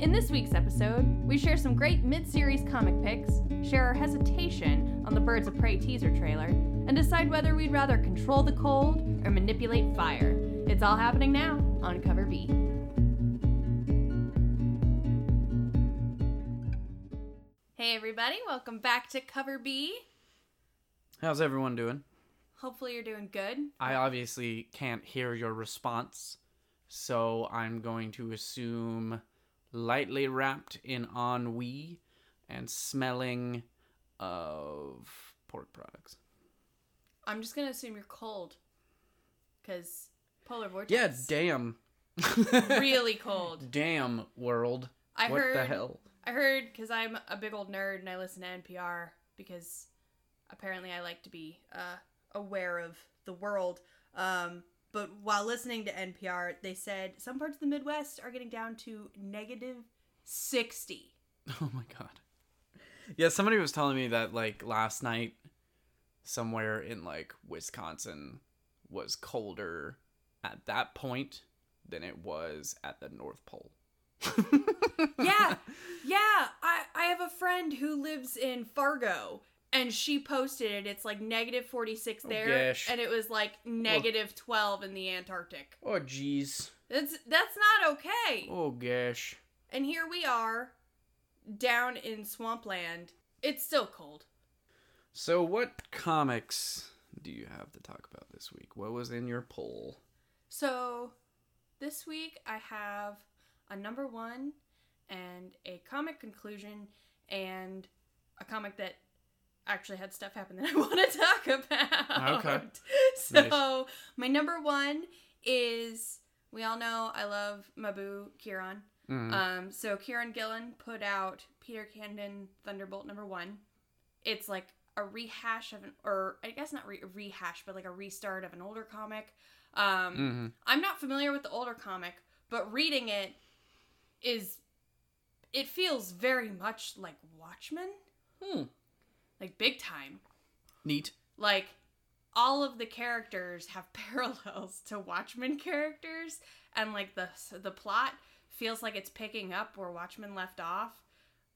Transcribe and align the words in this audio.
In 0.00 0.12
this 0.12 0.30
week's 0.30 0.54
episode, 0.54 1.04
we 1.24 1.36
share 1.36 1.56
some 1.56 1.74
great 1.74 2.04
mid 2.04 2.24
series 2.24 2.62
comic 2.70 3.02
picks, 3.02 3.40
share 3.68 3.84
our 3.84 3.94
hesitation 3.94 5.02
on 5.04 5.12
the 5.12 5.18
Birds 5.18 5.48
of 5.48 5.58
Prey 5.58 5.76
teaser 5.76 6.16
trailer, 6.16 6.44
and 6.44 6.94
decide 6.94 7.28
whether 7.28 7.56
we'd 7.56 7.72
rather 7.72 7.98
control 7.98 8.44
the 8.44 8.52
cold 8.52 9.00
or 9.24 9.32
manipulate 9.32 9.96
fire. 9.96 10.38
It's 10.68 10.84
all 10.84 10.96
happening 10.96 11.32
now 11.32 11.56
on 11.82 12.00
Cover 12.00 12.26
B. 12.26 12.46
Hey, 17.74 17.96
everybody, 17.96 18.36
welcome 18.46 18.78
back 18.78 19.08
to 19.10 19.20
Cover 19.20 19.58
B. 19.58 19.98
How's 21.20 21.40
everyone 21.40 21.74
doing? 21.74 22.04
Hopefully, 22.60 22.94
you're 22.94 23.02
doing 23.02 23.30
good. 23.32 23.58
I 23.80 23.94
obviously 23.94 24.68
can't 24.72 25.04
hear 25.04 25.34
your 25.34 25.52
response, 25.52 26.36
so 26.86 27.48
I'm 27.50 27.80
going 27.80 28.12
to 28.12 28.30
assume 28.30 29.22
lightly 29.72 30.28
wrapped 30.28 30.78
in 30.84 31.06
ennui 31.16 32.00
and 32.48 32.68
smelling 32.68 33.62
of 34.18 35.08
pork 35.48 35.72
products. 35.72 36.16
I'm 37.24 37.42
just 37.42 37.54
gonna 37.54 37.70
assume 37.70 37.94
you're 37.94 38.04
cold, 38.04 38.56
because 39.62 40.08
polar 40.44 40.68
vortex. 40.68 40.90
Yeah, 40.90 41.12
damn. 41.28 41.76
really 42.80 43.14
cold. 43.14 43.70
Damn, 43.70 44.26
world. 44.36 44.88
I 45.16 45.30
what 45.30 45.40
heard. 45.40 45.56
the 45.56 45.64
hell? 45.66 46.00
I 46.24 46.32
heard 46.32 46.64
because 46.72 46.90
I'm 46.90 47.18
a 47.28 47.36
big 47.36 47.54
old 47.54 47.72
nerd 47.72 48.00
and 48.00 48.08
I 48.08 48.16
listen 48.16 48.42
to 48.42 48.48
NPR 48.48 49.10
because 49.36 49.86
apparently 50.50 50.90
I 50.92 51.00
like 51.00 51.22
to 51.22 51.30
be 51.30 51.58
uh, 51.72 51.96
aware 52.32 52.78
of 52.78 52.96
the 53.24 53.32
world. 53.34 53.80
Um, 54.14 54.62
but 54.92 55.10
while 55.22 55.44
listening 55.44 55.84
to 55.84 55.92
NPR, 55.92 56.54
they 56.62 56.74
said 56.74 57.12
some 57.18 57.38
parts 57.38 57.56
of 57.56 57.60
the 57.60 57.66
Midwest 57.66 58.20
are 58.22 58.30
getting 58.30 58.48
down 58.50 58.76
to 58.76 59.10
negative 59.20 59.76
60. 60.24 61.14
Oh 61.62 61.70
my 61.72 61.84
god. 61.98 62.10
Yeah, 63.16 63.30
somebody 63.30 63.56
was 63.56 63.72
telling 63.72 63.96
me 63.96 64.08
that 64.08 64.34
like 64.34 64.62
last 64.62 65.02
night 65.02 65.32
somewhere 66.24 66.78
in 66.78 67.04
like 67.04 67.34
Wisconsin 67.46 68.40
was 68.90 69.16
colder 69.16 69.96
at 70.44 70.58
that 70.66 70.94
point 70.94 71.42
than 71.88 72.02
it 72.02 72.18
was 72.22 72.74
at 72.84 73.00
the 73.00 73.08
North 73.08 73.44
Pole. 73.46 73.70
yeah, 75.18 75.54
yeah. 76.04 76.48
I, 76.62 76.82
I 76.94 77.04
have 77.04 77.20
a 77.20 77.30
friend 77.30 77.72
who 77.72 78.02
lives 78.02 78.36
in 78.36 78.64
Fargo 78.64 79.40
and 79.72 79.92
she 79.92 80.18
posted 80.18 80.70
it. 80.72 80.86
It's 80.86 81.04
like 81.04 81.20
negative 81.20 81.66
46 81.66 82.24
Oh, 82.24 82.28
there. 82.28 82.68
gosh. 82.68 82.88
and 82.90 83.00
it 83.00 83.08
was 83.08 83.30
like 83.30 83.52
oh. 83.66 83.70
negative 83.70 84.34
12 84.34 84.84
in 84.84 84.94
the 84.94 85.10
Antarctic. 85.10 85.76
Oh 85.82 86.00
jeez. 86.00 86.70
That's, 86.88 87.16
that's 87.26 87.56
not 87.56 87.92
okay. 87.92 88.48
Oh 88.50 88.70
gosh. 88.70 89.36
And 89.70 89.84
here 89.84 90.04
we 90.10 90.24
are, 90.24 90.72
down 91.58 91.96
in 91.98 92.24
swampland. 92.24 93.12
It's 93.42 93.62
still 93.64 93.86
cold. 93.86 94.24
So 95.12 95.42
what 95.42 95.90
comics 95.90 96.90
do 97.22 97.30
you 97.30 97.46
have 97.56 97.70
to 97.72 97.80
talk 97.80 98.08
about 98.10 98.30
this 98.32 98.52
week? 98.52 98.76
What 98.76 98.92
was 98.92 99.10
in 99.10 99.26
your 99.26 99.42
poll? 99.42 100.00
So, 100.48 101.10
this 101.80 102.06
week 102.06 102.38
I 102.46 102.56
have 102.58 103.16
a 103.70 103.76
number 103.76 104.06
one 104.06 104.52
and 105.10 105.56
a 105.66 105.82
comic 105.88 106.20
conclusion 106.20 106.88
and 107.28 107.86
a 108.40 108.44
comic 108.44 108.76
that 108.78 108.94
actually 109.68 109.98
had 109.98 110.12
stuff 110.12 110.32
happen 110.34 110.56
that 110.56 110.70
I 110.70 110.74
want 110.78 111.12
to 111.12 111.18
talk 111.18 111.46
about. 111.64 112.44
Okay. 112.44 112.60
So, 113.16 113.86
my 114.16 114.26
number 114.26 114.60
one 114.60 115.04
is 115.44 116.20
we 116.50 116.64
all 116.64 116.78
know 116.78 117.10
I 117.14 117.24
love 117.24 117.70
Mabu 117.78 118.26
Kieron. 118.42 118.78
Mhm. 119.10 119.32
Um, 119.32 119.70
so 119.70 119.96
Kieron 119.96 120.32
Gillen 120.34 120.72
put 120.78 121.02
out 121.02 121.44
Peter 121.60 121.84
Cannon 121.84 122.48
Thunderbolt 122.64 123.06
number 123.06 123.24
one. 123.26 123.58
It's 124.24 124.48
like 124.48 124.66
a 124.96 125.04
rehash 125.04 125.72
of 125.72 125.84
an, 125.84 125.92
or 126.04 126.36
I 126.44 126.50
guess 126.50 126.72
not 126.72 126.86
re- 126.86 127.02
rehash, 127.14 127.62
but 127.66 127.74
like 127.74 127.84
a 127.84 127.90
restart 127.90 128.44
of 128.44 128.52
an 128.52 128.60
older 128.62 128.82
comic. 128.82 129.34
Um, 129.74 130.16
Mhm. 130.16 130.52
I'm 130.66 130.80
not 130.80 130.98
familiar 131.00 131.32
with 131.32 131.42
the 131.42 131.50
older 131.50 131.74
comic, 131.74 132.14
but 132.50 132.70
reading 132.72 133.08
it 133.08 133.34
is, 134.22 134.58
it 135.52 135.68
feels 135.68 136.12
very 136.12 136.48
much 136.50 136.94
like 136.96 137.16
Watchmen, 137.38 137.90
Hmm. 138.42 138.62
Like 139.40 139.58
big 139.58 139.78
time. 139.78 140.20
Neat. 140.84 141.12
Like 141.36 141.66
all 142.34 142.62
of 142.62 142.78
the 142.78 142.86
characters 142.86 143.66
have 143.68 143.92
parallels 143.92 144.80
to 144.86 144.98
Watchmen 144.98 145.58
characters, 145.58 146.40
and 146.74 146.92
like 146.92 147.14
the 147.14 147.28
the 147.58 147.70
plot 147.70 148.12
feels 148.50 148.82
like 148.82 148.96
it's 148.96 149.10
picking 149.10 149.52
up 149.52 149.76
where 149.76 149.90
Watchmen 149.90 150.34
left 150.34 150.60
off. 150.60 150.92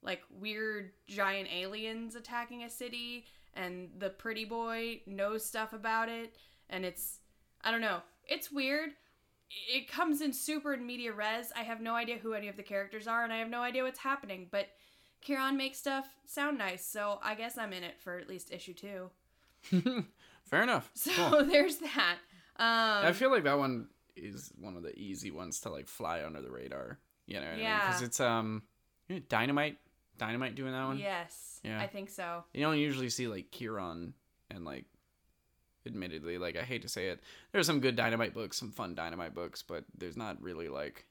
Like 0.01 0.21
weird 0.29 0.91
giant 1.07 1.49
aliens 1.53 2.15
attacking 2.15 2.63
a 2.63 2.69
city, 2.69 3.25
and 3.53 3.89
the 3.97 4.09
pretty 4.09 4.45
boy 4.45 5.01
knows 5.05 5.45
stuff 5.45 5.71
about 5.73 6.09
it, 6.09 6.35
and 6.69 6.83
it's 6.83 7.19
I 7.61 7.71
don't 7.71 7.81
know, 7.81 8.01
it's 8.27 8.51
weird. 8.51 8.89
It 9.71 9.87
comes 9.87 10.21
in 10.21 10.33
super 10.33 10.73
in 10.73 10.85
media 10.85 11.13
res. 11.13 11.51
I 11.55 11.61
have 11.61 11.79
no 11.79 11.93
idea 11.93 12.17
who 12.17 12.33
any 12.33 12.47
of 12.47 12.57
the 12.57 12.63
characters 12.63 13.07
are, 13.07 13.23
and 13.23 13.31
I 13.31 13.37
have 13.37 13.49
no 13.49 13.61
idea 13.61 13.83
what's 13.83 13.99
happening. 13.99 14.47
But 14.51 14.67
Kieron 15.25 15.55
makes 15.55 15.77
stuff 15.77 16.07
sound 16.25 16.57
nice, 16.57 16.85
so 16.85 17.19
I 17.23 17.35
guess 17.35 17.57
I'm 17.57 17.73
in 17.73 17.83
it 17.83 17.99
for 17.99 18.17
at 18.17 18.27
least 18.27 18.51
issue 18.51 18.73
two. 18.73 19.09
Fair 20.43 20.63
enough. 20.63 20.91
So 20.93 21.11
Cool. 21.13 21.45
there's 21.49 21.77
that. 21.77 22.17
Um, 22.57 23.05
I 23.07 23.13
feel 23.13 23.31
like 23.31 23.43
that 23.45 23.57
one 23.57 23.87
is 24.15 24.51
one 24.59 24.75
of 24.75 24.83
the 24.83 24.97
easy 24.97 25.31
ones 25.31 25.59
to 25.61 25.69
like 25.69 25.87
fly 25.87 26.23
under 26.23 26.41
the 26.41 26.51
radar. 26.51 26.99
You 27.25 27.39
know, 27.39 27.53
yeah. 27.57 27.87
because 27.87 28.01
it's 28.01 28.19
um, 28.19 28.63
dynamite, 29.29 29.77
dynamite 30.17 30.55
doing 30.55 30.73
that 30.73 30.85
one. 30.85 30.97
yes, 30.97 31.61
Yeah. 31.63 31.79
I 31.81 31.87
think 31.87 32.09
so. 32.09 32.43
You 32.53 32.61
don't 32.61 32.77
usually 32.77 33.09
see 33.09 33.27
like 33.27 33.49
Kieron 33.51 34.11
and 34.51 34.65
like 34.65 34.85
admittedly, 35.85 36.37
like 36.37 36.57
I 36.57 36.63
hate 36.63 36.81
to 36.81 36.89
say 36.89 37.07
it, 37.07 37.21
there's 37.51 37.65
some 37.65 37.79
good 37.79 37.95
dynamite 37.95 38.33
books, 38.33 38.57
some 38.57 38.71
fun 38.71 38.93
dynamite 38.93 39.33
books, 39.33 39.63
but 39.63 39.85
there's 39.97 40.17
not 40.17 40.41
really 40.41 40.67
like 40.67 41.05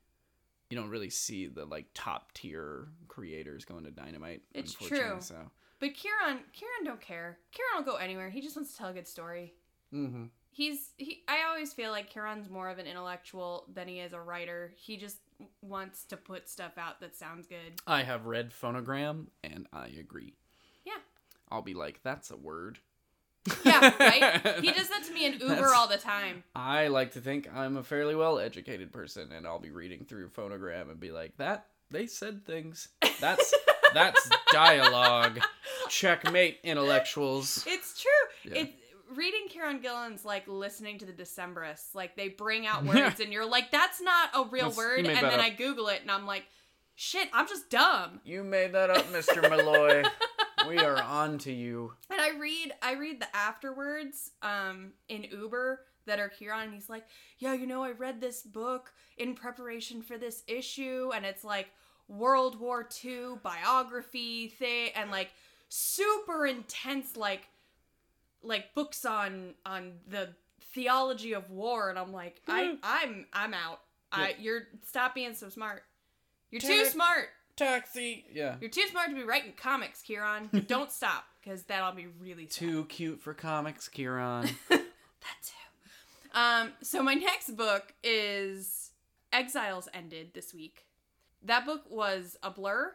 you 0.73 0.79
don't 0.79 0.89
really 0.89 1.11
see 1.11 1.49
the 1.49 1.67
like 1.67 1.85
top 1.93 2.33
tier 2.33 2.89
creators 3.07 3.67
going 3.67 3.85
to 3.85 3.91
dynamite. 3.91 4.41
It's 4.55 4.73
true. 4.73 5.17
So 5.19 5.37
But 5.81 5.91
Kieron, 5.91 6.39
Kieron 6.57 6.87
don't 6.87 7.01
care. 7.01 7.37
Kieron 7.53 7.85
will 7.85 7.93
go 7.93 7.99
anywhere. 7.99 8.31
He 8.31 8.41
just 8.41 8.57
wants 8.57 8.73
to 8.73 8.79
tell 8.79 8.89
a 8.89 8.95
good 8.95 9.07
story. 9.07 9.53
mm-hmm. 9.93 10.25
He's 10.51 10.93
he. 10.97 11.25
I 11.29 11.43
always 11.47 11.75
feel 11.75 11.91
like 11.91 12.11
Kieron's 12.11 12.49
more 12.49 12.71
of 12.71 12.79
an 12.79 12.87
intellectual 12.87 13.67
than 13.75 13.87
he 13.87 14.01
is 14.01 14.15
a 14.15 14.21
writer. 14.21 14.73
He 14.75 14.97
just 14.97 15.19
wants 15.61 16.05
to 16.05 16.17
put 16.17 16.49
stuff 16.49 16.79
out 16.79 17.01
that 17.01 17.15
sounds 17.17 17.47
good. 17.47 17.75
I 17.87 18.03
have 18.03 18.25
read 18.25 18.51
Phonogram 18.51 19.27
and 19.45 19.67
I 19.75 19.89
agree. 19.89 20.37
Yeah. 20.87 21.01
I'll 21.51 21.61
be 21.61 21.75
like, 21.75 22.01
that's 22.03 22.31
a 22.31 22.37
word. 22.39 22.79
Yeah, 23.65 23.93
right. 23.99 24.61
he 24.61 24.71
does 24.73 24.89
that 24.89 25.03
to 25.05 25.13
me 25.13 25.27
in 25.27 25.33
Uber 25.35 25.47
That's- 25.47 25.73
all 25.75 25.89
the 25.89 25.97
time. 25.99 26.45
I 26.55 26.89
like 26.89 27.13
to 27.13 27.21
think 27.21 27.49
I'm 27.55 27.77
a 27.77 27.83
fairly 27.83 28.15
well 28.15 28.39
educated 28.39 28.93
person, 28.93 29.33
and 29.33 29.47
I'll 29.47 29.59
be 29.59 29.71
reading 29.71 30.05
through 30.05 30.29
phonogram 30.29 30.91
and 30.91 31.01
be 31.01 31.11
like, 31.11 31.37
"That 31.39 31.67
they 31.91 32.07
said 32.07 32.45
things. 32.47 32.89
That's 33.21 33.53
that's 33.95 34.31
dialogue. 34.53 35.41
Checkmate, 35.89 36.59
intellectuals." 36.63 37.65
It's 37.67 38.01
true. 38.01 38.53
Yeah. 38.53 38.63
It 38.63 38.73
reading 39.15 39.49
Kieron 39.55 39.83
Gillen's 39.83 40.25
like 40.25 40.47
listening 40.49 40.99
to 40.99 41.05
the 41.05 41.13
Decemberists. 41.13 41.95
Like 41.95 42.17
they 42.17 42.29
bring 42.29 42.67
out 42.67 42.85
words 42.85 43.21
and 43.21 43.31
you're 43.33 43.45
like, 43.45 43.71
that's 43.71 44.01
not 44.01 44.31
a 44.35 44.45
real 44.45 44.71
That's- 44.71 44.77
word. 44.77 44.99
And 45.01 45.17
then 45.17 45.25
up. 45.25 45.39
I 45.41 45.51
Google 45.51 45.89
it 45.89 46.01
and 46.01 46.11
I'm 46.11 46.27
like, 46.27 46.45
shit, 46.95 47.29
I'm 47.33 47.47
just 47.47 47.69
dumb. 47.69 48.21
You 48.25 48.43
made 48.43 48.73
that 48.73 48.89
up, 48.89 49.11
Mister 49.13 49.43
Meloy. 49.43 50.09
we 50.69 50.79
are 50.79 51.03
on 51.03 51.39
to 51.39 51.53
you. 51.53 51.93
And 52.11 52.21
I 52.21 52.39
read 52.39 52.73
I 52.83 52.95
read 52.95 53.21
the 53.21 53.37
afterwards 53.37 54.31
um 54.43 54.93
in 55.09 55.25
Uber 55.25 55.81
that 56.07 56.19
are 56.19 56.31
Kieron 56.31 56.65
and 56.65 56.75
he's 56.75 56.89
like, 56.89 57.05
Yeah, 57.39 57.55
you 57.55 57.67
know, 57.67 57.83
I 57.83 57.93
read 57.93 58.21
this 58.21 58.43
book 58.43 58.93
in 59.17 59.35
preparation 59.35 60.03
for 60.03 60.19
this 60.19 60.43
issue 60.47 61.11
and 61.15 61.25
it's 61.25 61.45
like 61.45 61.69
World 62.09 62.59
War 62.59 62.89
II 63.05 63.37
biography 63.43 64.49
thing 64.49 64.91
and 64.95 65.11
like 65.11 65.31
super 65.69 66.47
intense 66.47 67.17
like 67.17 67.49
like 68.43 68.75
books 68.75 69.05
on 69.05 69.55
on 69.65 69.93
the 70.09 70.31
theology 70.75 71.33
of 71.33 71.51
war 71.51 71.91
and 71.91 71.99
I'm 71.99 72.13
like, 72.13 72.41
I 72.49 72.77
I'm 72.83 73.27
I'm 73.33 73.55
out. 73.55 73.81
I 74.11 74.35
you're 74.39 74.63
stop 74.87 75.15
being 75.15 75.35
so 75.35 75.49
smart. 75.49 75.85
You're 76.51 76.61
too 76.61 76.69
it. 76.69 76.93
smart. 76.93 77.31
Taxi. 77.57 78.25
Yeah. 78.33 78.57
You're 78.61 78.71
too 78.71 78.87
smart 78.91 79.11
to 79.11 79.15
be 79.15 79.23
writing 79.23 79.53
comics, 79.57 80.03
Kieron. 80.03 80.67
Don't 80.67 80.91
stop, 80.93 81.25
because 81.41 81.65
that'll 81.65 81.93
be 81.93 82.07
really 82.21 82.47
sad. 82.47 82.55
Too 82.55 82.85
cute 82.87 83.21
for 83.21 83.35
comics, 83.35 83.89
Kieron. 83.89 84.51
That 85.23 85.37
too. 85.43 86.39
Um, 86.39 86.73
so 86.83 87.03
my 87.03 87.15
next 87.15 87.57
book 87.57 87.95
is 88.03 88.91
Exiles 89.33 89.89
ended 89.95 90.35
this 90.35 90.53
week. 90.53 90.87
That 91.45 91.67
book 91.67 91.83
was 91.91 92.37
a 92.43 92.51
blur 92.51 92.93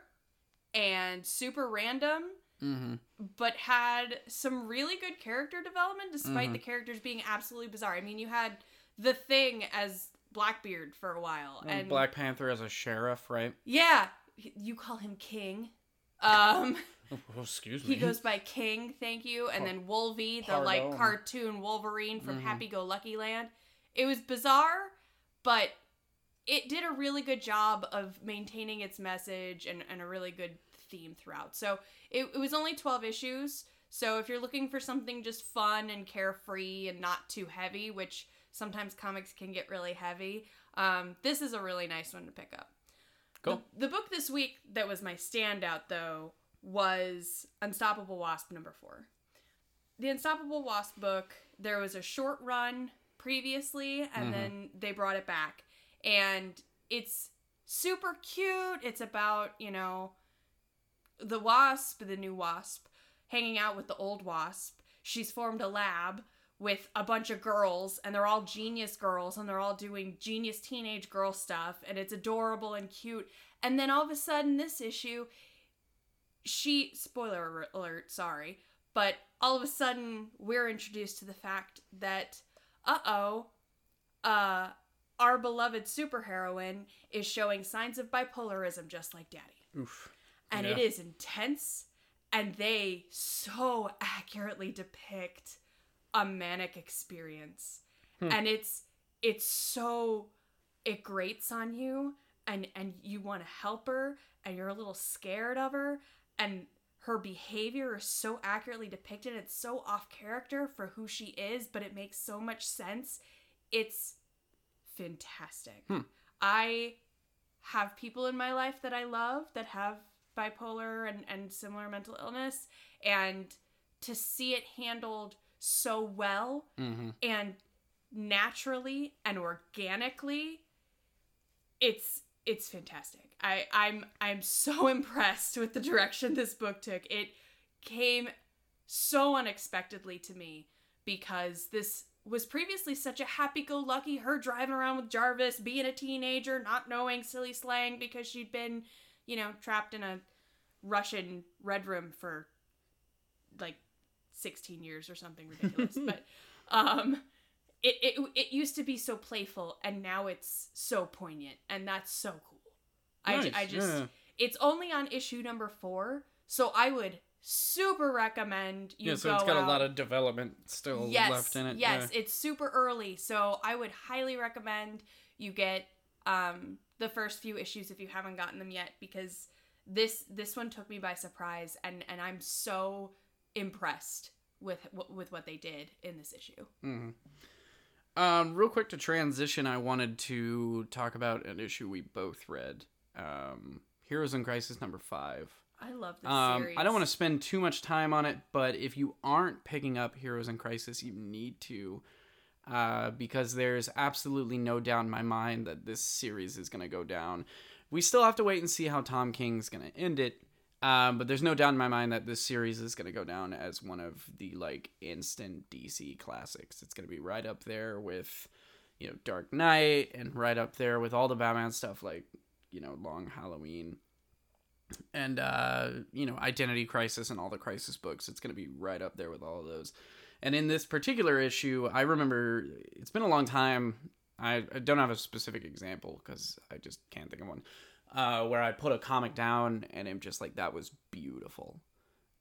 and 0.73 1.25
super 1.25 1.69
random, 1.69 2.23
mm-hmm. 2.61 2.95
but 3.37 3.55
had 3.55 4.19
some 4.27 4.67
really 4.67 4.95
good 4.97 5.19
character 5.19 5.61
development 5.63 6.11
despite 6.11 6.53
the 6.53 6.59
characters 6.59 6.99
being 6.99 7.21
absolutely 7.27 7.69
bizarre. 7.69 7.95
I 7.95 8.01
mean, 8.01 8.19
you 8.19 8.27
had 8.27 8.57
the 8.97 9.13
thing 9.13 9.63
as 9.73 10.09
Blackbeard 10.31 10.95
for 10.95 11.13
a 11.13 11.21
while, 11.21 11.63
and 11.65 11.89
Black 11.89 12.11
Panther 12.11 12.49
as 12.49 12.61
a 12.61 12.69
sheriff, 12.69 13.29
right? 13.29 13.53
yeah, 13.65 14.07
you 14.37 14.75
call 14.75 14.97
him 14.97 15.15
King. 15.19 15.69
Um, 16.21 16.75
Oh, 17.09 17.41
excuse 17.41 17.85
me. 17.85 17.95
he 17.95 18.01
goes 18.01 18.19
by 18.19 18.37
King, 18.39 18.93
thank 18.99 19.23
you, 19.23 19.47
and 19.47 19.65
then 19.65 19.87
Wolvie, 19.87 20.41
the 20.41 20.47
Pardon. 20.47 20.65
like 20.65 20.97
cartoon 20.97 21.61
Wolverine 21.61 22.19
from 22.19 22.39
Mhm. 22.39 22.41
Happy 22.41 22.67
Go 22.67 22.83
Lucky 22.83 23.15
Land. 23.15 23.47
It 23.95 24.05
was 24.05 24.19
bizarre, 24.19 24.91
but 25.41 25.69
it 26.45 26.67
did 26.67 26.83
a 26.83 26.91
really 26.91 27.21
good 27.21 27.41
job 27.41 27.87
of 27.93 28.21
maintaining 28.21 28.81
its 28.81 28.99
message 28.99 29.65
and, 29.67 29.85
and 29.89 30.01
a 30.01 30.05
really 30.05 30.31
good 30.31 30.57
theme 30.89 31.15
throughout. 31.17 31.55
So 31.55 31.79
it, 32.11 32.25
it 32.33 32.37
was 32.37 32.53
only 32.53 32.75
12 32.75 33.05
issues. 33.05 33.63
So 33.89 34.19
if 34.19 34.27
you're 34.27 34.41
looking 34.41 34.67
for 34.67 34.81
something 34.81 35.23
just 35.23 35.45
fun 35.45 35.89
and 35.89 36.05
carefree 36.05 36.89
and 36.89 36.99
not 36.99 37.29
too 37.29 37.45
heavy, 37.45 37.89
which 37.89 38.27
sometimes 38.51 38.93
comics 38.93 39.31
can 39.31 39.53
get 39.53 39.69
really 39.69 39.93
heavy, 39.93 40.45
um, 40.73 41.15
this 41.23 41.41
is 41.41 41.53
a 41.53 41.61
really 41.61 41.87
nice 41.87 42.13
one 42.13 42.25
to 42.25 42.31
pick 42.33 42.53
up. 42.57 42.69
Cool. 43.47 43.61
The, 43.77 43.87
the 43.87 43.91
book 43.91 44.09
this 44.09 44.29
week 44.29 44.57
that 44.73 44.87
was 44.87 45.01
my 45.01 45.15
standout, 45.15 45.81
though, 45.89 46.33
was 46.61 47.47
Unstoppable 47.61 48.17
Wasp 48.17 48.51
number 48.51 48.73
four. 48.79 49.07
The 49.99 50.09
Unstoppable 50.09 50.63
Wasp 50.63 50.99
book, 50.99 51.33
there 51.59 51.79
was 51.79 51.95
a 51.95 52.01
short 52.01 52.39
run 52.41 52.91
previously, 53.17 54.01
and 54.13 54.27
Mhm. 54.27 54.31
then 54.31 54.69
they 54.77 54.91
brought 54.91 55.15
it 55.15 55.25
back. 55.25 55.63
And 56.03 56.61
it's 56.89 57.29
super 57.65 58.13
cute. 58.21 58.79
It's 58.83 59.01
about, 59.01 59.55
you 59.59 59.71
know, 59.71 60.11
the 61.19 61.39
wasp, 61.39 62.05
the 62.05 62.15
new 62.17 62.35
wasp, 62.35 62.87
hanging 63.27 63.57
out 63.57 63.75
with 63.75 63.87
the 63.87 63.95
old 63.95 64.23
wasp. 64.23 64.79
She's 65.01 65.31
formed 65.31 65.61
a 65.61 65.67
lab 65.67 66.23
with 66.59 66.87
a 66.95 67.03
bunch 67.03 67.29
of 67.29 67.39
girls, 67.41 67.99
and 68.03 68.13
they're 68.15 68.25
all 68.25 68.41
genius 68.41 68.95
girls, 68.97 69.37
and 69.37 69.47
they're 69.47 69.59
all 69.59 69.75
doing 69.75 70.17
genius 70.19 70.59
teenage 70.59 71.09
girl 71.09 71.31
stuff, 71.33 71.83
and 71.87 71.97
it's 71.97 72.13
adorable 72.13 72.73
and 72.73 72.89
cute. 72.89 73.29
And 73.61 73.79
then 73.79 73.89
all 73.91 74.03
of 74.03 74.09
a 74.09 74.15
sudden, 74.15 74.57
this 74.57 74.81
issue, 74.81 75.25
she, 76.43 76.91
spoiler 76.95 77.67
alert, 77.73 78.11
sorry, 78.11 78.59
but 78.93 79.15
all 79.41 79.55
of 79.55 79.61
a 79.61 79.67
sudden, 79.67 80.27
we're 80.39 80.69
introduced 80.69 81.19
to 81.19 81.25
the 81.25 81.33
fact 81.33 81.81
that, 81.99 82.41
uh 82.85 82.97
oh, 83.05 83.45
uh, 84.23 84.69
our 85.19 85.37
beloved 85.37 85.85
superheroine 85.85 86.81
is 87.11 87.25
showing 87.25 87.63
signs 87.63 87.97
of 87.97 88.11
bipolarism 88.11 88.87
just 88.87 89.13
like 89.13 89.29
Daddy 89.29 89.43
Oof. 89.77 90.11
and 90.51 90.65
Yeah. 90.65 90.73
it 90.73 90.77
is 90.79 90.99
intense 90.99 91.85
and 92.31 92.53
they 92.55 93.05
so 93.09 93.89
accurately 94.01 94.71
depict 94.71 95.57
a 96.21 96.25
manic 96.25 96.77
experience 96.77 97.81
Hmm. 98.19 98.31
and 98.31 98.47
it's 98.47 98.83
it's 99.21 99.45
so 99.45 100.27
it 100.85 101.03
grates 101.03 101.51
on 101.51 101.73
you 101.75 102.15
and 102.47 102.67
and 102.75 102.93
you 103.03 103.19
want 103.21 103.41
to 103.43 103.47
help 103.47 103.87
her 103.87 104.17
and 104.43 104.55
you're 104.57 104.69
a 104.69 104.73
little 104.73 104.95
scared 104.95 105.57
of 105.57 105.71
her 105.73 105.99
and 106.39 106.65
her 106.99 107.17
behavior 107.19 107.95
is 107.97 108.05
so 108.05 108.39
accurately 108.43 108.87
depicted 108.87 109.33
it's 109.35 109.55
so 109.55 109.83
off 109.85 110.09
character 110.09 110.67
for 110.75 110.87
who 110.95 111.07
she 111.07 111.25
is 111.25 111.67
but 111.67 111.83
it 111.83 111.93
makes 111.93 112.17
so 112.17 112.39
much 112.39 112.65
sense 112.65 113.19
it's 113.71 114.15
fantastic 114.95 115.83
Hmm. 115.87 115.99
i 116.41 116.95
have 117.61 117.95
people 117.97 118.27
in 118.27 118.37
my 118.37 118.53
life 118.53 118.81
that 118.81 118.93
I 118.93 119.03
love 119.03 119.43
that 119.53 119.65
have 119.65 119.97
bipolar 120.37 121.09
and, 121.09 121.25
and 121.27 121.51
similar 121.51 121.89
mental 121.89 122.15
illness, 122.17 122.67
and 123.03 123.53
to 124.01 124.15
see 124.15 124.53
it 124.53 124.63
handled 124.77 125.35
so 125.59 126.01
well 126.01 126.65
Mm-hmm. 126.79 127.09
and 127.23 127.55
naturally 128.13 129.13
and 129.25 129.37
organically, 129.37 130.61
it's 131.81 132.21
it's 132.45 132.69
fantastic. 132.69 133.31
I 133.41 133.65
I'm 133.71 134.05
I'm 134.21 134.41
so 134.41 134.87
impressed 134.97 135.57
with 135.57 135.73
the 135.73 135.79
direction 135.79 136.33
this 136.33 136.53
book 136.53 136.81
took. 136.81 137.05
It 137.09 137.29
came 137.83 138.29
so 138.85 139.35
unexpectedly 139.35 140.17
to 140.19 140.33
me 140.33 140.67
because 141.05 141.67
this 141.71 142.05
was 142.25 142.45
previously 142.45 142.93
such 142.95 143.21
a 143.21 143.25
happy-go-lucky 143.25 144.17
her 144.17 144.37
driving 144.37 144.73
around 144.73 144.97
with 144.97 145.09
Jarvis, 145.09 145.59
being 145.59 145.85
a 145.85 145.93
teenager, 145.93 146.61
not 146.61 146.89
knowing 146.89 147.23
silly 147.23 147.53
slang 147.53 147.99
because 147.99 148.27
she'd 148.27 148.51
been, 148.51 148.83
you 149.25 149.37
know, 149.37 149.51
trapped 149.61 149.93
in 149.93 150.03
a 150.03 150.19
Russian 150.83 151.43
red 151.63 151.85
room 151.85 152.11
for 152.17 152.47
like 153.59 153.75
16 154.37 154.83
years 154.83 155.09
or 155.09 155.15
something 155.15 155.47
ridiculous. 155.47 155.97
but 156.05 156.25
um 156.69 157.21
it, 157.83 157.95
it 158.01 158.31
it 158.35 158.53
used 158.53 158.75
to 158.75 158.83
be 158.83 158.97
so 158.97 159.15
playful 159.15 159.77
and 159.83 160.01
now 160.01 160.27
it's 160.27 160.69
so 160.73 161.05
poignant 161.05 161.57
and 161.69 161.87
that's 161.87 162.11
so 162.11 162.31
cool. 162.49 162.57
I, 163.25 163.51
I 163.53 163.65
just 163.65 163.87
yeah. 163.89 164.05
it's 164.37 164.57
only 164.61 164.91
on 164.91 165.07
issue 165.07 165.41
number 165.41 165.67
4, 165.67 166.23
so 166.47 166.71
I 166.75 166.91
would 166.91 167.19
super 167.41 168.11
recommend 168.11 168.95
you 168.97 169.11
yeah, 169.11 169.15
so 169.15 169.33
it's 169.35 169.43
got 169.43 169.57
out. 169.57 169.63
a 169.63 169.67
lot 169.67 169.81
of 169.81 169.95
development 169.95 170.55
still 170.65 171.07
yes, 171.09 171.29
left 171.29 171.55
in 171.55 171.65
it. 171.65 171.77
Yes, 171.77 172.09
it's 172.13 172.33
super 172.33 172.69
early, 172.69 173.15
so 173.15 173.59
I 173.63 173.75
would 173.75 173.91
highly 173.91 174.37
recommend 174.37 175.03
you 175.37 175.51
get 175.51 175.87
um, 176.25 176.77
the 176.99 177.09
first 177.09 177.41
few 177.41 177.57
issues 177.57 177.91
if 177.91 177.99
you 177.99 178.07
haven't 178.07 178.37
gotten 178.37 178.59
them 178.59 178.71
yet, 178.71 178.91
because 178.99 179.49
this 179.85 180.23
this 180.29 180.55
one 180.55 180.69
took 180.69 180.89
me 180.89 180.99
by 180.99 181.13
surprise, 181.13 181.77
and 181.83 182.03
and 182.09 182.19
I'm 182.21 182.39
so 182.39 183.11
impressed 183.59 184.31
with 184.61 184.87
with 185.09 185.31
what 185.31 185.45
they 185.45 185.57
did 185.57 185.91
in 186.03 186.17
this 186.17 186.33
issue. 186.33 186.65
hmm 186.81 187.09
Um, 188.15 188.55
real 188.55 188.69
quick 188.69 188.89
to 188.89 188.97
transition, 188.97 189.67
I 189.67 189.77
wanted 189.77 190.17
to 190.19 190.85
talk 190.85 191.13
about 191.15 191.45
an 191.45 191.59
issue 191.59 191.87
we 191.87 192.01
both 192.01 192.49
read. 192.49 192.85
Um, 193.15 193.81
Heroes 194.05 194.33
in 194.33 194.43
Crisis 194.43 194.81
number 194.81 194.97
five. 194.97 195.53
I 195.79 195.91
love 195.91 196.15
this 196.21 196.31
Um, 196.31 196.63
series. 196.63 196.77
I 196.79 196.83
don't 196.83 196.93
want 196.93 197.05
to 197.05 197.11
spend 197.11 197.41
too 197.43 197.59
much 197.59 197.83
time 197.83 198.13
on 198.13 198.25
it, 198.25 198.37
but 198.51 198.75
if 198.75 198.97
you 198.97 199.15
aren't 199.23 199.63
picking 199.63 199.97
up 199.97 200.15
Heroes 200.15 200.47
in 200.47 200.57
Crisis, 200.57 201.03
you 201.03 201.13
need 201.13 201.61
to, 201.61 202.01
uh, 202.65 203.11
because 203.11 203.53
there's 203.53 203.87
absolutely 203.95 204.57
no 204.57 204.79
doubt 204.79 205.01
in 205.05 205.09
my 205.11 205.21
mind 205.21 205.67
that 205.67 205.85
this 205.85 206.01
series 206.01 206.57
is 206.57 206.69
going 206.69 206.81
to 206.81 206.87
go 206.87 207.03
down. 207.03 207.45
We 207.91 208.01
still 208.01 208.23
have 208.23 208.35
to 208.37 208.43
wait 208.43 208.59
and 208.59 208.69
see 208.69 208.87
how 208.87 209.01
Tom 209.01 209.31
King's 209.31 209.69
going 209.69 209.83
to 209.91 209.95
end 209.95 210.19
it, 210.19 210.41
um, 210.87 211.17
but 211.17 211.27
there's 211.27 211.43
no 211.43 211.53
doubt 211.53 211.73
in 211.73 211.77
my 211.77 211.89
mind 211.89 212.13
that 212.13 212.25
this 212.25 212.39
series 212.39 212.79
is 212.79 212.95
going 212.95 213.07
to 213.07 213.11
go 213.11 213.25
down 213.25 213.51
as 213.51 213.83
one 213.83 213.99
of 213.99 214.23
the 214.37 214.55
like 214.55 214.89
instant 215.01 215.69
DC 215.69 216.17
classics. 216.17 216.81
It's 216.81 216.93
going 216.93 217.05
to 217.05 217.13
be 217.13 217.19
right 217.19 217.45
up 217.45 217.65
there 217.65 217.99
with, 217.99 218.47
you 218.97 219.07
know, 219.07 219.15
Dark 219.25 219.51
Knight, 219.51 220.11
and 220.15 220.33
right 220.33 220.57
up 220.57 220.77
there 220.77 221.01
with 221.01 221.13
all 221.13 221.27
the 221.27 221.35
Batman 221.35 221.73
stuff 221.73 222.03
like, 222.03 222.23
you 222.71 222.79
know, 222.79 222.97
Long 223.01 223.27
Halloween. 223.27 223.97
And 225.13 225.37
uh, 225.41 225.89
you 226.13 226.25
know 226.25 226.37
identity 226.37 226.85
crisis 226.85 227.29
and 227.29 227.41
all 227.41 227.49
the 227.49 227.57
crisis 227.57 227.97
books 227.97 228.29
it's 228.29 228.39
going 228.39 228.55
to 228.55 228.61
be 228.61 228.69
right 228.79 229.01
up 229.01 229.17
there 229.17 229.29
with 229.29 229.43
all 229.43 229.59
of 229.59 229.65
those. 229.65 229.91
And 230.41 230.55
in 230.55 230.69
this 230.69 230.85
particular 230.85 231.41
issue 231.41 231.89
i 231.93 232.01
remember 232.01 232.63
it's 232.93 233.11
been 233.11 233.23
a 233.23 233.27
long 233.27 233.43
time. 233.43 233.95
I, 234.39 234.63
I 234.73 234.79
don't 234.79 234.99
have 234.99 235.09
a 235.09 235.17
specific 235.17 235.65
example 235.65 236.21
because 236.23 236.57
i 236.71 236.77
just 236.77 237.01
can't 237.09 237.29
think 237.29 237.41
of 237.41 237.49
one 237.49 237.63
uh, 238.15 238.45
where 238.45 238.61
i 238.61 238.71
put 238.71 238.91
a 238.91 238.97
comic 238.97 239.35
down 239.35 239.85
and 239.91 240.07
i'm 240.07 240.19
just 240.19 240.41
like 240.41 240.55
that 240.55 240.73
was 240.73 240.91
beautiful 241.11 241.79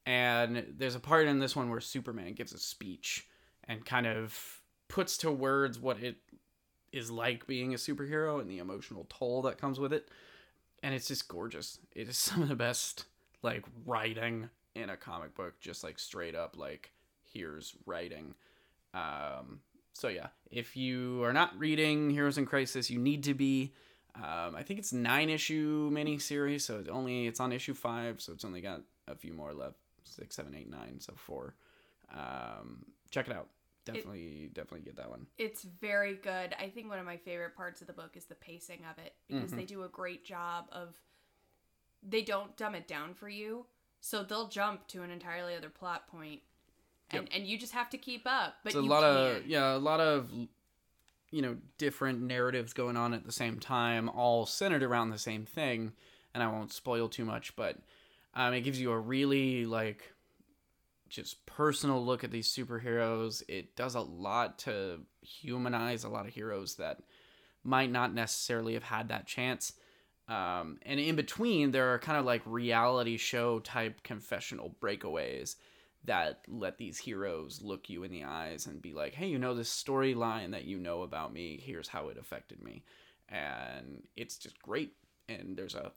and 0.04 0.64
there's 0.78 0.94
a 0.94 1.00
part 1.00 1.26
in 1.26 1.38
this 1.38 1.56
one 1.56 1.70
where 1.70 1.80
superman 1.80 2.32
gives 2.32 2.52
a 2.52 2.58
speech 2.58 3.26
and 3.64 3.84
kind 3.84 4.06
of 4.06 4.60
puts 4.88 5.18
to 5.18 5.30
words 5.30 5.78
what 5.78 6.00
it 6.02 6.16
is 6.92 7.10
like 7.10 7.46
being 7.46 7.74
a 7.74 7.76
superhero 7.76 8.40
and 8.40 8.48
the 8.48 8.58
emotional 8.58 9.06
toll 9.08 9.42
that 9.42 9.58
comes 9.58 9.80
with 9.80 9.92
it 9.92 10.08
and 10.82 10.94
it's 10.94 11.08
just 11.08 11.28
gorgeous. 11.28 11.78
It 11.94 12.08
is 12.08 12.16
some 12.18 12.42
of 12.42 12.48
the 12.48 12.54
best 12.54 13.06
like 13.42 13.64
writing 13.84 14.50
in 14.74 14.90
a 14.90 14.96
comic 14.96 15.34
book, 15.34 15.58
just 15.60 15.84
like 15.84 15.98
straight 15.98 16.34
up 16.34 16.56
like 16.56 16.92
here's 17.32 17.74
writing. 17.86 18.34
Um, 18.94 19.60
so 19.92 20.08
yeah, 20.08 20.28
if 20.50 20.76
you 20.76 21.22
are 21.24 21.32
not 21.32 21.58
reading 21.58 22.10
Heroes 22.10 22.38
in 22.38 22.46
Crisis, 22.46 22.90
you 22.90 22.98
need 22.98 23.24
to 23.24 23.34
be. 23.34 23.72
Um, 24.16 24.56
I 24.56 24.62
think 24.62 24.78
it's 24.78 24.92
nine 24.92 25.28
issue 25.28 25.90
miniseries, 25.90 26.62
so 26.62 26.78
it's 26.78 26.88
only 26.88 27.26
it's 27.26 27.40
on 27.40 27.52
issue 27.52 27.74
five, 27.74 28.20
so 28.20 28.32
it's 28.32 28.44
only 28.44 28.60
got 28.60 28.80
a 29.08 29.14
few 29.14 29.32
more 29.32 29.52
left. 29.52 29.76
Six, 30.04 30.36
seven, 30.36 30.54
eight, 30.54 30.70
nine, 30.70 31.00
so 31.00 31.12
four. 31.16 31.54
Um, 32.14 32.84
check 33.10 33.26
it 33.28 33.34
out. 33.34 33.48
Definitely, 33.84 34.50
definitely 34.52 34.80
get 34.80 34.96
that 34.96 35.10
one. 35.10 35.26
It's 35.38 35.62
very 35.62 36.14
good. 36.14 36.54
I 36.58 36.68
think 36.68 36.88
one 36.88 36.98
of 36.98 37.04
my 37.06 37.16
favorite 37.16 37.54
parts 37.56 37.80
of 37.80 37.86
the 37.88 37.92
book 37.92 38.16
is 38.16 38.24
the 38.24 38.34
pacing 38.36 38.80
of 38.90 38.98
it 39.04 39.14
because 39.28 39.52
Mhm. 39.52 39.56
they 39.56 39.64
do 39.64 39.82
a 39.84 39.88
great 39.88 40.24
job 40.24 40.68
of 40.72 40.94
they 42.02 42.22
don't 42.22 42.56
dumb 42.56 42.74
it 42.74 42.86
down 42.86 43.14
for 43.14 43.28
you. 43.28 43.66
So 44.00 44.22
they'll 44.22 44.48
jump 44.48 44.86
to 44.88 45.02
an 45.02 45.10
entirely 45.10 45.54
other 45.56 45.70
plot 45.70 46.06
point 46.08 46.42
and 47.10 47.28
and 47.32 47.46
you 47.46 47.58
just 47.58 47.72
have 47.72 47.90
to 47.90 47.98
keep 47.98 48.26
up. 48.26 48.56
But 48.62 48.70
it's 48.70 48.78
a 48.78 48.82
you 48.82 48.88
lot 48.88 49.02
can. 49.02 49.36
of 49.36 49.46
yeah 49.46 49.74
a 49.74 49.78
lot 49.78 50.00
of 50.00 50.30
you 51.36 51.42
know 51.42 51.56
different 51.76 52.22
narratives 52.22 52.72
going 52.72 52.96
on 52.96 53.12
at 53.12 53.24
the 53.24 53.32
same 53.32 53.60
time 53.60 54.08
all 54.08 54.46
centered 54.46 54.82
around 54.82 55.10
the 55.10 55.18
same 55.18 55.44
thing 55.44 55.92
and 56.32 56.42
i 56.42 56.46
won't 56.46 56.72
spoil 56.72 57.08
too 57.08 57.24
much 57.24 57.54
but 57.56 57.76
um, 58.34 58.52
it 58.52 58.60
gives 58.62 58.80
you 58.80 58.90
a 58.90 58.98
really 58.98 59.64
like 59.66 60.12
just 61.08 61.44
personal 61.46 62.04
look 62.04 62.24
at 62.24 62.30
these 62.30 62.48
superheroes. 62.48 63.42
It 63.48 63.76
does 63.76 63.94
a 63.94 64.00
lot 64.00 64.58
to 64.60 65.00
humanize 65.22 66.04
a 66.04 66.08
lot 66.08 66.26
of 66.26 66.34
heroes 66.34 66.76
that 66.76 66.98
might 67.64 67.90
not 67.90 68.14
necessarily 68.14 68.74
have 68.74 68.82
had 68.82 69.08
that 69.08 69.26
chance. 69.26 69.72
Um, 70.28 70.78
and 70.82 70.98
in 70.98 71.16
between, 71.16 71.70
there 71.70 71.94
are 71.94 71.98
kind 71.98 72.18
of 72.18 72.24
like 72.24 72.42
reality 72.44 73.16
show 73.16 73.60
type 73.60 74.02
confessional 74.02 74.74
breakaways 74.80 75.56
that 76.06 76.40
let 76.48 76.78
these 76.78 76.98
heroes 76.98 77.60
look 77.62 77.88
you 77.90 78.02
in 78.04 78.10
the 78.10 78.24
eyes 78.24 78.66
and 78.66 78.80
be 78.80 78.92
like, 78.92 79.14
hey, 79.14 79.26
you 79.26 79.38
know, 79.38 79.54
this 79.54 79.68
storyline 79.70 80.52
that 80.52 80.64
you 80.64 80.78
know 80.78 81.02
about 81.02 81.32
me, 81.32 81.60
here's 81.62 81.88
how 81.88 82.08
it 82.08 82.16
affected 82.18 82.62
me. 82.62 82.82
And 83.28 84.02
it's 84.16 84.38
just 84.38 84.60
great. 84.62 84.92
And 85.28 85.56
there's 85.56 85.74
a 85.74 85.92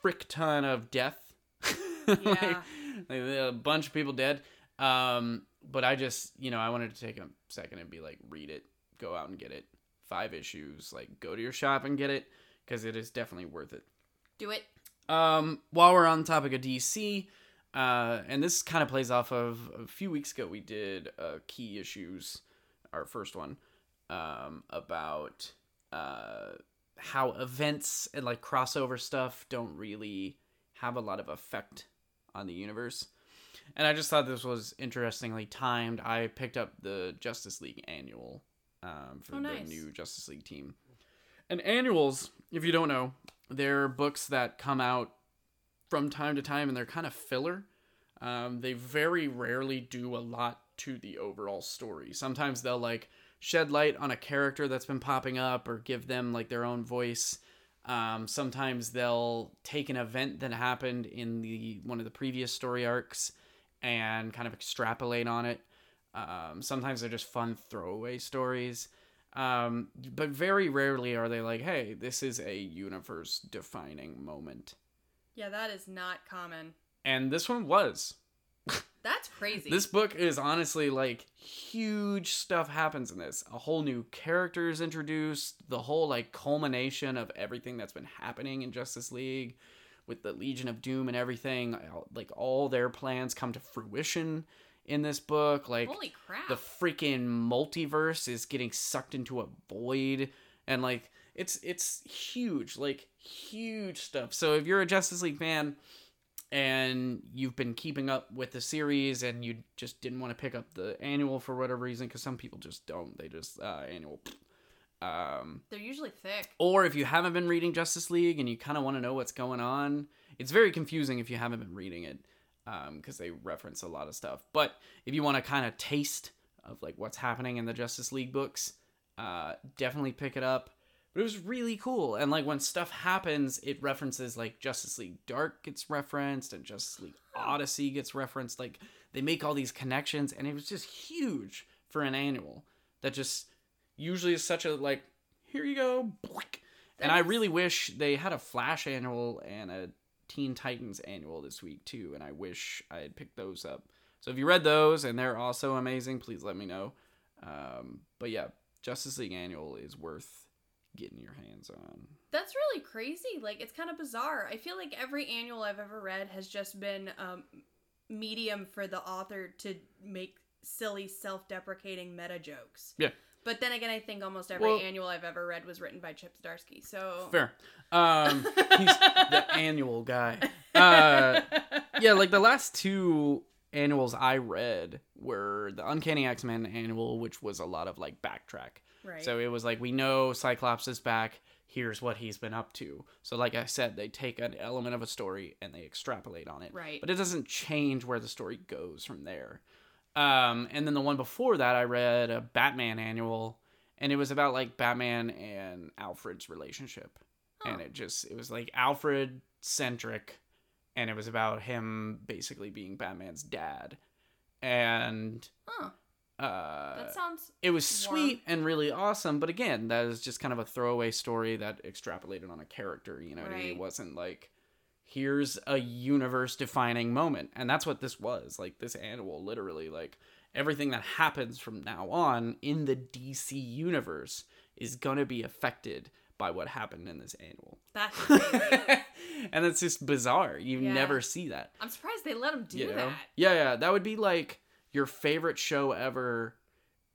frick 0.00 0.26
ton 0.28 0.64
of 0.64 0.90
death. 0.90 1.18
like, 2.06 2.24
Yeah. 2.24 2.62
like, 3.08 3.20
a 3.20 3.52
bunch 3.52 3.88
of 3.88 3.92
people 3.92 4.12
dead. 4.12 4.42
Um, 4.78 5.42
but 5.68 5.82
I 5.84 5.96
just, 5.96 6.32
you 6.38 6.50
know, 6.50 6.58
I 6.58 6.68
wanted 6.68 6.94
to 6.94 7.00
take 7.00 7.18
a 7.18 7.26
second 7.48 7.78
and 7.80 7.90
be 7.90 8.00
like, 8.00 8.18
read 8.28 8.50
it, 8.50 8.64
go 8.98 9.14
out 9.16 9.28
and 9.28 9.38
get 9.38 9.50
it. 9.50 9.64
Five 10.08 10.34
issues, 10.34 10.92
like, 10.92 11.08
go 11.18 11.34
to 11.34 11.42
your 11.42 11.50
shop 11.52 11.84
and 11.84 11.98
get 11.98 12.10
it 12.10 12.26
because 12.64 12.84
it 12.84 12.94
is 12.94 13.10
definitely 13.10 13.46
worth 13.46 13.72
it. 13.72 13.82
Do 14.38 14.50
it. 14.50 14.62
Um, 15.08 15.60
while 15.70 15.92
we're 15.94 16.06
on 16.06 16.20
the 16.20 16.26
topic 16.26 16.52
of 16.52 16.60
DC, 16.60 17.26
uh, 17.74 18.22
and 18.28 18.42
this 18.42 18.62
kind 18.62 18.82
of 18.82 18.88
plays 18.88 19.10
off 19.10 19.32
of 19.32 19.70
a 19.78 19.86
few 19.86 20.10
weeks 20.10 20.32
ago, 20.32 20.46
we 20.46 20.60
did 20.60 21.10
uh, 21.18 21.38
key 21.46 21.78
issues, 21.78 22.38
our 22.92 23.04
first 23.04 23.36
one, 23.36 23.56
um, 24.08 24.62
about 24.70 25.52
uh, 25.92 26.52
how 26.96 27.32
events 27.32 28.08
and 28.14 28.24
like 28.24 28.40
crossover 28.40 28.98
stuff 28.98 29.44
don't 29.48 29.76
really 29.76 30.36
have 30.74 30.96
a 30.96 31.00
lot 31.00 31.20
of 31.20 31.28
effect 31.28 31.86
on 32.34 32.46
the 32.46 32.52
universe. 32.54 33.06
And 33.76 33.86
I 33.86 33.92
just 33.94 34.08
thought 34.10 34.26
this 34.26 34.44
was 34.44 34.74
interestingly 34.78 35.44
timed. 35.46 36.00
I 36.00 36.28
picked 36.28 36.56
up 36.56 36.72
the 36.80 37.14
Justice 37.20 37.60
League 37.60 37.82
annual 37.88 38.42
um, 38.82 39.20
for 39.24 39.36
Oh, 39.36 39.38
nice. 39.40 39.68
the 39.68 39.74
new 39.74 39.90
Justice 39.90 40.28
League 40.28 40.44
team. 40.44 40.74
And 41.50 41.60
annuals, 41.62 42.30
if 42.52 42.64
you 42.64 42.72
don't 42.72 42.88
know, 42.88 43.12
they're 43.50 43.88
books 43.88 44.26
that 44.28 44.58
come 44.58 44.80
out 44.80 45.12
from 45.88 46.10
time 46.10 46.36
to 46.36 46.42
time 46.42 46.68
and 46.68 46.76
they're 46.76 46.86
kind 46.86 47.06
of 47.06 47.14
filler. 47.14 47.64
Um, 48.20 48.60
they 48.60 48.72
very 48.72 49.28
rarely 49.28 49.80
do 49.80 50.16
a 50.16 50.18
lot 50.18 50.60
to 50.78 50.98
the 50.98 51.18
overall 51.18 51.62
story. 51.62 52.12
Sometimes 52.12 52.62
they'll 52.62 52.78
like 52.78 53.08
shed 53.38 53.70
light 53.70 53.96
on 53.96 54.10
a 54.10 54.16
character 54.16 54.68
that's 54.68 54.86
been 54.86 55.00
popping 55.00 55.38
up 55.38 55.68
or 55.68 55.78
give 55.78 56.06
them 56.06 56.32
like 56.32 56.48
their 56.48 56.64
own 56.64 56.84
voice. 56.84 57.38
Um, 57.84 58.26
sometimes 58.26 58.90
they'll 58.90 59.52
take 59.62 59.88
an 59.88 59.96
event 59.96 60.40
that 60.40 60.52
happened 60.52 61.06
in 61.06 61.42
the 61.42 61.80
one 61.84 61.98
of 61.98 62.04
the 62.04 62.10
previous 62.10 62.52
story 62.52 62.84
arcs 62.84 63.32
and 63.82 64.32
kind 64.32 64.48
of 64.48 64.54
extrapolate 64.54 65.28
on 65.28 65.46
it. 65.46 65.60
Um, 66.14 66.62
sometimes 66.62 67.00
they're 67.00 67.10
just 67.10 67.30
fun 67.30 67.56
throwaway 67.70 68.18
stories. 68.18 68.88
Um, 69.34 69.88
but 70.14 70.30
very 70.30 70.70
rarely 70.70 71.14
are 71.14 71.28
they 71.28 71.42
like, 71.42 71.60
hey, 71.60 71.92
this 71.92 72.22
is 72.22 72.40
a 72.40 72.56
universe 72.56 73.38
defining 73.38 74.24
moment. 74.24 74.74
Yeah, 75.36 75.50
that 75.50 75.70
is 75.70 75.86
not 75.86 76.26
common. 76.28 76.74
And 77.04 77.30
this 77.30 77.48
one 77.48 77.68
was. 77.68 78.14
That's 79.04 79.28
crazy. 79.28 79.70
This 79.70 79.86
book 79.86 80.16
is 80.16 80.36
honestly 80.36 80.90
like 80.90 81.26
huge 81.36 82.32
stuff 82.32 82.68
happens 82.68 83.12
in 83.12 83.18
this. 83.18 83.44
A 83.54 83.58
whole 83.58 83.82
new 83.82 84.04
character 84.10 84.68
is 84.68 84.80
introduced, 84.80 85.68
the 85.68 85.78
whole 85.78 86.08
like 86.08 86.32
culmination 86.32 87.16
of 87.16 87.30
everything 87.36 87.76
that's 87.76 87.92
been 87.92 88.08
happening 88.18 88.62
in 88.62 88.72
Justice 88.72 89.12
League 89.12 89.58
with 90.08 90.24
the 90.24 90.32
Legion 90.32 90.66
of 90.66 90.82
Doom 90.82 91.06
and 91.06 91.16
everything. 91.16 91.78
Like 92.14 92.32
all 92.36 92.68
their 92.68 92.88
plans 92.88 93.32
come 93.32 93.52
to 93.52 93.60
fruition 93.60 94.44
in 94.86 95.02
this 95.02 95.20
book. 95.20 95.68
Like 95.68 95.86
Holy 95.88 96.12
crap. 96.26 96.48
the 96.48 96.56
freaking 96.56 97.28
multiverse 97.28 98.26
is 98.26 98.44
getting 98.44 98.72
sucked 98.72 99.14
into 99.14 99.40
a 99.40 99.46
void 99.68 100.30
and 100.66 100.82
like 100.82 101.12
it's 101.36 101.58
it's 101.62 102.02
huge 102.04 102.76
like 102.76 103.06
huge 103.18 104.00
stuff 104.00 104.32
so 104.34 104.54
if 104.54 104.66
you're 104.66 104.80
a 104.80 104.86
justice 104.86 105.22
league 105.22 105.38
fan 105.38 105.76
and 106.52 107.22
you've 107.34 107.56
been 107.56 107.74
keeping 107.74 108.08
up 108.08 108.32
with 108.32 108.52
the 108.52 108.60
series 108.60 109.22
and 109.22 109.44
you 109.44 109.56
just 109.76 110.00
didn't 110.00 110.20
want 110.20 110.30
to 110.30 110.40
pick 110.40 110.54
up 110.54 110.74
the 110.74 110.96
annual 111.00 111.38
for 111.40 111.56
whatever 111.56 111.76
reason 111.84 112.06
because 112.06 112.22
some 112.22 112.36
people 112.36 112.58
just 112.58 112.86
don't 112.86 113.16
they 113.18 113.28
just 113.28 113.60
uh 113.60 113.82
annual 113.88 114.20
um 115.02 115.60
They're 115.70 115.78
usually 115.78 116.10
thick. 116.10 116.48
or 116.58 116.84
if 116.86 116.94
you 116.94 117.04
haven't 117.04 117.34
been 117.34 117.48
reading 117.48 117.72
Justice 117.74 118.10
League 118.10 118.38
and 118.40 118.48
you 118.48 118.56
kind 118.56 118.78
of 118.78 118.84
want 118.84 118.96
to 118.96 119.00
know 119.00 119.12
what's 119.12 119.32
going 119.32 119.60
on, 119.60 120.06
it's 120.38 120.50
very 120.50 120.70
confusing 120.70 121.18
if 121.18 121.28
you 121.28 121.36
haven't 121.36 121.58
been 121.60 121.74
reading 121.74 122.04
it 122.04 122.18
because 122.94 123.18
they 123.18 123.30
reference 123.30 123.82
a 123.82 123.88
lot 123.88 124.08
of 124.08 124.14
stuff. 124.14 124.42
But 124.54 124.72
if 125.04 125.12
you 125.14 125.22
want 125.22 125.36
to 125.36 125.42
kind 125.42 125.66
of 125.66 125.76
taste 125.76 126.30
of 126.64 126.78
like 126.80 126.94
what's 126.96 127.18
happening 127.18 127.58
in 127.58 127.66
the 127.66 127.74
Justice 127.74 128.10
League 128.10 128.32
books, 128.32 128.72
uh, 129.18 129.52
definitely 129.76 130.12
pick 130.12 130.34
it 130.36 130.42
up. 130.42 130.70
But 131.16 131.20
it 131.20 131.32
was 131.32 131.38
really 131.38 131.78
cool, 131.78 132.16
and 132.16 132.30
like 132.30 132.44
when 132.44 132.60
stuff 132.60 132.90
happens, 132.90 133.58
it 133.62 133.82
references 133.82 134.36
like 134.36 134.60
Justice 134.60 134.98
League 134.98 135.16
Dark 135.24 135.62
gets 135.62 135.88
referenced 135.88 136.52
and 136.52 136.62
Justice 136.62 137.00
League 137.00 137.14
Odyssey 137.34 137.88
gets 137.88 138.14
referenced. 138.14 138.58
Like 138.58 138.78
they 139.14 139.22
make 139.22 139.42
all 139.42 139.54
these 139.54 139.72
connections, 139.72 140.34
and 140.34 140.46
it 140.46 140.52
was 140.52 140.68
just 140.68 140.84
huge 140.84 141.66
for 141.88 142.02
an 142.02 142.14
annual 142.14 142.64
that 143.00 143.14
just 143.14 143.46
usually 143.96 144.34
is 144.34 144.44
such 144.44 144.66
a 144.66 144.74
like 144.74 145.04
here 145.46 145.64
you 145.64 145.74
go 145.74 146.12
and 146.98 147.10
i 147.10 147.20
really 147.20 147.48
wish 147.48 147.96
they 147.96 148.16
had 148.16 148.34
a 148.34 148.38
flash 148.38 148.86
annual 148.86 149.40
and 149.48 149.70
a 149.70 149.88
teen 150.28 150.54
titans 150.54 151.00
annual 151.00 151.40
this 151.40 151.62
week 151.62 151.82
too 151.86 152.12
and 152.14 152.22
i 152.22 152.32
wish 152.32 152.82
i 152.90 152.98
had 152.98 153.16
picked 153.16 153.36
those 153.36 153.64
up. 153.64 153.84
So 154.20 154.30
if 154.30 154.36
you 154.36 154.44
read 154.44 154.64
those 154.64 155.04
and 155.04 155.18
they're 155.18 155.38
also 155.38 155.76
amazing 155.76 156.18
please 156.18 156.44
let 156.44 156.56
me 156.56 156.66
know. 156.66 156.92
Um, 157.42 158.00
but 158.18 158.28
yeah 158.28 158.48
justice 158.82 159.16
league 159.16 159.32
annual 159.32 159.76
is 159.76 159.96
worth 159.96 160.45
getting 160.96 161.20
your 161.20 161.34
hands 161.34 161.70
on 161.70 162.06
That's 162.32 162.54
really 162.54 162.80
crazy. 162.80 163.38
Like 163.40 163.60
it's 163.60 163.72
kind 163.72 163.90
of 163.90 163.98
bizarre. 163.98 164.48
I 164.50 164.56
feel 164.56 164.76
like 164.76 164.94
every 165.00 165.26
annual 165.28 165.62
I've 165.62 165.78
ever 165.78 166.00
read 166.00 166.28
has 166.30 166.48
just 166.48 166.78
been 166.80 167.10
um 167.18 167.44
medium 168.08 168.66
for 168.66 168.86
the 168.86 169.00
author 169.00 169.48
to 169.58 169.74
make 170.04 170.36
silly 170.62 171.08
self-deprecating 171.08 172.14
meta 172.16 172.38
jokes. 172.38 172.94
Yeah. 172.98 173.10
But 173.44 173.60
then 173.60 173.72
again, 173.72 173.90
I 173.90 174.00
think 174.00 174.24
almost 174.24 174.50
every 174.50 174.66
Well- 174.66 174.80
annual 174.80 175.06
I've 175.06 175.24
ever 175.24 175.46
read 175.46 175.64
was 175.64 175.80
written 175.80 176.00
by 176.00 176.12
Chip 176.12 176.34
Zdarsky. 176.42 176.84
So 176.84 177.28
fair 177.30 177.52
um, 177.92 178.44
he's 178.78 178.98
the 179.30 179.44
annual 179.54 180.02
guy 180.02 180.38
uh, 180.74 181.40
yeah, 182.00 182.12
like 182.12 182.30
the 182.30 182.40
last 182.40 182.74
two 182.74 183.42
annuals 183.72 184.14
I 184.14 184.38
read 184.38 185.00
were 185.18 185.70
the 185.74 185.88
Uncanny 185.88 186.26
X 186.26 186.44
Men 186.44 186.66
annual, 186.66 187.18
which 187.20 187.42
was 187.42 187.60
a 187.60 187.64
lot 187.64 187.88
of 187.88 187.98
like 187.98 188.20
backtrack. 188.22 188.82
Right. 189.06 189.24
So 189.24 189.38
it 189.38 189.46
was 189.48 189.64
like 189.64 189.80
we 189.80 189.92
know 189.92 190.32
Cyclops 190.32 190.88
is 190.88 191.00
back. 191.00 191.40
Here's 191.68 192.00
what 192.00 192.16
he's 192.16 192.38
been 192.38 192.54
up 192.54 192.72
to. 192.74 193.04
So 193.22 193.36
like 193.36 193.54
I 193.54 193.64
said, 193.66 193.96
they 193.96 194.08
take 194.08 194.38
an 194.38 194.54
element 194.58 194.94
of 194.94 195.02
a 195.02 195.06
story 195.06 195.56
and 195.60 195.74
they 195.74 195.82
extrapolate 195.84 196.48
on 196.48 196.62
it. 196.62 196.72
Right. 196.72 197.00
But 197.00 197.10
it 197.10 197.16
doesn't 197.16 197.46
change 197.48 198.04
where 198.04 198.20
the 198.20 198.28
story 198.28 198.58
goes 198.66 199.04
from 199.04 199.24
there. 199.24 199.60
Um, 200.14 200.68
and 200.70 200.86
then 200.86 200.94
the 200.94 201.00
one 201.02 201.16
before 201.16 201.56
that, 201.58 201.76
I 201.76 201.82
read 201.84 202.30
a 202.30 202.40
Batman 202.40 202.98
annual, 202.98 203.58
and 203.98 204.10
it 204.10 204.16
was 204.16 204.30
about 204.30 204.54
like 204.54 204.78
Batman 204.78 205.28
and 205.30 205.90
Alfred's 205.98 206.48
relationship, 206.48 207.18
and 207.66 207.76
Oh. 207.82 207.84
it 207.84 207.92
just 207.92 208.24
it 208.24 208.34
was 208.36 208.50
like 208.50 208.70
Alfred 208.72 209.42
centric, 209.60 210.38
and 210.94 211.10
it 211.10 211.16
was 211.16 211.28
about 211.28 211.60
him 211.60 212.20
basically 212.26 212.70
being 212.70 212.96
Batman's 212.96 213.42
dad, 213.42 213.98
and 214.62 215.46
Huh. 215.66 215.90
Uh, 216.38 216.96
That 216.96 217.14
sounds 217.14 217.50
it 217.62 217.70
was 217.70 217.86
sweet 217.86 218.42
and 218.46 218.64
really 218.64 218.90
awesome 218.90 219.38
but 219.40 219.48
again 219.48 219.88
that 219.88 220.04
is 220.06 220.20
just 220.20 220.38
kind 220.40 220.52
of 220.52 220.58
a 220.58 220.64
throwaway 220.64 221.10
story 221.10 221.56
that 221.56 221.82
extrapolated 221.84 222.50
on 222.50 222.60
a 222.60 222.64
character 222.64 223.22
you 223.22 223.34
know 223.34 223.42
what 223.42 223.52
I 223.52 223.56
mean? 223.58 223.66
it 223.68 223.78
wasn't 223.78 224.14
like 224.14 224.50
here's 225.04 225.58
a 225.66 225.78
universe 225.78 226.56
defining 226.56 227.12
moment 227.14 227.50
and 227.56 227.70
that's 227.70 227.86
what 227.86 228.00
this 228.00 228.18
was 228.20 228.58
like 228.58 228.78
this 228.80 228.94
annual 228.96 229.42
literally 229.44 229.88
like 229.88 230.18
everything 230.54 230.90
that 230.90 231.02
happens 231.02 231.58
from 231.58 231.82
now 231.82 232.10
on 232.10 232.56
in 232.60 232.84
the 232.86 232.96
dc 232.96 233.50
universe 233.52 234.44
is 234.76 234.96
gonna 234.96 235.24
be 235.24 235.42
affected 235.42 236.10
by 236.38 236.50
what 236.50 236.68
happened 236.68 237.08
in 237.08 237.18
this 237.18 237.34
annual 237.40 237.78
that's 237.94 238.18
and 239.52 239.64
it's 239.64 239.80
just 239.80 240.04
bizarre 240.04 240.58
you 240.58 240.80
Yeah. 240.80 240.92
never 240.92 241.20
see 241.20 241.48
that 241.48 241.72
I'm 241.80 241.88
surprised 241.88 242.24
they 242.24 242.34
let 242.34 242.52
him 242.54 242.66
do 242.68 242.78
you 242.78 242.88
know? 242.88 242.94
that. 242.96 243.12
Yeah, 243.36 243.52
yeah. 243.54 243.76
That 243.76 243.92
would 243.92 244.02
be 244.02 244.16
like 244.16 244.60
your 244.96 245.04
favorite 245.04 245.58
show 245.58 245.92
ever 245.92 246.54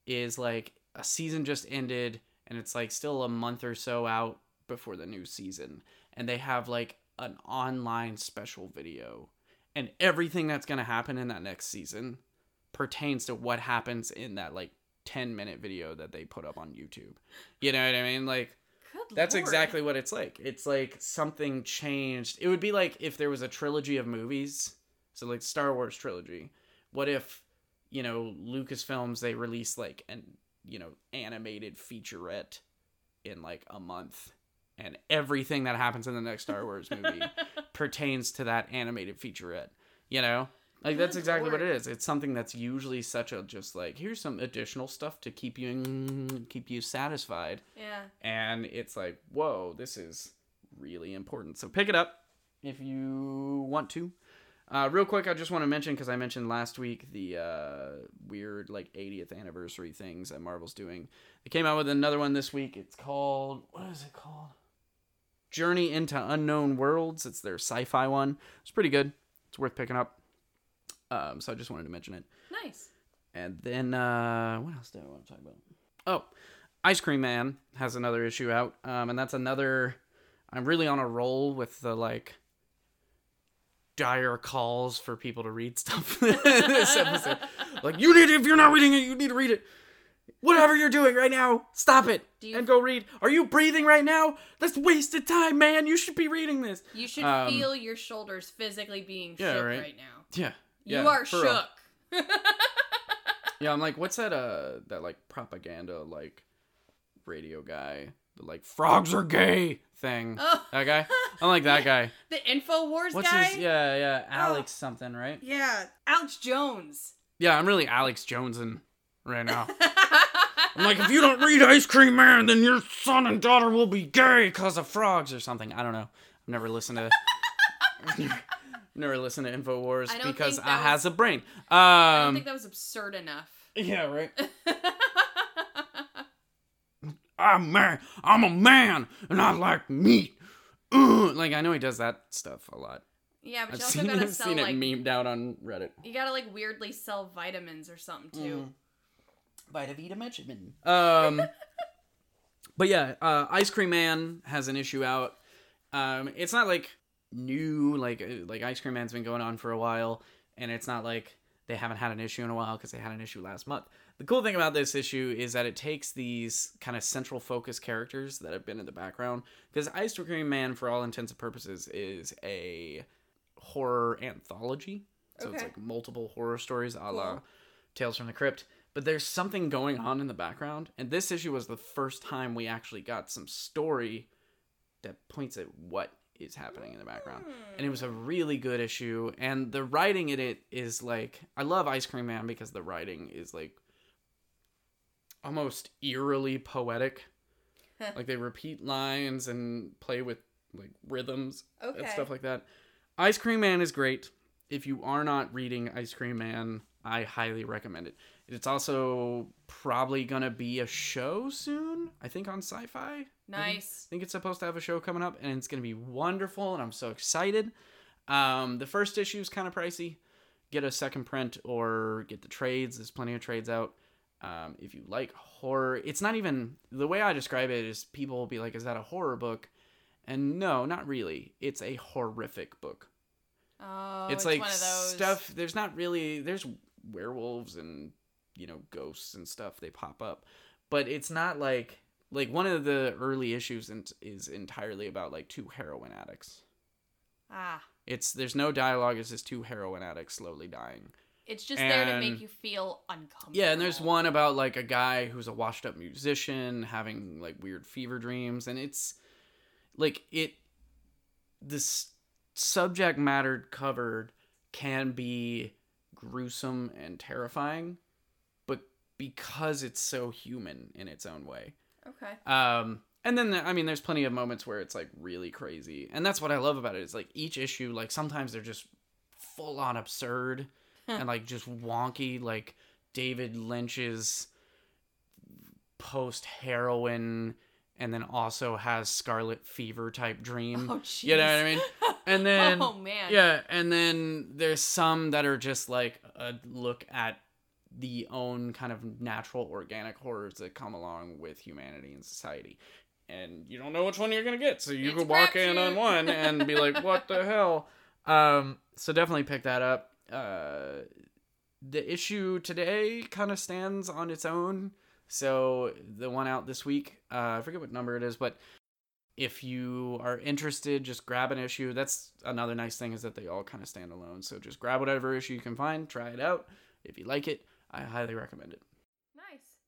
is 0.06 0.38
like 0.38 0.72
a 0.94 1.04
season 1.04 1.44
just 1.44 1.66
ended 1.68 2.22
and 2.46 2.60
it's 2.60 2.76
like 2.76 2.92
still 2.92 3.24
a 3.24 3.28
month 3.28 3.64
or 3.64 3.74
so 3.74 4.06
out 4.06 4.38
before 4.68 4.96
the 4.96 5.08
new 5.08 5.26
season. 5.26 5.82
And 6.14 6.30
they 6.30 6.38
have 6.38 6.70
like 6.70 6.98
an 7.18 7.38
online 7.44 8.18
special 8.18 8.72
video. 8.76 9.30
And 9.76 9.90
everything 10.00 10.46
that's 10.46 10.68
going 10.68 10.78
to 10.78 10.84
happen 10.84 11.18
in 11.18 11.30
that 11.30 11.42
next 11.42 11.68
season 11.68 12.20
pertains 12.72 13.26
to 13.26 13.34
what 13.34 13.60
happens 13.60 14.12
in 14.12 14.36
that 14.36 14.54
like 14.54 14.70
10 15.06 15.36
minute 15.36 15.60
video 15.60 15.96
that 15.96 16.12
they 16.12 16.24
put 16.24 16.46
up 16.46 16.60
on 16.60 16.74
YouTube. 16.74 17.16
You 17.62 17.72
know 17.72 17.84
what 17.84 17.96
I 17.96 18.04
mean? 18.04 18.28
Like, 18.28 18.56
Good 18.94 19.16
that's 19.16 19.34
lord. 19.34 19.44
exactly 19.44 19.82
what 19.82 19.96
it's 19.96 20.12
like. 20.12 20.40
It's 20.40 20.68
like 20.68 20.98
something 21.00 21.64
changed. 21.64 22.38
It 22.42 22.48
would 22.48 22.60
be 22.60 22.74
like 22.74 22.98
if 23.00 23.18
there 23.18 23.32
was 23.32 23.42
a 23.42 23.48
trilogy 23.48 23.98
of 23.98 24.06
movies, 24.06 24.76
so 25.14 25.26
like 25.26 25.42
Star 25.42 25.74
Wars 25.74 25.98
trilogy. 25.98 26.52
What 26.92 27.10
if, 27.10 27.42
you 27.92 28.02
know, 28.04 28.34
Lucasfilms 28.44 29.20
they 29.20 29.36
release 29.36 29.78
like 29.78 30.04
an, 30.10 30.24
you 30.66 30.80
know, 30.80 30.92
animated 31.14 31.78
featurette 31.78 32.60
in 33.24 33.42
like 33.42 33.64
a 33.70 33.80
month 33.80 34.32
and 34.78 34.98
everything 35.10 35.66
that 35.66 35.76
happens 35.76 36.08
in 36.08 36.16
the 36.16 36.22
next 36.22 36.44
Star 36.44 36.64
Wars 36.66 36.90
movie 36.90 37.22
pertains 37.74 38.32
to 38.34 38.46
that 38.46 38.68
animated 38.72 39.20
featurette. 39.20 39.68
You 40.10 40.22
know, 40.22 40.48
like 40.84 40.98
that's 40.98 41.16
exactly 41.16 41.52
what 41.52 41.62
it 41.62 41.68
is. 41.70 41.86
It's 41.88 42.04
something 42.06 42.34
that's 42.34 42.56
usually 42.56 43.02
such 43.02 43.32
a 43.32 43.44
just 43.44 43.76
like 43.76 43.98
here's 43.98 44.20
some 44.20 44.40
additional 44.40 44.88
stuff 44.88 45.22
to 45.22 45.32
keep 45.32 45.60
you 45.60 46.46
keep 46.50 46.70
you 46.70 46.82
satisfied, 46.82 47.62
Yeah. 47.78 48.02
and 48.22 48.66
it's 48.66 48.98
like 48.98 49.22
whoa, 49.32 49.74
this 49.78 49.98
is 49.98 50.32
really 50.80 51.14
important. 51.14 51.58
So 51.58 51.68
pick 51.70 51.88
it 51.90 51.96
up 51.96 52.24
if 52.64 52.80
you 52.80 53.66
want 53.70 53.90
to. 53.92 54.12
Uh, 54.72 54.88
real 54.90 55.04
quick, 55.04 55.28
I 55.28 55.34
just 55.34 55.52
want 55.52 55.64
to 55.64 55.68
mention 55.68 55.94
because 55.94 56.08
I 56.08 56.16
mentioned 56.16 56.48
last 56.48 56.80
week 56.80 57.12
the 57.12 57.38
uh, 57.38 57.90
weird 58.30 58.70
like 58.70 58.92
80th 58.94 59.38
anniversary 59.38 59.92
things 59.92 60.30
that 60.30 60.40
Marvel's 60.40 60.74
doing. 60.74 61.10
They 61.44 61.50
came 61.50 61.66
out 61.66 61.76
with 61.76 61.90
another 61.90 62.18
one 62.18 62.32
this 62.32 62.54
week. 62.54 62.78
It's 62.78 62.96
called 62.96 63.64
what 63.72 63.90
is 63.92 64.04
it 64.04 64.14
called? 64.14 64.48
Journey 65.52 65.92
into 65.92 66.18
Unknown 66.18 66.78
Worlds. 66.78 67.26
It's 67.26 67.42
their 67.42 67.56
sci-fi 67.56 68.08
one. 68.08 68.38
It's 68.62 68.72
pretty 68.72 68.88
good. 68.88 69.12
It's 69.50 69.60
worth 69.60 69.76
picking 69.76 69.98
up. 69.98 70.18
Um, 71.10 71.42
so 71.42 71.52
I 71.52 71.56
just 71.56 71.70
wanted 71.70 71.84
to 71.84 71.90
mention 71.90 72.14
it. 72.14 72.24
Nice. 72.64 72.88
And 73.34 73.58
then 73.62 73.94
uh, 73.94 74.58
what 74.60 74.74
else 74.74 74.90
did 74.90 75.02
I 75.04 75.08
want 75.08 75.28
to 75.28 75.34
talk 75.34 75.42
about? 75.42 75.56
Oh, 76.08 76.24
Ice 76.86 77.02
Cream 77.02 77.20
Man 77.20 77.58
has 77.76 77.98
another 77.98 78.26
issue 78.26 78.50
out, 78.50 78.76
um, 78.86 79.10
and 79.10 79.20
that's 79.20 79.34
another. 79.34 79.96
I'm 80.50 80.64
really 80.64 80.88
on 80.88 81.00
a 81.00 81.08
roll 81.08 81.54
with 81.54 81.82
the 81.82 81.94
like 81.96 82.36
dire 84.02 84.38
calls 84.38 84.98
for 84.98 85.16
people 85.16 85.44
to 85.44 85.52
read 85.52 85.78
stuff. 85.78 86.22
Like 87.84 88.00
you 88.00 88.14
need 88.14 88.30
if 88.30 88.46
you're 88.46 88.56
not 88.58 88.72
reading 88.74 88.94
it, 88.94 88.98
you 89.00 89.16
need 89.16 89.30
to 89.30 89.34
read 89.36 89.52
it. 89.52 89.64
Whatever 90.42 90.76
you're 90.76 90.90
doing 90.90 91.14
right 91.16 91.30
now, 91.32 91.68
stop 91.74 92.08
it 92.08 92.26
Do 92.40 92.48
you- 92.48 92.58
and 92.58 92.66
go 92.66 92.80
read. 92.80 93.06
Are 93.22 93.30
you 93.30 93.46
breathing 93.46 93.86
right 93.86 94.04
now? 94.04 94.38
That's 94.60 94.76
wasted 94.78 95.28
time, 95.28 95.58
man. 95.60 95.86
You 95.88 95.98
should 95.98 96.16
be 96.16 96.28
reading 96.28 96.62
this. 96.62 96.82
You 96.94 97.08
should 97.08 97.24
Um, 97.24 97.50
feel 97.50 97.76
your 97.76 97.96
shoulders 97.96 98.50
physically 98.50 99.02
being 99.02 99.36
yeah, 99.38 99.54
shook 99.56 99.66
right. 99.66 99.80
right, 99.80 99.98
now. 99.98 100.26
Yeah. 100.34 100.52
You 100.86 100.98
yeah, 100.98 101.08
are 101.08 101.26
shook. 101.26 101.66
Yeah, 103.60 103.72
I'm 103.74 103.80
like, 103.80 103.96
what's 103.98 104.16
that? 104.16 104.34
Uh, 104.34 104.80
that 104.88 105.04
like 105.04 105.18
propaganda 105.30 106.02
like 106.02 106.42
radio 107.28 107.62
guy, 107.62 108.10
the 108.38 108.46
like 108.46 108.64
frogs 108.64 109.14
are 109.14 109.24
gay 109.24 109.80
thing. 109.98 110.38
Oh. 110.40 110.66
That 110.72 110.86
guy. 110.86 111.08
I'm 111.42 111.48
like 111.50 111.64
that 111.64 111.84
guy. 111.86 112.12
the 112.30 112.38
Infowars 112.38 113.14
What's 113.14 113.30
guy? 113.32 113.44
his? 113.46 113.58
Yeah, 113.58 113.96
yeah, 113.98 114.24
Alex 114.30 114.72
something, 114.72 115.14
right? 115.14 115.40
Yeah, 115.42 115.86
Alex 116.08 116.38
Jones. 116.38 117.14
Yeah, 117.40 117.58
I'm 117.58 117.66
really 117.68 117.88
Alex 117.88 118.24
Jonesin 118.26 118.82
right 119.26 119.46
now. 119.46 119.68
I'm 120.76 120.86
like, 120.86 121.00
if 121.00 121.10
you 121.10 121.20
don't 121.22 121.40
read 121.42 121.62
Ice 121.62 121.86
Cream 121.86 122.16
Man, 122.16 122.46
then 122.46 122.64
your 122.64 122.82
son 123.02 123.28
and 123.28 123.42
daughter 123.42 123.70
will 123.70 123.86
be 123.88 124.04
gay 124.04 124.48
because 124.48 124.78
of 124.78 124.88
frogs 124.88 125.34
or 125.34 125.40
something. 125.40 125.74
I 125.74 125.84
don't 125.84 125.92
know. 125.94 126.08
I've 126.10 126.48
never 126.48 126.70
listened 126.70 126.98
to. 128.18 128.30
never 128.96 129.18
listened 129.18 129.48
to 129.48 129.54
Infowars 129.58 130.10
I 130.12 130.24
because 130.32 130.60
I 130.60 130.64
that 130.66 130.82
has 130.84 131.06
a 131.06 131.12
brain. 131.12 131.42
I 131.70 132.18
don't 132.20 132.28
Um, 132.30 132.34
think 132.36 132.46
that 132.46 132.54
was 132.54 132.66
absurd 132.66 133.16
enough. 133.16 133.50
yeah, 133.76 134.06
right. 134.06 134.32
I'm 137.42 137.72
man. 137.72 138.00
I'm 138.24 138.44
a 138.44 138.50
man, 138.50 139.08
and 139.30 139.42
I 139.42 139.52
like 139.52 139.90
meat. 139.90 140.38
Ugh. 140.92 141.36
Like 141.36 141.54
I 141.54 141.62
know 141.62 141.72
he 141.74 141.80
does 141.80 141.98
that 142.00 142.24
stuff 142.30 142.70
a 142.72 142.78
lot. 142.78 143.04
yeah, 143.44 143.66
but 143.66 143.76
I've 143.76 143.80
you 143.80 143.86
also 143.86 144.00
seen, 144.00 144.08
gotta 144.08 144.22
I've 144.24 144.34
sell 144.34 144.48
seen 144.48 144.58
like 144.58 144.76
it 144.76 144.80
memed 144.80 145.08
out 145.08 145.26
on 145.26 145.56
Reddit. 145.64 145.90
you 146.04 146.14
gotta 146.14 146.32
like 146.32 146.54
weirdly 146.54 146.92
sell 146.92 147.32
vitamins 147.34 147.90
or 147.90 147.98
something 147.98 148.32
too. 148.32 148.70
Vitavita 149.74 150.18
Benjamin. 150.20 150.74
Um, 150.86 151.42
but 152.78 152.88
yeah, 152.88 153.16
uh, 153.22 153.46
Ice 153.50 153.70
Cream 153.70 153.90
Man 153.90 154.42
has 154.46 154.68
an 154.68 154.76
issue 154.76 155.04
out. 155.04 155.36
Um, 155.94 156.30
it's 156.36 156.54
not 156.54 156.68
like 156.68 156.90
new, 157.32 157.96
like 157.98 158.22
uh, 158.22 158.46
like 158.46 158.64
Ice 158.64 158.80
Cream 158.82 158.94
Man's 158.94 159.14
been 159.14 159.24
going 159.24 159.42
on 159.42 159.58
for 159.58 159.72
a 159.72 159.78
while, 159.78 160.22
and 160.58 160.70
it's 160.72 160.88
not 160.88 161.04
like 161.04 161.38
they 161.68 161.76
haven't 161.76 161.98
had 161.98 162.12
an 162.12 162.20
issue 162.20 162.44
in 162.44 162.50
a 162.50 162.56
while 162.56 162.78
because 162.78 162.92
they 162.92 162.98
had 162.98 163.12
an 163.12 163.22
issue 163.22 163.42
last 163.42 163.68
month. 163.68 163.86
The 164.18 164.24
cool 164.24 164.44
thing 164.44 164.56
about 164.56 164.74
this 164.74 164.94
issue 164.94 165.34
is 165.38 165.54
that 165.54 165.66
it 165.66 165.76
takes 165.76 166.12
these 166.12 166.74
kind 166.80 166.98
of 166.98 167.04
central 167.04 167.40
focus 167.40 167.80
characters 167.80 168.40
that 168.40 168.54
have 168.54 168.66
been 168.66 168.80
in 168.80 168.86
the 168.86 168.92
background 168.92 169.44
because 169.72 169.88
Ice 169.90 170.14
Cream 170.18 170.50
Man, 170.50 170.76
for 170.76 170.90
all 170.90 171.04
intents 171.04 171.32
and 171.32 171.38
purposes, 171.38 171.88
is 171.88 172.34
a 172.44 173.06
horror 173.56 174.20
anthology. 174.22 175.06
So 175.40 175.52
it's 175.52 175.64
like 175.64 175.78
multiple 175.78 176.32
horror 176.36 176.58
stories, 176.60 176.96
a 176.96 177.12
la 177.12 177.32
Cool. 177.32 177.44
Tales 177.96 178.18
from 178.18 178.28
the 178.28 178.34
Crypt. 178.34 178.66
But 178.94 179.06
there's 179.06 179.26
something 179.26 179.70
going 179.70 179.98
on 179.98 180.20
in 180.20 180.28
the 180.28 180.34
background, 180.34 180.90
and 180.98 181.10
this 181.10 181.32
issue 181.32 181.54
was 181.54 181.68
the 181.68 181.78
first 181.78 182.22
time 182.22 182.54
we 182.54 182.68
actually 182.68 183.02
got 183.02 183.32
some 183.32 183.48
story 183.48 184.28
that 185.02 185.16
points 185.30 185.58
at 185.58 185.68
what 185.76 186.12
is 186.44 186.56
happening 186.56 186.94
in 186.94 187.00
the 187.00 187.06
background. 187.06 187.46
And 187.78 187.86
it 187.86 187.90
was 187.90 188.02
a 188.02 188.10
really 188.10 188.58
good 188.58 188.80
issue, 188.80 189.32
and 189.38 189.72
the 189.72 189.84
writing 189.84 190.30
in 190.30 190.40
it 190.40 190.64
is 190.72 191.02
like 191.04 191.42
I 191.58 191.64
love 191.64 191.88
Ice 191.88 192.06
Cream 192.06 192.28
Man 192.28 192.48
because 192.48 192.72
the 192.72 192.82
writing 192.82 193.30
is 193.30 193.54
like 193.54 193.76
almost 195.44 195.90
eerily 196.02 196.58
poetic. 196.58 197.26
like 198.16 198.26
they 198.26 198.36
repeat 198.36 198.84
lines 198.84 199.48
and 199.48 200.00
play 200.00 200.22
with 200.22 200.40
like 200.74 200.92
rhythms 201.08 201.64
and 201.82 202.08
stuff 202.10 202.30
like 202.30 202.42
that. 202.44 202.66
Ice 203.18 203.38
Cream 203.38 203.60
Man 203.60 203.82
is 203.82 203.92
great. 203.92 204.30
If 204.70 204.88
you 204.88 205.04
are 205.04 205.24
not 205.24 205.54
reading 205.54 205.90
Ice 205.96 206.14
Cream 206.14 206.38
Man, 206.38 206.82
I 207.04 207.24
highly 207.24 207.64
recommend 207.66 208.08
it. 208.08 208.16
It's 208.52 208.68
also 208.68 209.48
probably 209.68 210.26
gonna 210.26 210.50
be 210.50 210.80
a 210.80 210.88
show 210.88 211.50
soon. 211.50 212.10
I 212.22 212.28
think 212.28 212.48
on 212.48 212.60
Sci-Fi. 212.60 213.26
Nice. 213.48 214.08
I 214.08 214.10
think 214.10 214.24
it's 214.24 214.34
supposed 214.34 214.60
to 214.60 214.66
have 214.66 214.76
a 214.76 214.82
show 214.82 215.00
coming 215.00 215.24
up, 215.24 215.38
and 215.42 215.58
it's 215.58 215.68
gonna 215.68 215.82
be 215.82 215.94
wonderful, 215.94 216.74
and 216.74 216.84
I'm 216.84 216.92
so 216.92 217.10
excited. 217.10 217.72
Um, 218.28 218.78
the 218.78 218.86
first 218.86 219.18
issue 219.18 219.40
is 219.40 219.50
kind 219.50 219.68
of 219.68 219.74
pricey. 219.74 220.18
Get 220.72 220.84
a 220.84 220.92
second 220.92 221.26
print 221.26 221.58
or 221.64 222.26
get 222.28 222.42
the 222.42 222.48
trades. 222.48 222.98
There's 222.98 223.12
plenty 223.12 223.34
of 223.34 223.42
trades 223.42 223.70
out. 223.70 223.94
Um, 224.42 224.76
if 224.80 224.94
you 224.94 225.04
like 225.08 225.34
horror, 225.34 225.98
it's 225.98 226.22
not 226.22 226.36
even 226.36 226.76
the 226.92 227.08
way 227.08 227.22
I 227.22 227.34
describe 227.34 227.70
it 227.70 227.86
is 227.86 228.06
people 228.06 228.38
will 228.38 228.48
be 228.48 228.60
like, 228.60 228.76
"Is 228.76 228.84
that 228.84 228.98
a 228.98 229.02
horror 229.02 229.36
book?" 229.36 229.70
And 230.26 230.60
no, 230.60 230.86
not 230.86 231.08
really. 231.08 231.54
It's 231.62 231.82
a 231.82 231.96
horrific 231.96 232.80
book. 232.82 233.10
Oh, 233.80 234.28
it's, 234.28 234.34
it's, 234.34 234.46
like 234.46 234.60
one 234.62 234.70
of 234.70 234.80
those 234.80 235.12
stuff. 235.12 235.48
There's 235.56 235.76
not 235.76 235.96
really. 235.96 236.40
There's 236.40 236.66
werewolves 237.12 237.78
and 237.78 238.12
you 238.56 238.68
know 238.68 238.82
ghosts 238.92 239.34
and 239.34 239.48
stuff. 239.48 239.80
They 239.80 239.90
pop 239.90 240.22
up, 240.22 240.46
but 240.90 241.08
it's 241.08 241.30
not 241.30 241.60
like 241.60 242.00
like 242.32 242.52
one 242.52 242.68
of 242.68 242.84
the 242.86 243.16
early 243.20 243.54
issues 243.54 243.90
in, 243.90 244.06
is 244.22 244.48
entirely 244.48 245.08
about 245.08 245.32
like 245.32 245.48
two 245.50 245.68
heroin 245.68 246.12
addicts. 246.12 246.62
Ah, 247.52 247.82
It's 248.08 248.32
there's 248.34 248.56
no 248.56 248.72
dialogue. 248.72 249.18
It's 249.18 249.30
just 249.30 249.48
two 249.48 249.64
heroin 249.64 250.04
addicts 250.04 250.36
slowly 250.36 250.68
dying. 250.68 251.12
it's 251.46 251.66
just 251.66 251.80
there 251.82 252.06
to 252.06 252.20
make 252.20 252.40
you 252.40 252.48
feel 252.48 253.02
uncomfortable. 253.10 253.52
Yeah, 253.52 253.72
and 253.74 253.82
there's 253.82 254.00
one 254.00 254.26
about 254.26 254.56
like 254.56 254.78
a 254.78 254.84
guy 254.84 255.26
who's 255.26 255.48
a 255.50 255.54
washed 255.54 255.86
up 255.86 255.98
musician 255.98 256.84
having 256.84 257.40
like 257.42 257.62
weird 257.62 257.86
fever 257.86 258.20
dreams, 258.20 258.68
and 258.68 258.80
it's 258.80 259.16
like 259.98 260.22
it. 260.32 260.54
This 261.62 262.08
subject 262.54 263.20
matter 263.20 263.68
covered 263.72 264.32
can 264.72 265.12
be 265.12 265.74
gruesome 266.16 266.92
and 267.00 267.20
terrifying, 267.20 267.98
because 269.22 269.84
it's 269.84 270.02
so 270.02 270.32
human 270.32 270.90
in 270.96 271.08
its 271.08 271.28
own 271.28 271.46
way. 271.46 271.74
Okay. 272.08 272.32
Um, 272.52 273.02
and 273.24 273.38
then 273.38 273.54
I 273.54 273.72
mean, 273.72 273.86
there's 273.86 274.02
plenty 274.02 274.24
of 274.24 274.34
moments 274.34 274.66
where 274.66 274.80
it's 274.80 274.96
like 274.96 275.10
really 275.22 275.52
crazy, 275.52 276.10
and 276.12 276.26
that's 276.26 276.42
what 276.42 276.52
I 276.52 276.58
love 276.58 276.78
about 276.78 276.96
it. 276.96 277.04
Is 277.04 277.14
like 277.14 277.30
each 277.36 277.56
issue, 277.60 277.94
like 277.94 278.10
sometimes 278.10 278.52
they're 278.52 278.64
just 278.64 278.88
full 279.38 279.80
on 279.80 279.96
absurd 279.96 280.66
and 281.08 281.28
like 281.28 281.46
just 281.46 281.70
wonky, 281.70 282.42
like 282.42 282.76
David 283.14 283.56
Lynch's 283.56 284.48
post 286.00 286.46
heroin, 286.46 287.54
and 288.00 288.12
then 288.12 288.24
also 288.24 288.76
has 288.76 289.08
Scarlet 289.08 289.64
Fever 289.68 290.10
type 290.10 290.42
dream. 290.42 290.90
Oh, 290.90 290.96
jeez. 290.96 291.24
you 291.26 291.38
know 291.38 291.46
what 291.46 291.52
I 291.52 291.64
mean? 291.64 291.82
And 292.26 292.44
then 292.48 292.82
oh 292.82 292.94
man. 292.94 293.32
yeah, 293.32 293.62
and 293.70 293.92
then 293.92 294.54
there's 294.56 294.82
some 294.82 295.30
that 295.30 295.46
are 295.46 295.58
just 295.60 295.90
like 295.90 296.20
a 296.36 296.56
look 296.66 297.06
at 297.12 297.38
the 298.00 298.28
own 298.32 298.74
kind 298.74 298.92
of 298.92 299.22
natural 299.22 299.68
organic 299.72 300.18
horrors 300.18 300.56
that 300.56 300.74
come 300.74 300.94
along 300.94 301.40
with 301.40 301.60
humanity 301.60 302.14
and 302.14 302.24
society. 302.24 302.78
And 303.30 303.66
you 303.68 303.78
don't 303.78 303.94
know 303.94 304.06
which 304.06 304.20
one 304.20 304.32
you're 304.32 304.44
gonna 304.44 304.58
get, 304.58 304.82
so 304.82 304.92
you 304.92 305.10
It's 305.10 305.18
could 305.20 305.28
walk 305.28 305.56
in 305.56 305.78
on 305.78 305.96
one 305.96 306.30
and 306.30 306.66
be 306.68 306.76
like, 306.76 306.98
"What 307.04 307.28
the 307.28 307.46
hell?" 307.46 307.88
Um, 308.26 308.78
so 308.96 309.14
definitely 309.14 309.44
pick 309.44 309.64
that 309.64 309.82
up. 309.82 310.12
Uh, 310.32 311.04
the 311.82 312.12
issue 312.12 312.60
today 312.60 313.24
kind 313.30 313.52
of 313.52 313.60
stands 313.60 314.10
on 314.10 314.30
its 314.30 314.46
own. 314.46 314.92
So 315.28 315.94
the 316.18 316.30
one 316.30 316.48
out 316.48 316.68
this 316.68 316.86
week, 316.86 317.22
uh, 317.32 317.58
I 317.58 317.62
forget 317.62 317.80
what 317.80 317.92
number 317.92 318.18
it 318.18 318.24
is, 318.24 318.36
but 318.36 318.58
if 319.38 319.64
you 319.64 320.20
are 320.22 320.38
interested, 320.40 321.04
just 321.04 321.26
grab 321.26 321.52
an 321.52 321.58
issue. 321.58 321.94
That's 321.94 322.32
another 322.44 322.76
nice 322.76 322.98
thing 322.98 323.14
is 323.14 323.22
that 323.22 323.36
they 323.36 323.48
all 323.48 323.64
kind 323.64 323.82
of 323.82 323.90
stand 323.90 324.12
alone. 324.12 324.42
So 324.42 324.60
just 324.60 324.80
grab 324.80 325.00
whatever 325.00 325.34
issue 325.34 325.54
you 325.54 325.62
can 325.62 325.76
find, 325.76 326.08
try 326.08 326.30
it 326.30 326.40
out. 326.40 326.68
If 327.04 327.18
you 327.18 327.26
like 327.26 327.48
it, 327.48 327.66
I 327.94 328.02
highly 328.02 328.36
recommend 328.36 328.74
it. 328.74 328.82
Nice. 329.36 329.80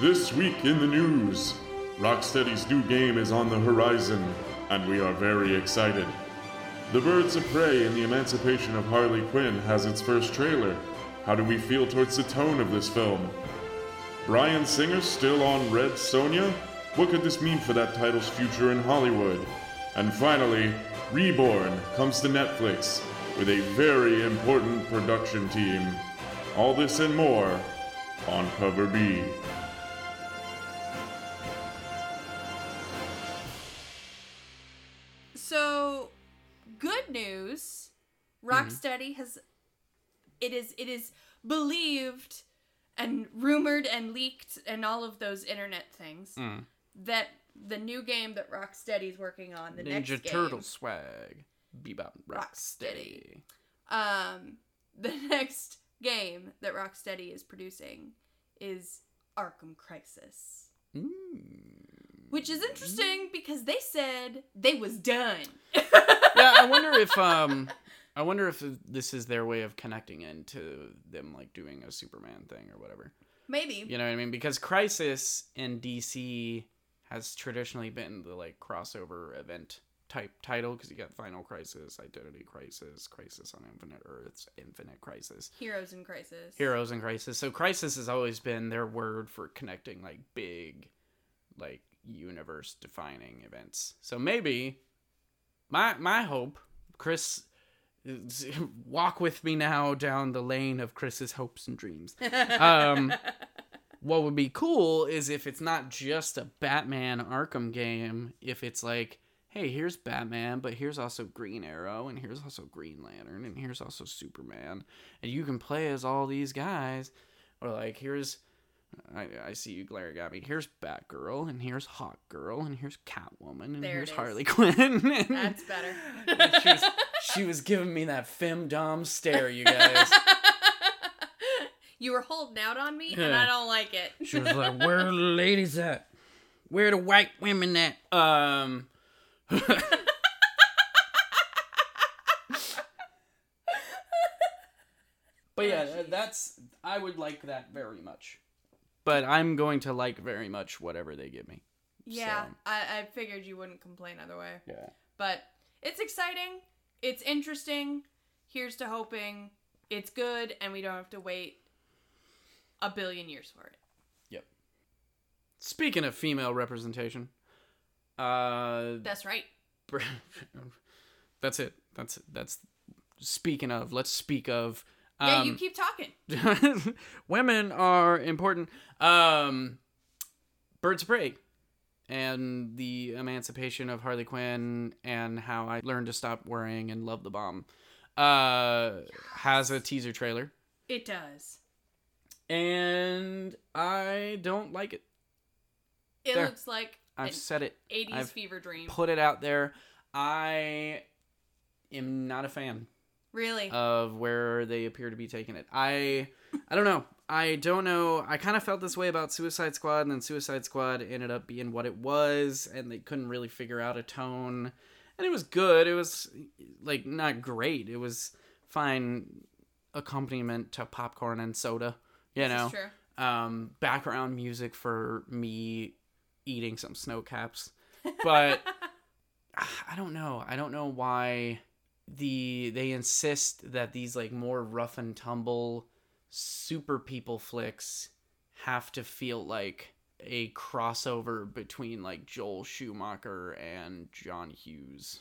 This 0.00 0.32
week 0.32 0.64
in 0.64 0.80
the 0.80 0.86
news, 0.86 1.54
Rocksteady's 1.98 2.68
new 2.70 2.82
game 2.84 3.18
is 3.18 3.30
on 3.30 3.50
the 3.50 3.58
horizon, 3.58 4.34
and 4.70 4.88
we 4.88 5.00
are 5.00 5.12
very 5.12 5.54
excited. 5.54 6.06
The 6.92 7.00
Birds 7.02 7.36
of 7.36 7.44
Prey 7.48 7.84
and 7.86 7.94
the 7.94 8.04
Emancipation 8.04 8.74
of 8.74 8.86
Harley 8.86 9.20
Quinn 9.28 9.58
has 9.60 9.84
its 9.84 10.00
first 10.00 10.32
trailer. 10.32 10.74
How 11.26 11.34
do 11.34 11.44
we 11.44 11.58
feel 11.58 11.86
towards 11.86 12.16
the 12.16 12.22
tone 12.22 12.58
of 12.58 12.72
this 12.72 12.88
film? 12.88 13.28
Bryan 14.26 14.64
Singer 14.64 15.02
still 15.02 15.42
on 15.42 15.70
Red 15.70 15.92
Sonja? 15.92 16.50
What 16.96 17.10
could 17.10 17.22
this 17.22 17.42
mean 17.42 17.58
for 17.58 17.74
that 17.74 17.94
title's 17.94 18.30
future 18.30 18.72
in 18.72 18.82
Hollywood? 18.82 19.46
And 19.94 20.12
finally, 20.12 20.72
Reborn 21.12 21.78
comes 21.96 22.20
to 22.20 22.28
Netflix 22.28 23.02
with 23.40 23.48
a 23.48 23.60
very 23.72 24.22
important 24.22 24.86
production 24.88 25.48
team. 25.48 25.80
All 26.58 26.74
this 26.74 27.00
and 27.00 27.16
more 27.16 27.58
on 28.28 28.46
Cover 28.58 28.84
B. 28.84 29.22
So, 35.34 36.10
good 36.78 37.08
news. 37.10 37.90
Rocksteady 38.44 39.16
has 39.16 39.38
it 40.40 40.52
is 40.52 40.74
it 40.78 40.88
is 40.88 41.12
believed 41.46 42.42
and 42.96 43.26
rumored 43.34 43.86
and 43.86 44.12
leaked 44.12 44.58
and 44.66 44.84
all 44.84 45.04
of 45.04 45.18
those 45.18 45.44
internet 45.44 45.92
things 45.92 46.34
Mm. 46.36 46.64
that 46.94 47.28
the 47.54 47.76
new 47.76 48.02
game 48.02 48.34
that 48.34 48.50
Rocksteady's 48.50 49.18
working 49.18 49.54
on, 49.54 49.76
the 49.76 49.82
next 49.82 50.08
Ninja 50.08 50.22
game, 50.22 50.32
Turtle 50.32 50.62
swag. 50.62 51.44
Bebop 51.82 52.12
Rocksteady. 52.28 53.42
Rocksteady. 53.90 54.34
um 54.36 54.56
the 54.98 55.14
next 55.28 55.78
game 56.02 56.52
that 56.60 56.74
Rocksteady 56.74 57.34
is 57.34 57.42
producing 57.42 58.12
is 58.60 59.00
Arkham 59.38 59.76
Crisis. 59.76 60.70
Mm. 60.96 61.10
Which 62.30 62.48
is 62.48 62.62
interesting 62.62 63.28
because 63.32 63.64
they 63.64 63.78
said 63.80 64.44
they 64.54 64.74
was 64.74 64.98
done. 64.98 65.40
yeah, 65.74 65.82
I 66.36 66.66
wonder 66.70 66.92
if 66.92 67.16
um, 67.18 67.68
I 68.14 68.22
wonder 68.22 68.48
if 68.48 68.62
this 68.86 69.14
is 69.14 69.26
their 69.26 69.44
way 69.44 69.62
of 69.62 69.76
connecting 69.76 70.22
into 70.22 70.90
them 71.10 71.34
like 71.34 71.52
doing 71.52 71.82
a 71.86 71.92
Superman 71.92 72.44
thing 72.48 72.70
or 72.72 72.80
whatever. 72.80 73.12
Maybe. 73.48 73.84
You 73.86 73.98
know 73.98 74.04
what 74.04 74.12
I 74.12 74.16
mean? 74.16 74.30
Because 74.30 74.58
Crisis 74.58 75.44
in 75.56 75.80
DC 75.80 76.64
has 77.10 77.34
traditionally 77.34 77.90
been 77.90 78.22
the 78.22 78.34
like 78.34 78.60
crossover 78.60 79.38
event 79.38 79.80
type 80.10 80.32
title 80.42 80.72
because 80.74 80.90
you 80.90 80.96
got 80.96 81.14
Final 81.14 81.42
Crisis, 81.42 81.98
Identity 81.98 82.44
Crisis, 82.44 83.06
Crisis 83.06 83.54
on 83.54 83.64
Infinite 83.72 84.02
Earths, 84.04 84.48
Infinite 84.58 85.00
Crisis, 85.00 85.50
Heroes 85.58 85.92
in 85.94 86.04
Crisis. 86.04 86.54
Heroes 86.58 86.90
in 86.90 87.00
Crisis. 87.00 87.38
So 87.38 87.50
Crisis 87.50 87.96
has 87.96 88.08
always 88.08 88.40
been 88.40 88.68
their 88.68 88.86
word 88.86 89.30
for 89.30 89.48
connecting 89.48 90.02
like 90.02 90.18
big, 90.34 90.88
like 91.56 91.80
universe 92.06 92.74
defining 92.80 93.42
events. 93.46 93.94
So 94.02 94.18
maybe 94.18 94.80
my 95.70 95.94
my 95.98 96.24
hope, 96.24 96.58
Chris, 96.98 97.44
walk 98.84 99.20
with 99.20 99.44
me 99.44 99.54
now 99.54 99.94
down 99.94 100.32
the 100.32 100.42
lane 100.42 100.80
of 100.80 100.94
Chris's 100.94 101.32
hopes 101.32 101.68
and 101.68 101.78
dreams. 101.78 102.16
Um, 102.58 103.12
what 104.02 104.22
would 104.22 104.34
be 104.34 104.48
cool 104.48 105.04
is 105.04 105.28
if 105.28 105.46
it's 105.46 105.60
not 105.60 105.90
just 105.90 106.38
a 106.38 106.46
Batman 106.58 107.20
Arkham 107.20 107.70
game, 107.70 108.32
if 108.40 108.64
it's 108.64 108.82
like, 108.82 109.18
hey, 109.50 109.68
here's 109.68 109.96
Batman, 109.96 110.60
but 110.60 110.74
here's 110.74 110.98
also 110.98 111.24
Green 111.24 111.64
Arrow, 111.64 112.08
and 112.08 112.18
here's 112.18 112.42
also 112.42 112.62
Green 112.62 113.02
Lantern, 113.02 113.44
and 113.44 113.58
here's 113.58 113.80
also 113.80 114.04
Superman, 114.04 114.84
and 115.22 115.30
you 115.30 115.44
can 115.44 115.58
play 115.58 115.88
as 115.88 116.04
all 116.04 116.26
these 116.26 116.52
guys, 116.52 117.10
or 117.60 117.70
like, 117.70 117.96
here's. 117.98 118.38
I, 119.14 119.28
I 119.46 119.52
see 119.52 119.70
you 119.70 119.84
glaring 119.84 120.18
at 120.18 120.32
me. 120.32 120.42
Here's 120.44 120.68
Batgirl, 120.82 121.48
and 121.48 121.62
here's 121.62 121.86
Hot 121.86 122.18
Girl, 122.28 122.62
and 122.62 122.76
here's 122.76 122.98
Catwoman, 123.06 123.66
and 123.66 123.84
There 123.84 123.92
here's. 123.92 124.10
Harley 124.10 124.42
Quinn. 124.44 124.98
That's 125.28 125.62
better. 125.62 125.94
she, 126.60 126.68
was, 126.68 126.84
she 127.22 127.44
was 127.44 127.60
giving 127.60 127.94
me 127.94 128.06
that 128.06 128.26
femdom 128.26 129.06
stare, 129.06 129.48
you 129.48 129.64
guys. 129.64 130.10
you 132.00 132.10
were 132.12 132.22
holding 132.22 132.60
out 132.60 132.78
on 132.78 132.98
me, 132.98 133.12
and 133.14 133.32
I 133.32 133.46
don't 133.46 133.68
like 133.68 133.94
it. 133.94 134.26
She 134.26 134.40
was 134.40 134.52
like, 134.56 134.80
"Where 134.80 134.98
are 134.98 135.04
the 135.04 135.12
ladies 135.12 135.78
at? 135.78 136.08
Where 136.68 136.88
are 136.88 136.90
the 136.90 136.96
white 136.96 137.30
women 137.40 137.76
at?" 137.76 137.96
Um. 138.12 138.88
But 145.56 145.66
yeah, 145.66 145.86
Oh, 145.98 146.04
that's 146.08 146.58
I 146.82 146.98
would 146.98 147.18
like 147.18 147.42
that 147.42 147.70
very 147.72 148.00
much. 148.00 148.40
But 149.04 149.24
I'm 149.24 149.56
going 149.56 149.80
to 149.80 149.92
like 149.92 150.18
very 150.18 150.48
much 150.48 150.80
whatever 150.80 151.16
they 151.16 151.28
give 151.28 151.48
me. 151.48 151.62
Yeah, 152.06 152.44
So- 152.44 152.48
I, 152.66 152.80
I 153.00 153.08
figured 153.12 153.44
you 153.44 153.56
wouldn't 153.56 153.80
complain 153.80 154.16
other 154.22 154.36
way. 154.38 154.54
Yeah. 154.66 154.88
But 155.18 155.42
it's 155.82 156.00
exciting. 156.00 156.60
It's 157.02 157.22
interesting. 157.22 158.02
Here's 158.48 158.76
to 158.76 158.86
hoping 158.86 159.50
it's 159.90 160.10
good 160.10 160.54
and 160.60 160.72
we 160.72 160.82
don't 160.82 160.94
have 160.94 161.10
to 161.10 161.20
wait 161.20 161.58
a 162.82 162.90
billion 162.90 163.28
years 163.28 163.52
for 163.54 163.66
it. 163.66 163.76
Yep. 164.30 164.44
Speaking 165.58 166.04
of 166.04 166.14
female 166.14 166.54
representation, 166.54 167.28
uh, 168.20 168.98
That's 169.02 169.24
right. 169.24 169.44
that's 171.40 171.58
it. 171.58 171.72
That's 171.94 172.18
that's. 172.32 172.58
Speaking 173.18 173.70
of, 173.70 173.92
let's 173.92 174.10
speak 174.10 174.48
of. 174.48 174.84
Yeah, 175.20 175.42
you 175.42 175.52
um, 175.52 175.58
keep 175.58 175.74
talking. 175.74 176.94
women 177.28 177.72
are 177.72 178.18
important. 178.18 178.70
Um, 179.00 179.78
Birds 180.80 181.02
of 181.02 181.08
Prey 181.08 181.34
and 182.08 182.76
the 182.76 183.14
emancipation 183.14 183.90
of 183.90 184.00
Harley 184.02 184.24
Quinn 184.24 184.94
and 185.04 185.38
how 185.38 185.68
I 185.68 185.80
learned 185.84 186.06
to 186.06 186.12
stop 186.12 186.46
worrying 186.46 186.90
and 186.90 187.04
love 187.04 187.22
the 187.22 187.30
bomb 187.30 187.66
uh, 188.16 189.00
has 189.34 189.70
a 189.70 189.78
teaser 189.80 190.12
trailer. 190.12 190.52
It 190.88 191.04
does. 191.04 191.58
And 192.48 193.54
I 193.74 194.38
don't 194.42 194.72
like 194.72 194.92
it. 194.92 195.02
It 196.24 196.34
There. 196.34 196.46
looks 196.46 196.66
like 196.66 196.98
I've 197.20 197.34
said 197.34 197.62
it. 197.62 197.76
80s 197.90 198.12
I've 198.12 198.30
fever 198.30 198.60
dream. 198.60 198.88
Put 198.88 199.08
it 199.08 199.18
out 199.18 199.40
there. 199.40 199.74
I 200.12 201.02
am 201.92 202.26
not 202.26 202.44
a 202.44 202.48
fan. 202.48 202.86
really? 203.32 203.70
of 203.70 204.16
where 204.16 204.66
they 204.66 204.86
appear 204.86 205.10
to 205.10 205.16
be 205.16 205.28
taking 205.28 205.56
it. 205.56 205.66
I 205.72 206.28
I 206.68 206.74
don't 206.74 206.84
know. 206.84 207.04
I 207.28 207.54
don't 207.56 207.84
know. 207.84 208.24
I 208.26 208.38
kind 208.38 208.56
of 208.56 208.64
felt 208.64 208.80
this 208.80 208.96
way 208.96 209.06
about 209.06 209.32
Suicide 209.32 209.76
Squad, 209.76 210.00
and 210.00 210.10
then 210.10 210.20
Suicide 210.20 210.64
Squad 210.64 211.00
ended 211.00 211.30
up 211.30 211.46
being 211.46 211.70
what 211.70 211.86
it 211.86 211.96
was, 211.96 212.68
and 212.72 212.90
they 212.90 212.98
couldn't 212.98 213.28
really 213.28 213.46
figure 213.46 213.80
out 213.80 213.96
a 213.96 214.02
tone. 214.02 214.72
And 215.16 215.26
it 215.26 215.30
was 215.30 215.44
good. 215.44 215.86
It 215.86 215.94
was 215.94 216.28
like 216.82 217.06
not 217.06 217.40
great. 217.40 217.88
It 217.88 217.98
was 217.98 218.32
fine 218.68 219.44
accompaniment 219.94 220.72
to 220.72 220.86
popcorn 220.86 221.38
and 221.38 221.56
soda. 221.56 221.96
You 222.34 222.48
know, 222.48 222.70
um, 223.18 223.70
background 223.80 224.34
music 224.34 224.74
for 224.74 225.24
me 225.28 225.94
eating 226.46 226.76
some 226.76 226.94
snow 226.94 227.22
caps. 227.22 227.70
But 228.22 228.60
ah, 229.56 229.84
I 229.90 229.96
don't 229.96 230.12
know. 230.12 230.44
I 230.46 230.56
don't 230.56 230.72
know 230.72 230.86
why 230.86 231.60
the 232.08 232.70
they 232.70 232.90
insist 232.90 233.72
that 233.72 233.92
these 233.92 234.16
like 234.16 234.32
more 234.32 234.62
rough 234.62 234.98
and 234.98 235.14
tumble 235.14 235.86
super 236.30 236.98
people 236.98 237.38
flicks 237.38 238.08
have 238.64 238.90
to 238.92 239.04
feel 239.04 239.44
like 239.44 239.94
a 240.22 240.50
crossover 240.50 241.52
between 241.52 242.02
like 242.02 242.26
Joel 242.26 242.64
Schumacher 242.64 243.52
and 243.52 244.08
John 244.12 244.50
Hughes. 244.50 245.20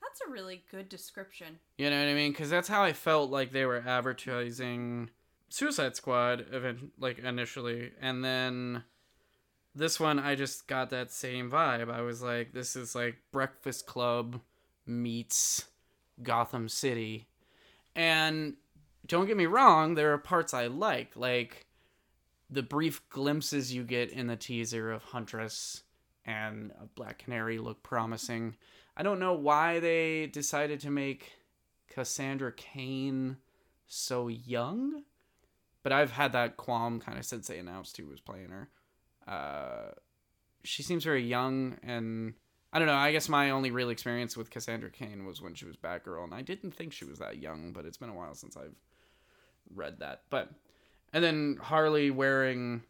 That's 0.00 0.20
a 0.26 0.30
really 0.30 0.64
good 0.70 0.88
description. 0.88 1.58
You 1.76 1.90
know 1.90 1.98
what 1.98 2.10
I 2.10 2.14
mean? 2.14 2.32
Because 2.32 2.50
that's 2.50 2.68
how 2.68 2.82
I 2.82 2.92
felt 2.92 3.30
like 3.30 3.52
they 3.52 3.64
were 3.64 3.82
advertising 3.84 5.10
Suicide 5.48 5.96
Squad 5.96 6.46
event 6.52 6.92
like 6.98 7.18
initially, 7.18 7.92
and 8.00 8.24
then 8.24 8.84
this 9.78 10.00
one 10.00 10.18
I 10.18 10.34
just 10.34 10.66
got 10.66 10.90
that 10.90 11.12
same 11.12 11.50
vibe. 11.50 11.90
I 11.90 12.02
was 12.02 12.22
like, 12.22 12.52
this 12.52 12.76
is 12.76 12.94
like 12.94 13.16
Breakfast 13.32 13.86
Club 13.86 14.40
meets 14.86 15.66
Gotham 16.22 16.68
City, 16.68 17.28
and 17.94 18.54
don't 19.06 19.26
get 19.26 19.36
me 19.36 19.46
wrong, 19.46 19.94
there 19.94 20.12
are 20.12 20.18
parts 20.18 20.52
I 20.52 20.66
like, 20.66 21.16
like 21.16 21.66
the 22.50 22.62
brief 22.62 23.06
glimpses 23.08 23.72
you 23.72 23.84
get 23.84 24.10
in 24.10 24.26
the 24.26 24.36
teaser 24.36 24.90
of 24.90 25.02
Huntress 25.02 25.82
and 26.24 26.72
Black 26.94 27.18
Canary 27.18 27.58
look 27.58 27.82
promising. 27.82 28.56
I 28.96 29.02
don't 29.02 29.20
know 29.20 29.34
why 29.34 29.80
they 29.80 30.26
decided 30.26 30.80
to 30.80 30.90
make 30.90 31.32
Cassandra 31.88 32.52
Cain 32.52 33.36
so 33.86 34.28
young, 34.28 35.04
but 35.82 35.92
I've 35.92 36.12
had 36.12 36.32
that 36.32 36.56
qualm 36.56 37.00
kind 37.00 37.18
of 37.18 37.24
since 37.24 37.48
they 37.48 37.58
announced 37.58 37.96
who 37.96 38.06
was 38.06 38.20
playing 38.20 38.50
her. 38.50 38.68
Uh, 39.28 39.92
she 40.64 40.82
seems 40.82 41.04
very 41.04 41.24
young, 41.24 41.76
and 41.82 42.34
I 42.72 42.78
don't 42.78 42.88
know. 42.88 42.94
I 42.94 43.12
guess 43.12 43.28
my 43.28 43.50
only 43.50 43.70
real 43.70 43.90
experience 43.90 44.36
with 44.36 44.50
Cassandra 44.50 44.90
Cain 44.90 45.26
was 45.26 45.42
when 45.42 45.54
she 45.54 45.66
was 45.66 45.76
Batgirl, 45.76 46.24
and 46.24 46.34
I 46.34 46.42
didn't 46.42 46.72
think 46.72 46.92
she 46.92 47.04
was 47.04 47.18
that 47.18 47.38
young, 47.38 47.72
but 47.72 47.84
it's 47.84 47.98
been 47.98 48.08
a 48.08 48.14
while 48.14 48.34
since 48.34 48.56
I've 48.56 48.76
read 49.74 50.00
that. 50.00 50.22
But 50.30 50.50
and 51.12 51.22
then 51.22 51.58
Harley 51.60 52.10
wearing 52.10 52.82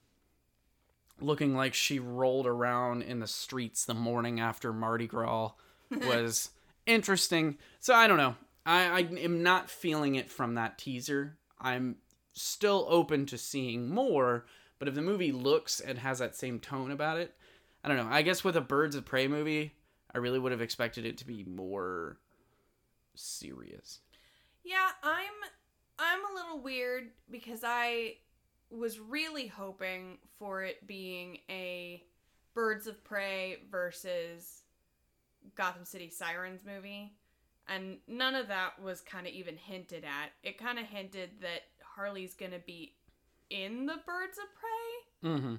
looking 1.20 1.54
like 1.54 1.74
she 1.74 1.98
rolled 1.98 2.46
around 2.46 3.02
in 3.02 3.18
the 3.18 3.26
streets 3.26 3.84
the 3.84 3.94
morning 3.94 4.40
after 4.40 4.72
Mardi 4.72 5.06
Gras 5.06 5.52
was 5.90 6.50
interesting. 6.86 7.58
So 7.80 7.94
I 7.94 8.06
don't 8.06 8.18
know. 8.18 8.36
I, 8.64 8.84
I 8.84 8.98
am 9.00 9.42
not 9.42 9.70
feeling 9.70 10.14
it 10.14 10.30
from 10.30 10.54
that 10.54 10.78
teaser. 10.78 11.38
I'm 11.60 11.96
still 12.34 12.86
open 12.88 13.26
to 13.26 13.38
seeing 13.38 13.90
more, 13.90 14.46
but 14.78 14.88
if 14.88 14.94
the 14.94 15.02
movie 15.02 15.32
looks 15.32 15.80
and 15.80 15.98
has 15.98 16.18
that 16.18 16.36
same 16.36 16.60
tone 16.60 16.90
about 16.90 17.18
it, 17.18 17.34
I 17.82 17.88
don't 17.88 17.96
know. 17.96 18.08
I 18.08 18.22
guess 18.22 18.44
with 18.44 18.56
a 18.56 18.60
Birds 18.60 18.96
of 18.96 19.04
Prey 19.04 19.28
movie, 19.28 19.74
I 20.14 20.18
really 20.18 20.38
would 20.38 20.52
have 20.52 20.60
expected 20.60 21.04
it 21.04 21.18
to 21.18 21.26
be 21.26 21.44
more 21.44 22.18
serious. 23.14 24.00
Yeah, 24.64 24.88
I'm 25.02 25.32
I'm 25.98 26.20
a 26.20 26.34
little 26.34 26.60
weird 26.60 27.08
because 27.30 27.62
I 27.64 28.16
was 28.70 29.00
really 29.00 29.46
hoping 29.46 30.18
for 30.38 30.62
it 30.62 30.86
being 30.86 31.38
a 31.48 32.02
Birds 32.54 32.86
of 32.86 33.02
Prey 33.04 33.58
versus 33.70 34.62
Gotham 35.54 35.84
City 35.84 36.10
Sirens 36.10 36.62
movie. 36.64 37.14
And 37.68 37.98
none 38.06 38.34
of 38.34 38.48
that 38.48 38.80
was 38.82 39.00
kind 39.00 39.26
of 39.26 39.32
even 39.32 39.56
hinted 39.56 40.04
at. 40.04 40.30
It 40.42 40.58
kind 40.58 40.78
of 40.78 40.86
hinted 40.86 41.30
that 41.42 41.62
Harley's 41.82 42.34
going 42.34 42.52
to 42.52 42.58
be 42.58 42.94
in 43.50 43.86
the 43.86 43.94
Birds 44.06 44.38
of 44.38 44.44
Prey. 44.54 45.30
Mm-hmm. 45.30 45.54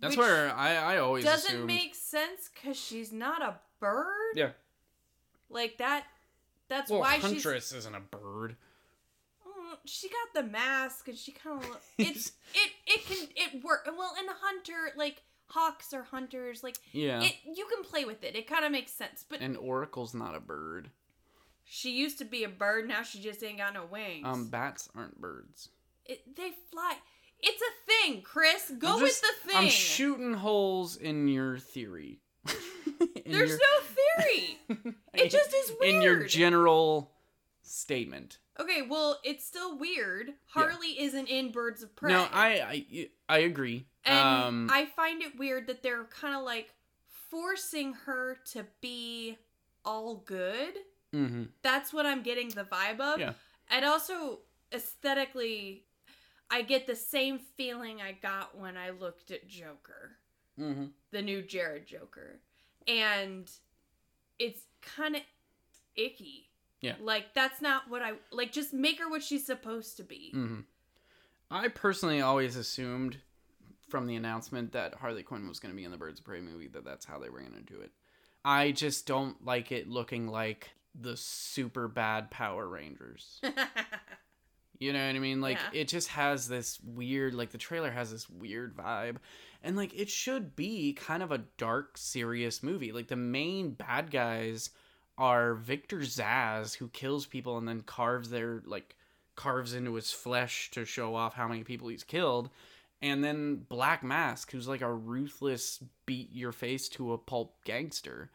That's 0.00 0.16
Which 0.16 0.26
where 0.26 0.54
I, 0.54 0.94
I 0.94 0.98
always 0.98 1.24
Doesn't 1.24 1.50
assumed. 1.50 1.66
make 1.66 1.94
sense 1.94 2.48
because 2.54 2.76
she's 2.76 3.12
not 3.12 3.42
a 3.42 3.56
bird. 3.80 4.34
yeah. 4.36 4.50
Like 5.50 5.78
that. 5.78 6.04
That's 6.68 6.90
Well, 6.90 7.00
why 7.00 7.14
she's. 7.16 7.22
Huntress 7.44 7.72
isn't 7.72 7.94
a 7.96 8.00
bird. 8.00 8.56
Mm, 9.46 9.76
she 9.86 10.08
got 10.08 10.42
the 10.44 10.48
mask 10.50 11.08
and 11.08 11.16
she 11.16 11.32
kind 11.32 11.62
of 11.64 11.80
it's 11.98 12.32
it 12.54 12.70
it 12.86 13.06
can 13.06 13.26
it 13.34 13.64
work 13.64 13.88
well 13.96 14.14
in 14.22 14.28
a 14.28 14.34
hunter 14.40 14.92
like 14.96 15.22
hawks 15.46 15.94
are 15.94 16.02
hunters 16.02 16.62
like 16.62 16.76
Yeah. 16.92 17.22
it 17.22 17.34
you 17.46 17.66
can 17.74 17.82
play 17.82 18.04
with 18.04 18.22
it 18.22 18.36
it 18.36 18.46
kind 18.46 18.66
of 18.66 18.70
makes 18.72 18.92
sense 18.92 19.24
but 19.28 19.40
and 19.40 19.56
Oracle's 19.56 20.12
not 20.14 20.34
a 20.34 20.40
bird. 20.40 20.90
she 21.64 21.92
used 21.92 22.18
to 22.18 22.24
be 22.26 22.44
a 22.44 22.48
bird 22.50 22.86
now 22.86 23.02
she 23.02 23.18
just 23.20 23.42
ain't 23.42 23.56
got 23.58 23.72
no 23.72 23.86
wings 23.90 24.26
Um, 24.26 24.48
bats 24.48 24.90
aren't 24.94 25.18
birds. 25.20 25.70
It, 26.08 26.36
they 26.36 26.50
fly 26.70 26.96
it's 27.40 27.62
a 27.62 27.72
thing 27.90 28.22
chris 28.22 28.72
go 28.78 28.96
I'm 28.96 29.02
with 29.02 29.20
the 29.20 29.48
thing 29.48 29.56
I'm 29.56 29.68
shooting 29.68 30.34
holes 30.34 30.96
in 30.96 31.28
your 31.28 31.58
theory. 31.58 32.20
In 33.24 33.32
there's 33.32 33.50
your- 33.50 33.58
no 33.58 34.24
theory 34.24 34.58
it 35.14 35.30
just 35.30 35.54
is 35.54 35.72
weird 35.80 35.94
in 35.94 36.02
your 36.02 36.24
general 36.24 37.12
statement. 37.62 38.38
okay 38.58 38.82
well 38.82 39.18
it's 39.22 39.44
still 39.46 39.78
weird 39.78 40.30
harley 40.46 40.98
isn't 41.00 41.28
in 41.28 41.52
birds 41.52 41.82
of 41.82 41.94
prey 41.94 42.10
No, 42.12 42.26
I, 42.32 42.84
I 42.88 43.08
I 43.28 43.38
agree. 43.40 43.86
And 44.04 44.18
um, 44.18 44.70
I 44.72 44.86
find 44.86 45.20
it 45.22 45.38
weird 45.38 45.66
that 45.66 45.82
they're 45.82 46.04
kind 46.04 46.34
of 46.34 46.42
like 46.44 46.72
forcing 47.30 47.92
her 48.06 48.38
to 48.52 48.64
be 48.80 49.36
all 49.84 50.16
good. 50.24 50.74
mhm. 51.14 51.48
That's 51.62 51.92
what 51.92 52.06
I'm 52.06 52.22
getting 52.22 52.48
the 52.48 52.64
vibe 52.64 53.00
of. 53.00 53.20
Yeah. 53.20 53.34
And 53.70 53.84
also 53.84 54.40
aesthetically, 54.72 55.84
I 56.50 56.62
get 56.62 56.86
the 56.86 56.96
same 56.96 57.38
feeling 57.38 58.00
I 58.00 58.12
got 58.12 58.56
when 58.58 58.76
I 58.76 58.90
looked 58.90 59.30
at 59.30 59.46
Joker, 59.48 60.16
Mhm. 60.58 60.92
the 61.10 61.22
new 61.22 61.42
Jared 61.42 61.86
Joker. 61.86 62.40
And 62.86 63.50
it's 64.38 64.62
kind 64.80 65.16
of 65.16 65.22
icky. 65.94 66.48
Yeah. 66.80 66.96
Like 67.00 67.34
that's 67.34 67.60
not 67.60 67.88
what 67.90 68.02
I 68.02 68.12
like 68.30 68.52
just 68.52 68.72
make 68.72 68.98
her 69.00 69.08
what 69.10 69.22
she's 69.22 69.44
supposed 69.44 69.96
to 69.98 70.04
be. 70.04 70.32
Mhm. 70.34 70.64
I 71.50 71.68
personally 71.68 72.20
always 72.20 72.56
assumed 72.56 73.18
from 73.88 74.06
the 74.06 74.16
announcement 74.16 74.72
that 74.72 74.94
Harley 74.96 75.22
Quinn 75.22 75.48
was 75.48 75.58
going 75.60 75.72
to 75.72 75.76
be 75.76 75.84
in 75.84 75.90
the 75.90 75.96
Birds 75.96 76.20
of 76.20 76.24
Prey 76.26 76.40
movie 76.40 76.68
that 76.68 76.84
that's 76.84 77.06
how 77.06 77.18
they 77.18 77.30
were 77.30 77.40
going 77.40 77.52
to 77.54 77.60
do 77.74 77.80
it. 77.80 77.90
I 78.44 78.70
just 78.72 79.06
don't 79.06 79.42
like 79.44 79.72
it 79.72 79.88
looking 79.88 80.28
like 80.28 80.70
the 80.94 81.16
super 81.16 81.88
bad 81.88 82.30
Power 82.30 82.68
Rangers. 82.68 83.40
You 84.78 84.92
know 84.92 85.04
what 85.04 85.16
I 85.16 85.18
mean? 85.18 85.40
Like 85.40 85.58
Yeah. 85.72 85.80
it 85.80 85.88
just 85.88 86.08
has 86.08 86.48
this 86.48 86.78
weird 86.84 87.34
like 87.34 87.50
the 87.50 87.58
trailer 87.58 87.90
has 87.90 88.10
this 88.10 88.28
weird 88.30 88.76
vibe 88.76 89.16
and 89.62 89.76
like 89.76 89.92
it 89.98 90.08
should 90.08 90.54
be 90.54 90.92
kind 90.92 91.22
of 91.22 91.32
a 91.32 91.42
dark 91.56 91.98
serious 91.98 92.62
movie. 92.62 92.92
Like 92.92 93.08
the 93.08 93.16
main 93.16 93.72
bad 93.72 94.10
guys 94.10 94.70
are 95.16 95.54
Victor 95.54 95.98
Zsasz 95.98 96.76
who 96.76 96.88
kills 96.88 97.26
people 97.26 97.58
and 97.58 97.66
then 97.66 97.80
carves 97.80 98.30
their 98.30 98.62
like 98.66 98.94
carves 99.34 99.74
into 99.74 99.94
his 99.94 100.12
flesh 100.12 100.70
to 100.72 100.84
show 100.84 101.14
off 101.14 101.34
how 101.34 101.48
many 101.48 101.64
people 101.64 101.88
he's 101.88 102.04
killed. 102.04 102.50
And 103.02 103.22
then 103.22 103.64
Black 103.68 104.02
Mask 104.04 104.50
who's 104.52 104.68
like 104.68 104.80
a 104.80 104.92
ruthless 104.92 105.82
beat 106.06 106.32
your 106.32 106.52
face 106.52 106.88
to 106.90 107.12
a 107.12 107.18
pulp 107.18 107.56
gangster. 107.64 108.30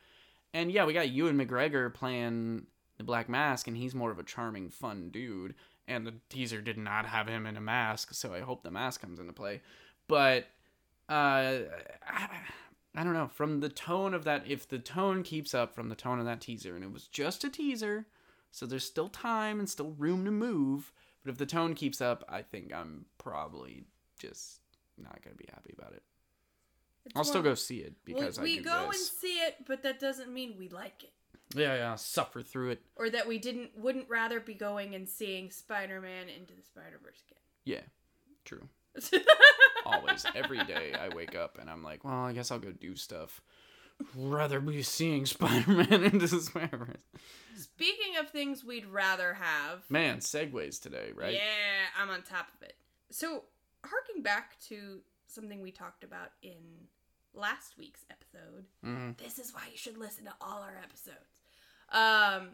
And 0.53 0.71
yeah, 0.71 0.85
we 0.85 0.93
got 0.93 1.09
Ewan 1.09 1.37
McGregor 1.37 1.93
playing 1.93 2.67
the 2.97 3.03
Black 3.03 3.27
Mask 3.29 3.67
and 3.67 3.77
he's 3.77 3.95
more 3.95 4.11
of 4.11 4.19
a 4.19 4.23
charming 4.23 4.69
fun 4.69 5.09
dude 5.09 5.55
and 5.87 6.05
the 6.05 6.15
teaser 6.29 6.61
did 6.61 6.77
not 6.77 7.05
have 7.05 7.27
him 7.27 7.45
in 7.45 7.57
a 7.57 7.61
mask, 7.61 8.13
so 8.13 8.33
I 8.33 8.39
hope 8.39 8.63
the 8.63 8.71
mask 8.71 9.01
comes 9.01 9.19
into 9.19 9.33
play. 9.33 9.61
But 10.07 10.45
uh, 11.09 11.59
I, 12.07 12.29
I 12.95 13.03
don't 13.03 13.13
know. 13.13 13.29
From 13.33 13.59
the 13.59 13.69
tone 13.69 14.13
of 14.13 14.23
that, 14.23 14.43
if 14.47 14.67
the 14.67 14.79
tone 14.79 15.23
keeps 15.23 15.53
up 15.53 15.73
from 15.75 15.89
the 15.89 15.95
tone 15.95 16.19
of 16.19 16.25
that 16.25 16.41
teaser, 16.41 16.75
and 16.75 16.83
it 16.83 16.91
was 16.91 17.07
just 17.07 17.43
a 17.43 17.49
teaser, 17.49 18.05
so 18.51 18.65
there's 18.65 18.85
still 18.85 19.09
time 19.09 19.59
and 19.59 19.69
still 19.69 19.91
room 19.97 20.25
to 20.25 20.31
move. 20.31 20.91
But 21.23 21.31
if 21.31 21.37
the 21.37 21.45
tone 21.45 21.73
keeps 21.73 22.01
up, 22.01 22.23
I 22.29 22.41
think 22.41 22.73
I'm 22.73 23.05
probably 23.17 23.85
just 24.19 24.59
not 24.97 25.21
gonna 25.23 25.35
be 25.35 25.47
happy 25.51 25.73
about 25.77 25.93
it. 25.93 26.03
It's 27.05 27.15
I'll 27.15 27.23
still 27.23 27.41
go 27.41 27.55
see 27.55 27.79
it 27.79 27.95
because 28.05 28.39
we, 28.39 28.55
I 28.55 28.57
we 28.57 28.63
go 28.63 28.87
this. 28.87 28.97
and 28.97 29.19
see 29.19 29.35
it, 29.39 29.55
but 29.67 29.83
that 29.83 29.99
doesn't 29.99 30.31
mean 30.33 30.55
we 30.57 30.69
like 30.69 31.03
it. 31.03 31.11
Yeah, 31.55 31.75
yeah, 31.75 31.95
suffer 31.95 32.41
through 32.41 32.71
it. 32.71 32.81
or 32.95 33.09
that 33.09 33.27
we 33.27 33.37
didn't 33.39 33.71
wouldn't 33.77 34.09
rather 34.09 34.39
be 34.39 34.53
going 34.53 34.95
and 34.95 35.07
seeing 35.07 35.51
Spider-Man 35.51 36.29
into 36.29 36.53
the 36.53 36.63
Spider-Verse 36.63 37.21
again. 37.29 37.41
Yeah, 37.65 37.81
true. 38.45 38.67
always 39.85 40.23
every 40.35 40.63
day 40.65 40.93
i 40.93 41.09
wake 41.15 41.35
up 41.35 41.57
and 41.59 41.67
i'm 41.69 41.83
like 41.83 42.03
well 42.03 42.13
i 42.25 42.31
guess 42.31 42.51
i'll 42.51 42.59
go 42.59 42.71
do 42.71 42.95
stuff 42.95 43.41
rather 44.15 44.59
be 44.59 44.81
seeing 44.83 45.25
spider-man 45.35 46.03
into 46.03 46.27
the 46.27 46.39
spider-verse 46.39 46.97
Speaking 47.57 48.17
of 48.19 48.29
things 48.29 48.63
we'd 48.63 48.85
rather 48.85 49.33
have, 49.35 49.89
man 49.89 50.17
segues 50.19 50.79
today 50.81 51.09
right 51.15 51.33
yeah, 51.33 51.39
I'm 51.99 52.09
on 52.09 52.21
top 52.23 52.47
of 52.55 52.63
it. 52.63 52.75
So, 53.11 53.43
harking 53.85 54.23
back 54.23 54.59
to 54.69 55.01
something 55.27 55.61
we 55.61 55.71
talked 55.71 56.03
about 56.03 56.29
in 56.41 56.87
last 57.35 57.77
week's 57.77 58.05
episode, 58.09 58.65
Mhm. 58.83 59.17
this 59.17 59.37
is 59.39 59.53
why 59.53 59.61
you 59.71 59.77
should 59.77 59.97
listen 59.97 60.25
to 60.25 60.33
all 60.41 60.61
our 60.63 60.77
episodes. 60.83 61.32
Um, 61.93 62.49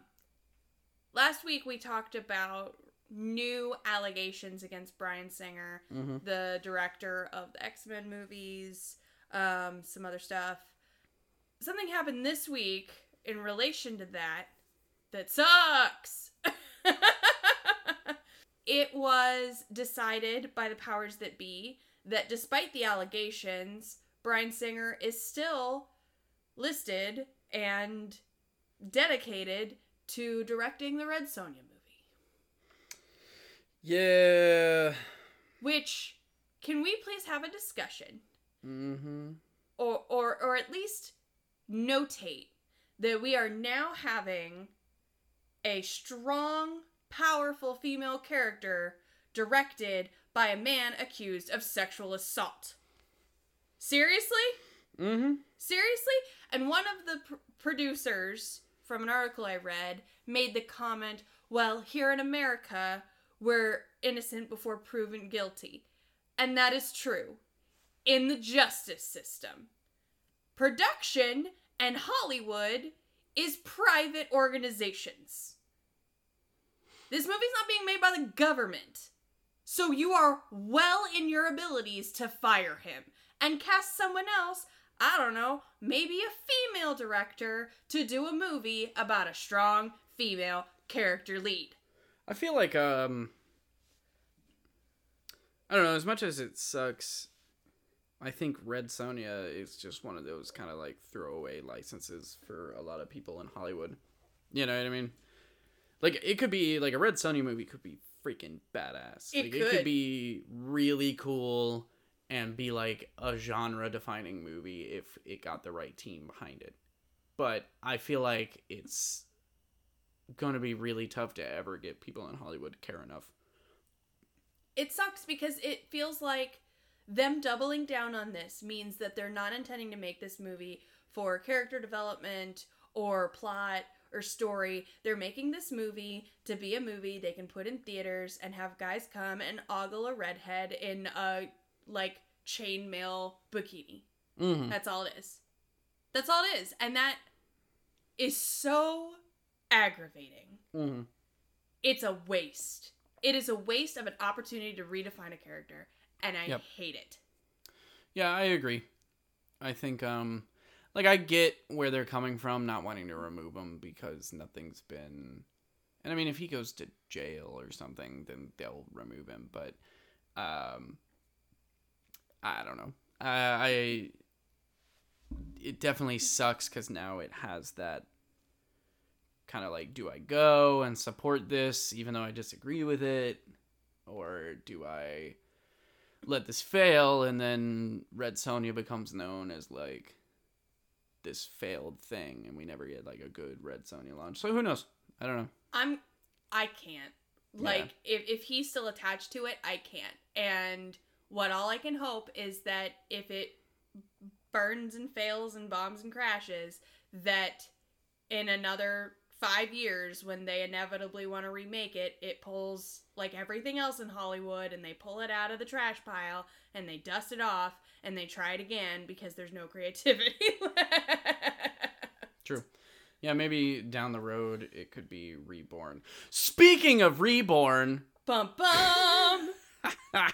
last 1.14 1.44
week 1.44 1.66
we 1.66 1.78
talked 1.78 2.16
about 2.16 2.76
new 3.10 3.74
allegations 3.86 4.62
against 4.64 4.98
Bryan 4.98 5.30
Singer, 5.32 5.82
Mhm. 5.92 6.24
the 6.24 6.60
director 6.62 7.28
of 7.34 7.52
the 7.54 7.64
X 7.64 7.88
Men 7.88 8.10
movies, 8.10 8.98
um, 9.32 9.84
some 9.84 10.06
other 10.06 10.20
stuff. 10.20 10.60
Something 11.62 11.88
happened 11.88 12.26
this 12.26 12.48
week 12.48 12.92
in 13.26 13.40
relation 13.40 13.98
to 13.98 14.06
that 14.08 14.48
that 15.12 15.32
sucks. 15.32 16.32
it 18.66 18.94
was 18.94 19.66
decided 19.74 20.54
by 20.54 20.70
the 20.70 20.76
powers 20.76 21.16
that 21.18 21.38
be 21.38 21.80
that 22.06 22.30
despite 22.30 22.72
the 22.74 22.84
allegations, 22.84 23.98
Bryan 24.22 24.52
Singer 24.52 24.98
is 25.02 25.26
still 25.26 25.90
listed 26.56 27.26
and 27.52 28.20
dedicated 28.88 29.76
to 30.08 30.44
directing 30.44 30.98
the 30.98 31.06
Red 31.06 31.24
Sonja 31.24 31.62
movie. 31.62 32.04
yeah 33.82 34.94
Which 35.62 36.18
can 36.62 36.82
we 36.82 36.96
please 37.04 37.26
have 37.26 37.44
a 37.44 37.52
discussion 37.52 38.20
mm-hmm 38.66 39.32
or 39.78 40.04
or 40.10 40.38
or 40.42 40.56
at 40.58 40.72
least 40.72 41.14
notate 41.72 42.48
that 43.00 43.22
we 43.22 43.36
are 43.36 43.50
now 43.50 43.94
having 43.94 44.68
a 45.64 45.82
strong, 45.82 46.80
powerful 47.10 47.76
female 47.76 48.18
character 48.18 48.96
directed 49.34 50.10
by 50.34 50.48
a 50.48 50.58
man 50.58 50.94
accused 51.00 51.50
of 51.50 51.64
sexual 51.64 52.14
assault. 52.14 52.76
Seriously? 53.78 54.38
mm-hmm 55.00 55.34
Seriously? 55.58 56.14
And 56.52 56.68
one 56.68 56.86
of 56.86 57.06
the 57.06 57.20
pr- 57.26 57.42
producers 57.58 58.62
from 58.90 59.04
an 59.04 59.10
article 59.10 59.46
I 59.46 59.56
read 59.56 60.02
made 60.26 60.56
the 60.56 60.62
comment, 60.62 61.22
well, 61.48 61.82
here 61.82 62.12
in 62.12 62.20
America, 62.20 63.04
we're 63.40 63.84
innocent 64.02 64.50
before 64.50 64.78
proven 64.78 65.30
guilty. 65.30 65.84
And 66.40 66.58
that 66.58 66.74
is 66.74 66.92
true. 66.92 67.36
In 68.04 68.28
the 68.28 68.36
justice 68.36 69.04
system. 69.04 69.68
Production 70.56 71.50
and 71.80 71.98
Hollywood 72.00 72.92
is 73.36 73.58
private 73.58 74.28
organizations. 74.32 75.54
This 77.12 77.28
movie's 77.28 77.50
not 77.54 77.68
being 77.68 77.86
made 77.86 78.02
by 78.02 78.16
the 78.18 78.32
government. 78.36 79.10
So 79.66 79.92
you 79.92 80.14
are 80.14 80.40
well 80.52 81.04
in 81.16 81.30
your 81.30 81.48
abilities 81.48 82.12
to 82.14 82.28
fire 82.28 82.80
him 82.82 83.04
and 83.40 83.60
cast 83.60 83.96
someone 83.96 84.26
else, 84.36 84.66
I 85.00 85.18
don't 85.18 85.34
know, 85.34 85.64
maybe 85.82 86.20
a 86.20 86.74
female 86.74 86.94
director 86.96 87.70
to 87.90 88.06
do 88.06 88.28
a 88.28 88.34
movie 88.34 88.92
about 88.96 89.28
a 89.28 89.34
strong 89.34 89.94
female 90.18 90.66
character 90.88 91.40
lead. 91.40 91.70
I 92.28 92.34
feel 92.34 92.54
like 92.56 92.76
um 92.76 93.30
I 95.70 95.76
don't 95.76 95.84
know, 95.84 95.96
as 95.96 96.06
much 96.06 96.24
as 96.24 96.40
it 96.40 96.58
sucks, 96.58 97.28
I 98.22 98.32
think 98.32 98.58
Red 98.66 98.88
Sonja 98.88 99.54
is 99.56 99.78
just 99.78 100.04
one 100.04 100.18
of 100.18 100.26
those 100.26 100.52
kind 100.52 100.70
of 100.70 100.78
like 100.78 100.98
throwaway 101.12 101.62
licenses 101.62 102.38
for 102.46 102.74
a 102.74 102.82
lot 102.82 103.00
of 103.00 103.10
people 103.10 103.40
in 103.40 103.48
Hollywood. 103.54 103.96
You 104.52 104.66
know 104.66 104.76
what 104.76 104.86
I 104.86 104.90
mean? 104.90 105.12
Like 106.02 106.20
it 106.24 106.38
could 106.38 106.50
be 106.50 106.80
like 106.80 106.94
a 106.94 106.98
Red 106.98 107.16
Sonja 107.16 107.44
movie 107.44 107.66
could 107.66 107.84
be 107.84 108.00
freaking 108.26 108.60
badass. 108.74 109.30
It 109.34 109.46
like 109.46 109.56
it 109.56 109.60
could. 109.60 109.72
could 109.72 109.86
be 109.86 110.42
really 110.52 111.14
cool 111.14 111.88
and 112.30 112.56
be 112.56 112.72
like 112.72 113.10
a 113.18 113.38
genre 113.38 113.90
defining 113.90 114.44
movie 114.44 114.82
if 114.84 115.18
it 115.26 115.42
got 115.42 115.64
the 115.64 115.72
right 115.72 115.98
team 115.98 116.28
behind 116.28 116.62
it. 116.62 116.76
But 117.38 117.66
I 117.82 117.98
feel 117.98 118.22
like 118.22 118.64
it's 118.70 119.26
going 120.38 120.54
to 120.54 120.60
be 120.60 120.74
really 120.74 121.08
tough 121.08 121.34
to 121.36 121.56
ever 121.56 121.78
get 121.78 122.02
people 122.02 122.28
in 122.30 122.36
Hollywood 122.36 122.74
to 122.74 122.80
care 122.80 123.02
enough. 123.02 123.28
It 124.76 124.92
sucks 124.92 125.26
because 125.26 125.58
it 125.64 125.90
feels 125.90 126.22
like 126.22 126.60
them 127.08 127.42
doubling 127.42 127.86
down 127.86 128.14
on 128.14 128.32
this 128.32 128.62
means 128.62 128.98
that 128.98 129.16
they're 129.16 129.30
not 129.30 129.54
intending 129.54 129.90
to 129.92 129.98
make 129.98 130.20
this 130.20 130.40
movie 130.40 130.82
for 131.12 131.40
character 131.40 131.80
development 131.80 132.66
or 132.94 133.30
plot 133.30 133.84
or 134.14 134.22
story. 134.22 134.86
They're 135.04 135.18
making 135.18 135.52
this 135.52 135.72
movie 135.72 136.32
to 136.46 136.56
be 136.56 136.76
a 136.76 136.82
movie 136.82 137.20
they 137.20 137.32
can 137.32 137.48
put 137.48 137.68
in 137.68 137.80
theaters 137.80 138.38
and 138.42 138.54
have 138.54 138.78
guys 138.78 139.08
come 139.12 139.42
and 139.42 139.62
ogle 139.70 140.08
a 140.08 140.14
redhead 140.14 140.72
in 140.72 141.08
a 141.08 141.50
like 141.90 142.18
chainmail 142.46 143.34
bikini. 143.52 144.04
Mm-hmm. 144.40 144.70
That's 144.70 144.88
all 144.88 145.04
it 145.04 145.14
is. 145.18 145.38
That's 146.14 146.30
all 146.30 146.44
it 146.44 146.60
is. 146.62 146.74
And 146.80 146.96
that 146.96 147.16
is 148.18 148.36
so 148.38 149.10
aggravating. 149.72 150.58
Mm-hmm. 150.76 151.02
It's 151.84 152.04
a 152.04 152.18
waste. 152.28 152.92
It 153.22 153.36
is 153.36 153.50
a 153.50 153.56
waste 153.56 153.98
of 153.98 154.08
an 154.08 154.14
opportunity 154.20 154.74
to 154.74 154.84
redefine 154.84 155.34
a 155.34 155.38
character, 155.38 155.88
and 156.22 156.38
I 156.38 156.46
Yep. 156.46 156.62
hate 156.76 156.96
it. 156.96 157.18
Yeah, 158.14 158.32
I 158.32 158.44
agree. 158.44 158.84
I 159.62 159.74
think 159.74 160.04
um 160.04 160.44
like 160.96 161.06
I 161.06 161.18
get 161.18 161.56
where 161.68 161.92
they're 161.92 162.06
coming 162.06 162.38
from 162.38 162.66
not 162.66 162.84
wanting 162.84 163.08
to 163.10 163.16
remove 163.16 163.56
him 163.56 163.78
because 163.80 164.32
nothing's 164.34 164.82
been 164.82 165.44
and 166.04 166.14
I 166.14 166.16
mean 166.16 166.28
if 166.30 166.38
he 166.38 166.48
goes 166.48 166.72
to 166.74 166.88
jail 167.10 167.52
or 167.60 167.72
something 167.72 168.24
then 168.28 168.52
they'll 168.58 168.86
remove 168.94 169.28
him 169.28 169.50
but 169.52 169.76
um 170.38 170.98
I 172.44 172.64
don't 172.64 172.78
know. 172.78 172.94
Uh, 173.22 173.58
I 173.60 174.10
it 175.62 175.80
definitely 175.80 176.20
sucks 176.20 176.70
cuz 176.70 176.90
now 176.90 177.20
it 177.20 177.32
has 177.32 177.72
that 177.72 178.06
kind 179.48 179.66
of 179.66 179.72
like 179.72 179.94
do 179.94 180.10
I 180.10 180.20
go 180.20 180.84
and 180.84 180.98
support 180.98 181.50
this 181.50 181.92
even 181.92 182.14
though 182.14 182.24
I 182.24 182.32
disagree 182.32 182.84
with 182.84 183.04
it 183.04 183.46
or 184.06 184.56
do 184.66 184.86
I 184.86 185.36
let 186.26 186.46
this 186.46 186.62
fail 186.62 187.24
and 187.24 187.40
then 187.40 188.06
Red 188.16 188.36
Sonja 188.36 188.74
becomes 188.74 189.14
known 189.14 189.52
as 189.52 189.72
like 189.72 190.16
this 191.24 191.46
failed 191.46 192.00
thing 192.00 192.46
and 192.48 192.56
we 192.56 192.66
never 192.66 192.86
get 192.86 193.06
like 193.06 193.22
a 193.22 193.30
good 193.30 193.58
Red 193.62 193.86
Sonja 193.86 194.16
launch. 194.16 194.40
So 194.40 194.54
who 194.54 194.62
knows? 194.62 194.86
I 195.20 195.28
don't 195.28 195.38
know. 195.38 195.50
I'm 195.74 196.00
I 196.52 196.68
can't. 196.68 197.14
Like 197.54 197.96
if 198.04 198.22
if 198.28 198.44
he's 198.44 198.70
still 198.70 198.88
attached 198.88 199.32
to 199.34 199.46
it, 199.46 199.58
I 199.64 199.78
can't. 199.78 200.16
And 200.36 200.98
what 201.30 201.52
all 201.52 201.70
I 201.70 201.78
can 201.78 201.96
hope 201.96 202.30
is 202.36 202.62
that 202.62 202.92
if 203.10 203.32
it 203.32 203.52
burns 204.52 204.96
and 204.96 205.10
fails 205.12 205.56
and 205.56 205.70
bombs 205.70 206.04
and 206.04 206.12
crashes, 206.12 206.80
that 207.14 207.64
in 208.30 208.50
another 208.50 209.14
five 209.40 209.74
years 209.74 210.24
when 210.24 210.44
they 210.46 210.64
inevitably 210.64 211.26
want 211.26 211.46
to 211.46 211.50
remake 211.50 211.96
it, 211.96 212.16
it 212.22 212.42
pulls 212.42 213.02
like 213.16 213.34
everything 213.34 213.80
else 213.80 214.00
in 214.00 214.10
Hollywood 214.10 214.74
and 214.74 214.84
they 214.84 214.94
pull 214.94 215.22
it 215.22 215.32
out 215.32 215.52
of 215.52 215.60
the 215.60 215.66
trash 215.66 215.98
pile 216.06 216.46
and 216.74 216.88
they 216.88 216.98
dust 216.98 217.32
it 217.32 217.42
off 217.42 217.74
and 218.04 218.18
they 218.18 218.26
try 218.26 218.54
it 218.54 218.60
again 218.60 219.06
because 219.08 219.36
there's 219.36 219.54
no 219.54 219.66
creativity 219.68 220.34
left. 220.62 220.78
True. 222.44 222.64
Yeah, 223.22 223.34
maybe 223.34 223.82
down 223.82 224.12
the 224.14 224.20
road 224.20 224.70
it 224.72 224.92
could 224.92 225.10
be 225.10 225.36
reborn. 225.36 226.02
Speaking 226.30 227.02
of 227.02 227.22
reborn, 227.22 228.04
Bum 228.26 228.50
bum. 228.58 229.50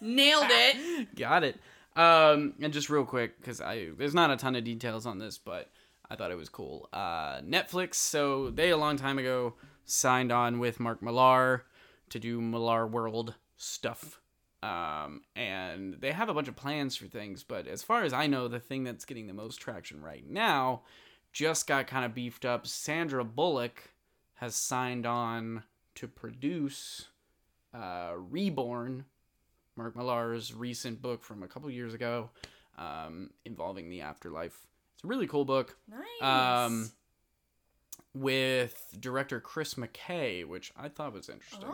Nailed 0.00 0.46
it. 0.48 1.14
got 1.16 1.44
it. 1.44 1.58
Um, 1.96 2.54
and 2.60 2.72
just 2.72 2.90
real 2.90 3.04
quick, 3.04 3.38
because 3.40 3.60
I 3.60 3.90
there's 3.96 4.14
not 4.14 4.30
a 4.30 4.36
ton 4.36 4.54
of 4.54 4.64
details 4.64 5.06
on 5.06 5.18
this, 5.18 5.38
but 5.38 5.70
I 6.10 6.16
thought 6.16 6.30
it 6.30 6.36
was 6.36 6.48
cool. 6.48 6.88
Uh, 6.92 7.40
Netflix, 7.40 7.94
so 7.94 8.50
they 8.50 8.70
a 8.70 8.76
long 8.76 8.96
time 8.96 9.18
ago 9.18 9.54
signed 9.84 10.30
on 10.30 10.58
with 10.58 10.78
Mark 10.78 11.02
Millar 11.02 11.64
to 12.10 12.18
do 12.18 12.40
Millarworld 12.40 13.34
stuff. 13.56 14.20
Um, 14.62 15.22
and 15.34 15.94
they 16.00 16.12
have 16.12 16.28
a 16.28 16.34
bunch 16.34 16.48
of 16.48 16.56
plans 16.56 16.96
for 16.96 17.06
things, 17.06 17.42
but 17.42 17.66
as 17.66 17.82
far 17.82 18.02
as 18.02 18.12
I 18.12 18.26
know, 18.26 18.48
the 18.48 18.58
thing 18.58 18.84
that's 18.84 19.04
getting 19.04 19.26
the 19.26 19.32
most 19.32 19.56
traction 19.56 20.02
right 20.02 20.28
now 20.28 20.82
just 21.32 21.66
got 21.66 21.86
kind 21.86 22.04
of 22.04 22.14
beefed 22.14 22.44
up. 22.44 22.66
Sandra 22.66 23.24
Bullock 23.24 23.90
has 24.34 24.54
signed 24.54 25.06
on 25.06 25.62
to 25.94 26.08
produce 26.08 27.08
uh, 27.74 28.12
Reborn, 28.16 29.04
Mark 29.76 29.94
Millar's 29.96 30.54
recent 30.54 31.00
book 31.02 31.22
from 31.22 31.42
a 31.42 31.46
couple 31.48 31.70
years 31.70 31.94
ago, 31.94 32.30
um, 32.78 33.30
involving 33.44 33.88
the 33.90 34.00
afterlife. 34.02 34.66
It's 34.94 35.04
a 35.04 35.06
really 35.06 35.26
cool 35.26 35.44
book 35.44 35.76
Nice. 35.88 36.22
Um, 36.22 36.90
with 38.14 38.94
director 38.98 39.40
Chris 39.40 39.74
McKay, 39.74 40.46
which 40.46 40.72
I 40.76 40.88
thought 40.88 41.12
was 41.12 41.28
interesting 41.28 41.68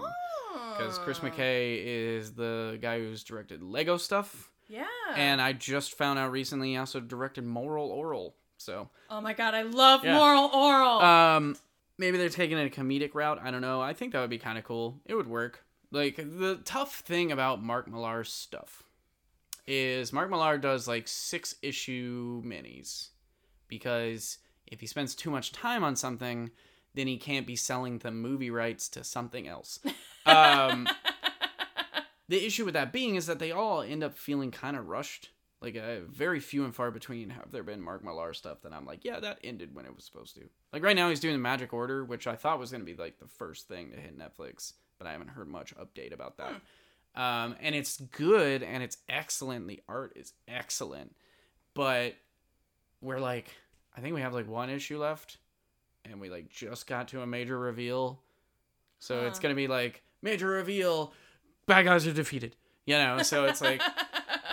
because 0.76 0.98
Chris 0.98 1.20
Oh. 1.22 1.28
McKay 1.28 1.80
is 1.84 2.34
the 2.34 2.78
guy 2.82 2.98
who's 2.98 3.22
directed 3.22 3.62
Lego 3.62 3.96
stuff, 3.96 4.50
Yeah. 4.68 4.86
and 5.14 5.40
I 5.40 5.52
just 5.52 5.94
found 5.96 6.18
out 6.18 6.32
recently 6.32 6.70
he 6.70 6.76
also 6.76 7.00
directed 7.00 7.44
Moral 7.44 7.90
Orel. 7.90 8.32
So, 8.58 8.90
oh 9.10 9.20
my 9.20 9.34
god, 9.34 9.54
I 9.54 9.62
love 9.62 10.04
Yeah. 10.04 10.16
Moral 10.16 10.48
Orel. 10.50 11.00
um, 11.02 11.56
maybe 11.98 12.18
they're 12.18 12.28
taking 12.28 12.58
a 12.58 12.68
comedic 12.68 13.14
route. 13.14 13.38
I 13.42 13.50
don't 13.50 13.60
know. 13.60 13.80
I 13.80 13.92
think 13.92 14.12
that 14.12 14.20
would 14.20 14.30
be 14.30 14.38
kind 14.38 14.58
of 14.58 14.64
cool. 14.64 15.00
It 15.04 15.14
would 15.14 15.26
work. 15.28 15.64
Like 15.92 16.16
the 16.16 16.60
tough 16.64 17.00
thing 17.00 17.30
about 17.30 17.62
Mark 17.62 17.86
Millar's 17.86 18.32
stuff 18.32 18.82
is 19.66 20.12
Mark 20.12 20.30
Millar 20.30 20.58
does 20.58 20.88
like 20.88 21.06
six 21.06 21.54
issue 21.62 22.42
minis 22.42 23.10
because 23.68 24.38
if 24.66 24.80
he 24.80 24.86
spends 24.86 25.14
too 25.14 25.30
much 25.30 25.52
time 25.52 25.84
on 25.84 25.94
something, 25.94 26.50
then 26.94 27.06
he 27.06 27.18
can't 27.18 27.46
be 27.46 27.56
selling 27.56 27.98
the 27.98 28.10
movie 28.10 28.50
rights 28.50 28.88
to 28.90 29.04
something 29.04 29.46
else. 29.46 29.78
Um, 30.24 30.86
the 32.28 32.46
issue 32.46 32.64
with 32.64 32.74
that 32.74 32.92
being 32.92 33.16
is 33.16 33.26
that 33.26 33.40
they 33.40 33.50
all 33.50 33.82
end 33.82 34.04
up 34.04 34.16
feeling 34.16 34.52
kind 34.52 34.76
of 34.76 34.86
rushed. 34.86 35.30
Like 35.60 35.76
uh, 35.76 36.02
very 36.08 36.38
few 36.38 36.64
and 36.64 36.72
far 36.72 36.92
between 36.92 37.30
have 37.30 37.50
there 37.50 37.64
been 37.64 37.80
Mark 37.80 38.04
Millar 38.04 38.32
stuff 38.32 38.62
that 38.62 38.72
I'm 38.72 38.86
like, 38.86 39.04
yeah, 39.04 39.18
that 39.18 39.40
ended 39.42 39.74
when 39.74 39.84
it 39.84 39.94
was 39.94 40.04
supposed 40.04 40.36
to. 40.36 40.48
Like 40.72 40.84
right 40.84 40.94
now, 40.94 41.08
he's 41.08 41.18
doing 41.18 41.34
the 41.34 41.40
Magic 41.40 41.72
Order, 41.72 42.04
which 42.04 42.28
I 42.28 42.36
thought 42.36 42.60
was 42.60 42.70
gonna 42.70 42.84
be 42.84 42.94
like 42.94 43.18
the 43.18 43.26
first 43.26 43.66
thing 43.66 43.90
to 43.90 43.96
hit 43.96 44.16
Netflix, 44.16 44.74
but 45.02 45.08
I 45.08 45.12
haven't 45.12 45.30
heard 45.30 45.48
much 45.48 45.74
update 45.76 46.12
about 46.14 46.36
that. 46.36 46.54
Um, 47.20 47.56
and 47.60 47.74
it's 47.74 48.00
good 48.00 48.62
and 48.62 48.82
it's 48.84 48.98
excellent. 49.08 49.66
The 49.66 49.82
art 49.88 50.12
is 50.14 50.32
excellent, 50.46 51.16
but 51.74 52.14
we're 53.00 53.18
like, 53.18 53.48
I 53.96 54.00
think 54.00 54.14
we 54.14 54.20
have 54.20 54.32
like 54.32 54.48
one 54.48 54.70
issue 54.70 54.98
left, 54.98 55.38
and 56.04 56.20
we 56.20 56.30
like 56.30 56.50
just 56.50 56.86
got 56.86 57.08
to 57.08 57.20
a 57.20 57.26
major 57.26 57.58
reveal, 57.58 58.22
so 59.00 59.26
it's 59.26 59.40
gonna 59.40 59.56
be 59.56 59.66
like 59.66 60.02
major 60.22 60.46
reveal, 60.46 61.12
bad 61.66 61.84
guys 61.84 62.06
are 62.06 62.12
defeated. 62.12 62.54
You 62.86 62.94
know, 62.94 63.22
so 63.22 63.44
it's 63.44 63.60
like 63.60 63.82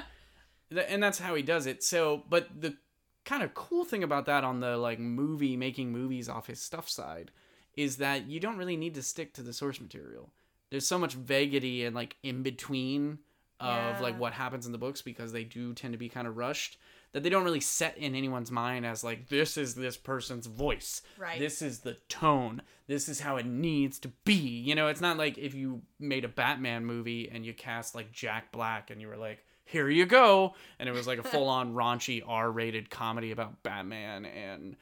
and 0.89 1.01
that's 1.01 1.19
how 1.19 1.35
he 1.35 1.43
does 1.43 1.67
it. 1.67 1.83
So, 1.83 2.23
but 2.27 2.49
the 2.59 2.75
kind 3.23 3.43
of 3.43 3.53
cool 3.53 3.85
thing 3.85 4.03
about 4.03 4.25
that 4.25 4.43
on 4.43 4.59
the 4.59 4.77
like 4.77 4.99
movie 4.99 5.55
making 5.55 5.91
movies 5.91 6.27
off 6.27 6.47
his 6.47 6.59
stuff 6.59 6.89
side 6.89 7.31
is 7.77 7.97
that 7.97 8.27
you 8.27 8.39
don't 8.41 8.57
really 8.57 8.75
need 8.75 8.95
to 8.95 9.01
stick 9.01 9.33
to 9.33 9.41
the 9.41 9.53
source 9.53 9.79
material. 9.79 10.33
There's 10.71 10.87
so 10.87 10.99
much 10.99 11.13
vaguity 11.13 11.85
and 11.85 11.95
like 11.95 12.15
in 12.23 12.43
between 12.43 13.19
of 13.59 13.67
Yeah. 13.95 13.99
like 14.01 14.17
what 14.19 14.33
happens 14.33 14.65
in 14.65 14.71
the 14.71 14.77
books 14.77 15.01
because 15.01 15.31
they 15.31 15.43
do 15.43 15.73
tend 15.73 15.93
to 15.93 15.97
be 15.97 16.09
kind 16.09 16.27
of 16.27 16.37
rushed 16.37 16.77
that 17.11 17.23
they 17.23 17.29
don't 17.29 17.43
really 17.43 17.59
set 17.59 17.97
in 17.97 18.13
anyone's 18.13 18.51
mind 18.51 18.85
as 18.85 19.03
like 19.03 19.29
this 19.29 19.57
is 19.57 19.73
this 19.75 19.97
person's 19.97 20.45
voice. 20.45 21.01
Right. 21.17 21.39
This 21.39 21.61
is 21.61 21.79
the 21.79 21.97
tone. 22.07 22.61
This 22.87 23.09
is 23.09 23.19
how 23.19 23.37
it 23.37 23.45
needs 23.47 23.97
to 23.99 24.09
be. 24.25 24.33
You 24.35 24.75
know, 24.75 24.87
it's 24.87 25.01
not 25.01 25.17
like 25.17 25.37
if 25.37 25.53
you 25.55 25.81
made 25.99 26.23
a 26.23 26.27
Batman 26.29 26.85
movie 26.85 27.29
and 27.31 27.45
you 27.45 27.53
cast 27.53 27.95
like 27.95 28.11
Jack 28.11 28.51
Black 28.51 28.91
and 28.91 29.01
you 29.01 29.07
were 29.07 29.17
like, 29.17 29.43
here 29.65 29.89
you 29.89 30.05
go. 30.05 30.53
And 30.77 30.87
it 30.87 30.91
was 30.91 31.07
like 31.07 31.19
a 31.19 31.23
full 31.31 31.47
on 31.47 31.73
raunchy 31.73 32.21
R 32.25 32.51
rated 32.51 32.89
comedy 32.91 33.31
about 33.31 33.63
Batman 33.63 34.25
and 34.25 34.75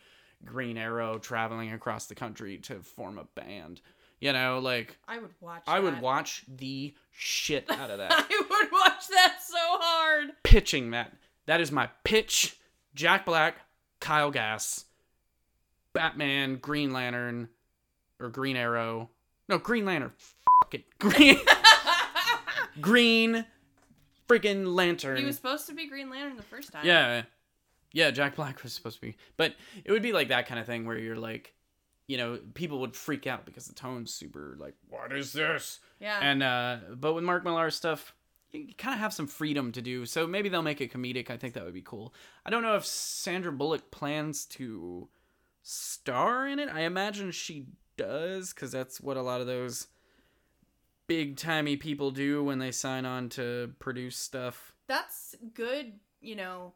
Green 0.46 0.78
Arrow 0.78 1.18
traveling 1.18 1.72
across 1.72 2.08
the 2.08 2.16
country 2.16 2.58
to 2.60 2.82
form 2.82 3.18
a 3.18 3.24
band. 3.40 3.80
You 4.20 4.34
know, 4.34 4.60
like 4.60 4.98
I 5.08 5.20
would 5.20 5.34
watch. 5.40 5.64
I 5.68 5.80
would 5.80 6.02
watch 6.02 6.44
the 6.48 6.94
shit 7.12 7.66
out 7.70 7.90
of 7.92 8.00
that. 8.00 8.12
I 8.12 8.42
would 8.50 8.72
watch 8.72 9.08
that 9.10 9.38
so 9.46 9.58
hard. 9.60 10.30
Pitching 10.44 10.92
that. 10.92 11.14
That 11.46 11.62
is 11.62 11.72
my 11.72 11.90
pitch. 12.04 12.58
Jack 12.96 13.26
Black, 13.26 13.58
Kyle 14.00 14.32
Gass, 14.32 14.86
Batman, 15.94 16.58
Green 16.58 16.92
Lantern, 16.92 17.50
or 18.20 18.30
Green 18.30 18.56
Arrow. 18.56 19.10
No, 19.48 19.60
Green 19.60 19.86
Lantern. 19.86 20.12
Fuck 20.64 20.74
it. 20.74 21.00
Green. 21.00 21.38
Green 22.82 23.46
freaking 24.28 24.76
Lantern. 24.76 25.18
he 25.18 25.26
was 25.26 25.36
supposed 25.36 25.68
to 25.68 25.74
be 25.74 25.88
Green 25.88 26.10
Lantern 26.10 26.38
the 26.38 26.44
first 26.44 26.72
time. 26.72 26.86
Yeah. 26.86 27.24
Yeah, 27.94 28.12
Jack 28.12 28.36
Black 28.36 28.62
was 28.64 28.74
supposed 28.74 28.96
to 28.98 29.02
be. 29.02 29.16
But 29.38 29.56
it 29.86 29.92
would 29.92 30.02
be 30.04 30.12
like 30.12 30.28
that 30.28 30.48
kind 30.48 30.60
of 30.60 30.66
thing 30.66 30.86
where 30.86 30.98
you're 30.98 31.16
like, 31.16 31.54
you 32.08 32.18
know, 32.18 32.40
people 32.54 32.80
would 32.80 32.96
freak 32.96 33.28
out 33.28 33.46
because 33.46 33.68
the 33.68 33.76
tone's 33.76 34.14
super 34.14 34.56
like, 34.60 34.76
what 34.90 35.12
is 35.14 35.34
this? 35.34 35.80
Yeah. 36.00 36.20
And 36.22 36.42
uh 36.42 36.78
but 36.96 37.14
with 37.14 37.24
Mark 37.24 37.44
Millar 37.44 37.70
stuff, 37.70 38.16
you 38.52 38.74
kind 38.78 38.94
of 38.94 39.00
have 39.00 39.14
some 39.14 39.28
freedom 39.28 39.72
to 39.74 39.82
do. 39.82 40.06
So 40.06 40.26
maybe 40.26 40.50
they'll 40.50 40.62
make 40.62 40.82
it 40.82 40.92
comedic. 40.92 41.30
I 41.30 41.38
think 41.38 41.54
that 41.54 41.66
would 41.66 41.74
be 41.74 41.82
cool. 41.82 42.14
I 42.46 42.50
don't 42.50 42.64
know 42.64 42.76
if 42.76 42.86
Sandra 42.86 43.52
Bullock 43.52 43.92
plans 43.92 44.46
to 44.46 45.10
star 45.62 46.48
in 46.48 46.60
it. 46.60 46.70
I 46.70 46.82
imagine 46.82 47.32
she 47.32 47.68
does 47.98 48.54
cuz 48.54 48.72
that's 48.72 49.02
what 49.02 49.18
a 49.18 49.22
lot 49.22 49.42
of 49.42 49.48
those 49.48 49.88
big 51.08 51.38
timey 51.38 51.76
people 51.76 52.12
do 52.12 52.44
when 52.44 52.60
they 52.60 52.72
sign 52.72 53.06
on 53.06 53.30
to 53.30 53.74
produce 53.80 54.18
stuff. 54.18 54.74
That's 54.88 55.36
good, 55.54 55.94
you 56.22 56.36
know, 56.36 56.74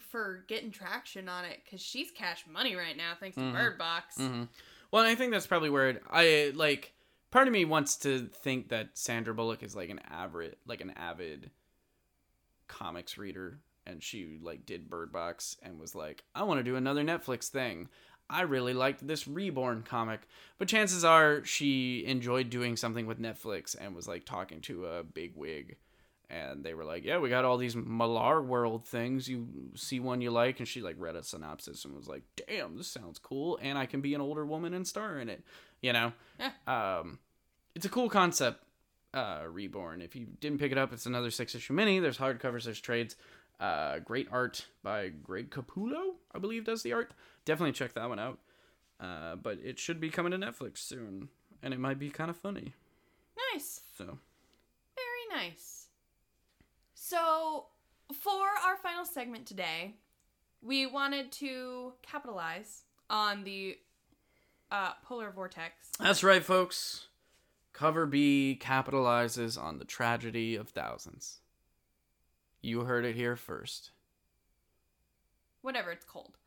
for 0.00 0.44
getting 0.48 0.70
traction 0.70 1.28
on 1.28 1.44
it 1.44 1.60
because 1.64 1.80
she's 1.80 2.10
cash 2.10 2.44
money 2.50 2.74
right 2.74 2.96
now 2.96 3.12
thanks 3.18 3.36
to 3.36 3.42
Mhm. 3.42 3.52
Bird 3.52 3.78
Box. 3.78 4.16
hmm 4.16 4.44
Well, 4.90 5.04
I 5.04 5.14
think 5.14 5.32
that's 5.32 5.46
probably 5.46 5.70
where 5.70 5.90
it, 5.90 6.02
I 6.10 6.52
like. 6.54 6.92
Part 7.30 7.46
of 7.48 7.52
me 7.54 7.64
wants 7.64 7.96
to 7.98 8.26
think 8.26 8.68
that 8.68 8.90
Sandra 8.98 9.32
Bullock 9.34 9.62
is 9.62 9.74
like 9.74 9.88
an 9.88 10.00
avid, 10.10 10.56
like 10.66 10.82
an 10.82 10.90
avid 10.90 11.50
comics 12.68 13.16
reader, 13.18 13.58
and 13.86 14.02
she 14.02 14.38
like 14.42 14.66
did 14.66 14.90
Bird 14.90 15.12
Box 15.12 15.56
and 15.62 15.78
was 15.80 15.94
like, 15.94 16.24
I 16.34 16.42
want 16.42 16.58
to 16.60 16.64
do 16.64 16.76
another 16.76 17.02
Netflix 17.02 17.48
thing. 17.48 17.88
I 18.30 18.42
really 18.42 18.72
liked 18.72 19.06
this 19.06 19.28
Reborn 19.28 19.82
comic, 19.82 20.20
but 20.58 20.68
chances 20.68 21.04
are 21.04 21.44
she 21.44 22.04
enjoyed 22.06 22.48
doing 22.50 22.76
something 22.76 23.06
with 23.06 23.20
Netflix 23.20 23.76
and 23.78 23.94
was 23.94 24.08
like 24.08 24.24
talking 24.24 24.60
to 24.62 24.86
a 24.86 25.02
big 25.02 25.32
wig. 25.36 25.76
And 26.32 26.64
they 26.64 26.72
were 26.72 26.84
like, 26.84 27.04
"Yeah, 27.04 27.18
we 27.18 27.28
got 27.28 27.44
all 27.44 27.58
these 27.58 27.74
Millarworld 27.74 28.86
things. 28.86 29.28
You 29.28 29.46
see 29.74 30.00
one 30.00 30.22
you 30.22 30.30
like?" 30.30 30.60
And 30.60 30.66
she 30.66 30.80
like 30.80 30.96
read 30.98 31.14
a 31.14 31.22
synopsis 31.22 31.84
and 31.84 31.94
was 31.94 32.08
like, 32.08 32.22
"Damn, 32.48 32.78
this 32.78 32.88
sounds 32.88 33.18
cool." 33.18 33.58
And 33.60 33.76
I 33.76 33.84
can 33.84 34.00
be 34.00 34.14
an 34.14 34.22
older 34.22 34.46
woman 34.46 34.72
and 34.72 34.88
star 34.88 35.18
in 35.18 35.28
it. 35.28 35.44
You 35.82 35.92
know, 35.92 36.12
Yeah. 36.40 36.52
um, 36.66 37.18
it's 37.74 37.84
a 37.84 37.90
cool 37.90 38.08
concept. 38.08 38.64
Uh, 39.12 39.42
Reborn. 39.46 40.00
If 40.00 40.16
you 40.16 40.24
didn't 40.40 40.58
pick 40.58 40.72
it 40.72 40.78
up, 40.78 40.90
it's 40.94 41.04
another 41.04 41.30
six 41.30 41.54
issue 41.54 41.74
mini. 41.74 41.98
There's 41.98 42.16
hardcovers. 42.16 42.64
There's 42.64 42.80
trades. 42.80 43.14
Uh, 43.60 43.98
great 43.98 44.26
art 44.32 44.64
by 44.82 45.10
Greg 45.10 45.50
Capullo, 45.50 46.14
I 46.34 46.38
believe, 46.38 46.64
does 46.64 46.82
the 46.82 46.94
art. 46.94 47.12
Definitely 47.44 47.72
check 47.72 47.92
that 47.92 48.08
one 48.08 48.18
out. 48.18 48.38
Uh, 48.98 49.36
but 49.36 49.58
it 49.62 49.78
should 49.78 50.00
be 50.00 50.08
coming 50.08 50.32
to 50.32 50.38
Netflix 50.38 50.78
soon, 50.78 51.28
and 51.62 51.74
it 51.74 51.78
might 51.80 51.98
be 51.98 52.08
kind 52.08 52.30
of 52.30 52.36
funny. 52.38 52.72
Nice. 53.52 53.82
So 53.98 54.18
Very 54.96 55.40
nice. 55.48 55.81
So, 57.12 57.66
for 58.22 58.46
our 58.66 58.78
final 58.82 59.04
segment 59.04 59.44
today, 59.44 59.96
we 60.62 60.86
wanted 60.86 61.30
to 61.32 61.92
capitalize 62.00 62.84
on 63.10 63.44
the 63.44 63.76
uh, 64.70 64.92
polar 65.04 65.30
vortex. 65.30 65.90
that's 66.00 66.24
right, 66.24 66.42
folks. 66.42 67.08
Cover 67.74 68.06
B 68.06 68.58
capitalizes 68.58 69.62
on 69.62 69.78
the 69.78 69.84
tragedy 69.84 70.56
of 70.56 70.70
thousands. 70.70 71.40
You 72.62 72.84
heard 72.84 73.04
it 73.04 73.14
here 73.14 73.36
first. 73.36 73.90
Whatever, 75.60 75.90
it's 75.90 76.06
cold. 76.06 76.38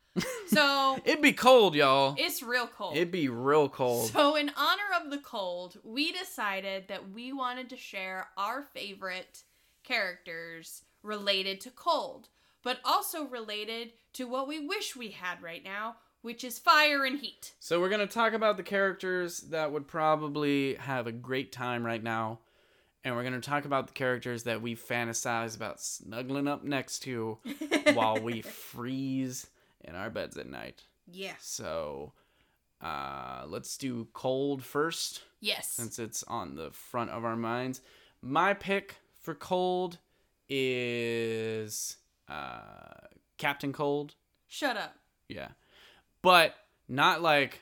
So, 0.48 0.98
It'd 1.06 1.22
be 1.22 1.34
cold, 1.34 1.76
y'all. 1.76 2.16
it's 2.18 2.42
real 2.42 2.66
cold. 2.66 2.96
It'd 2.96 3.12
be 3.12 3.30
real 3.30 3.70
cold. 3.70 4.10
So, 4.10 4.36
in 4.36 4.50
honor 4.58 5.04
of 5.04 5.12
the 5.12 5.20
cold, 5.20 5.78
we 5.84 6.12
decided 6.12 6.88
that 6.88 7.12
we 7.12 7.32
wanted 7.32 7.70
to 7.70 7.78
share 7.78 8.30
our 8.36 8.64
favorite 8.64 9.44
characters 9.86 10.84
related 11.04 11.62
to 11.62 11.70
cold, 11.72 12.28
but 12.64 12.80
also 12.84 13.26
related 13.26 13.92
to 14.14 14.26
what 14.28 14.48
we 14.48 14.60
wish 14.66 14.96
we 14.96 15.10
had 15.10 15.42
right 15.42 15.64
now, 15.64 15.96
which 16.22 16.44
is 16.44 16.58
fire 16.60 17.06
and 17.06 17.20
heat. 17.20 17.54
So 17.60 17.80
we're 17.80 17.90
gonna 17.90 18.08
talk 18.08 18.34
about 18.34 18.58
the 18.58 18.64
characters 18.64 19.40
that 19.52 19.72
would 19.72 19.88
probably 19.88 20.74
have 20.76 21.06
a 21.08 21.12
great 21.12 21.52
time 21.52 21.86
right 21.86 22.02
now, 22.04 22.40
and 23.04 23.16
we're 23.16 23.24
gonna 23.24 23.40
talk 23.42 23.66
about 23.66 23.88
the 23.88 23.94
characters 23.94 24.44
that 24.44 24.62
we 24.62 24.76
fantasize 24.76 25.56
about 25.56 25.80
snuggling 25.80 26.48
up 26.48 26.64
next 26.64 27.00
to 27.04 27.38
while 27.94 28.20
we 28.20 28.42
freeze 28.42 29.48
in 29.84 29.94
our 29.96 30.10
beds 30.10 30.36
at 30.38 30.48
night. 30.50 30.84
Yes. 31.08 31.38
So, 31.42 32.14
uh, 32.82 33.44
let's 33.48 33.78
do 33.78 34.08
cold 34.14 34.64
first, 34.64 35.22
Yes. 35.40 35.68
since 35.72 36.00
it's 36.00 36.24
on 36.24 36.56
the 36.56 36.72
front 36.72 37.12
of 37.12 37.24
our 37.24 37.36
minds. 37.36 37.82
My 38.22 38.54
pick 38.56 38.96
for 39.26 39.36
cold 39.36 39.98
is 40.48 41.98
uh, 42.30 43.08
Captain 43.38 43.74
Cold. 43.74 44.16
Shut 44.48 44.78
up. 44.78 44.96
Yeah. 45.28 45.50
But 46.22 46.56
not 46.88 47.22
like 47.22 47.62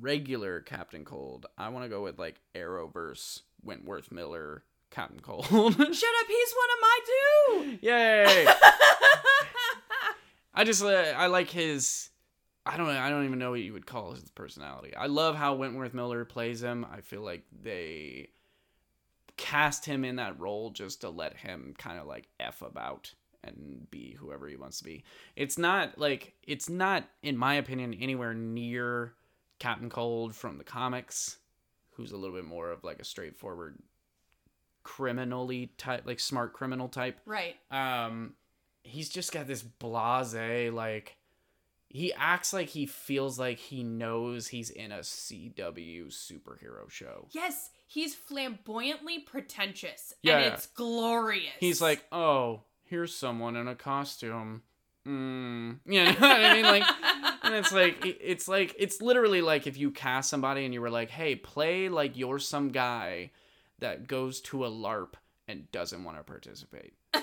regular 0.00 0.60
Captain 0.60 1.04
Cold. 1.04 1.46
I 1.58 1.68
want 1.68 1.84
to 1.84 1.88
go 1.88 2.02
with 2.02 2.18
like 2.18 2.40
Arrowverse, 2.54 3.42
Wentworth 3.62 4.10
Miller, 4.10 4.64
Captain 4.90 5.20
Cold. 5.20 5.44
Shut 5.50 5.58
up. 5.60 6.26
He's 6.26 6.54
one 6.54 6.70
of 6.72 6.80
my 6.80 6.98
two. 7.06 7.78
Yay! 7.82 8.46
I 10.54 10.64
just 10.64 10.82
uh, 10.82 10.88
I 10.88 11.28
like 11.28 11.48
his 11.50 12.10
I 12.66 12.76
don't 12.76 12.88
I 12.88 13.08
don't 13.10 13.24
even 13.24 13.38
know 13.38 13.50
what 13.50 13.60
you 13.60 13.72
would 13.72 13.86
call 13.86 14.12
his 14.12 14.28
personality. 14.30 14.94
I 14.96 15.06
love 15.06 15.36
how 15.36 15.54
Wentworth 15.54 15.94
Miller 15.94 16.24
plays 16.24 16.62
him. 16.62 16.86
I 16.92 17.00
feel 17.02 17.22
like 17.22 17.44
they 17.62 18.30
cast 19.40 19.86
him 19.86 20.04
in 20.04 20.16
that 20.16 20.38
role 20.38 20.70
just 20.70 21.00
to 21.00 21.08
let 21.08 21.34
him 21.34 21.74
kind 21.78 21.98
of 21.98 22.06
like 22.06 22.28
f 22.38 22.60
about 22.60 23.14
and 23.42 23.90
be 23.90 24.14
whoever 24.20 24.46
he 24.46 24.56
wants 24.56 24.78
to 24.78 24.84
be. 24.84 25.02
It's 25.34 25.56
not 25.56 25.98
like 25.98 26.34
it's 26.46 26.68
not 26.68 27.08
in 27.22 27.38
my 27.38 27.54
opinion 27.54 27.94
anywhere 27.98 28.34
near 28.34 29.14
Captain 29.58 29.88
Cold 29.88 30.34
from 30.34 30.58
the 30.58 30.64
comics, 30.64 31.38
who's 31.92 32.12
a 32.12 32.18
little 32.18 32.36
bit 32.36 32.44
more 32.44 32.70
of 32.70 32.84
like 32.84 33.00
a 33.00 33.04
straightforward 33.04 33.78
criminally 34.82 35.72
type 35.78 36.02
like 36.04 36.20
smart 36.20 36.52
criminal 36.52 36.88
type 36.88 37.20
right. 37.26 37.54
um 37.70 38.32
he's 38.82 39.10
just 39.10 39.30
got 39.30 39.46
this 39.46 39.62
blase 39.62 40.72
like 40.72 41.16
he 41.90 42.12
acts 42.14 42.52
like 42.52 42.68
he 42.68 42.86
feels 42.86 43.38
like 43.38 43.58
he 43.58 43.82
knows 43.82 44.46
he's 44.48 44.70
in 44.70 44.92
a 44.92 45.00
CW 45.00 46.06
superhero 46.06 46.88
show. 46.88 47.26
Yes. 47.32 47.70
He's 47.92 48.14
flamboyantly 48.14 49.18
pretentious. 49.18 50.14
Yeah. 50.22 50.38
And 50.38 50.54
it's 50.54 50.66
glorious. 50.68 51.54
He's 51.58 51.80
like, 51.80 52.04
"Oh, 52.12 52.60
here's 52.84 53.12
someone 53.12 53.56
in 53.56 53.66
a 53.66 53.74
costume." 53.74 54.62
Mm. 55.04 55.78
You 55.86 56.04
know 56.04 56.12
what 56.12 56.22
I 56.22 56.54
mean? 56.54 56.64
Like 56.64 56.84
and 57.42 57.54
it's 57.54 57.72
like 57.72 57.96
it's 58.04 58.46
like 58.46 58.76
it's 58.78 59.02
literally 59.02 59.42
like 59.42 59.66
if 59.66 59.76
you 59.76 59.90
cast 59.90 60.30
somebody 60.30 60.64
and 60.64 60.72
you 60.72 60.80
were 60.80 60.90
like, 60.90 61.10
"Hey, 61.10 61.34
play 61.34 61.88
like 61.88 62.16
you're 62.16 62.38
some 62.38 62.68
guy 62.68 63.32
that 63.80 64.06
goes 64.06 64.40
to 64.42 64.64
a 64.64 64.70
LARP 64.70 65.14
and 65.48 65.70
doesn't 65.72 66.04
want 66.04 66.16
to 66.16 66.22
participate." 66.22 66.94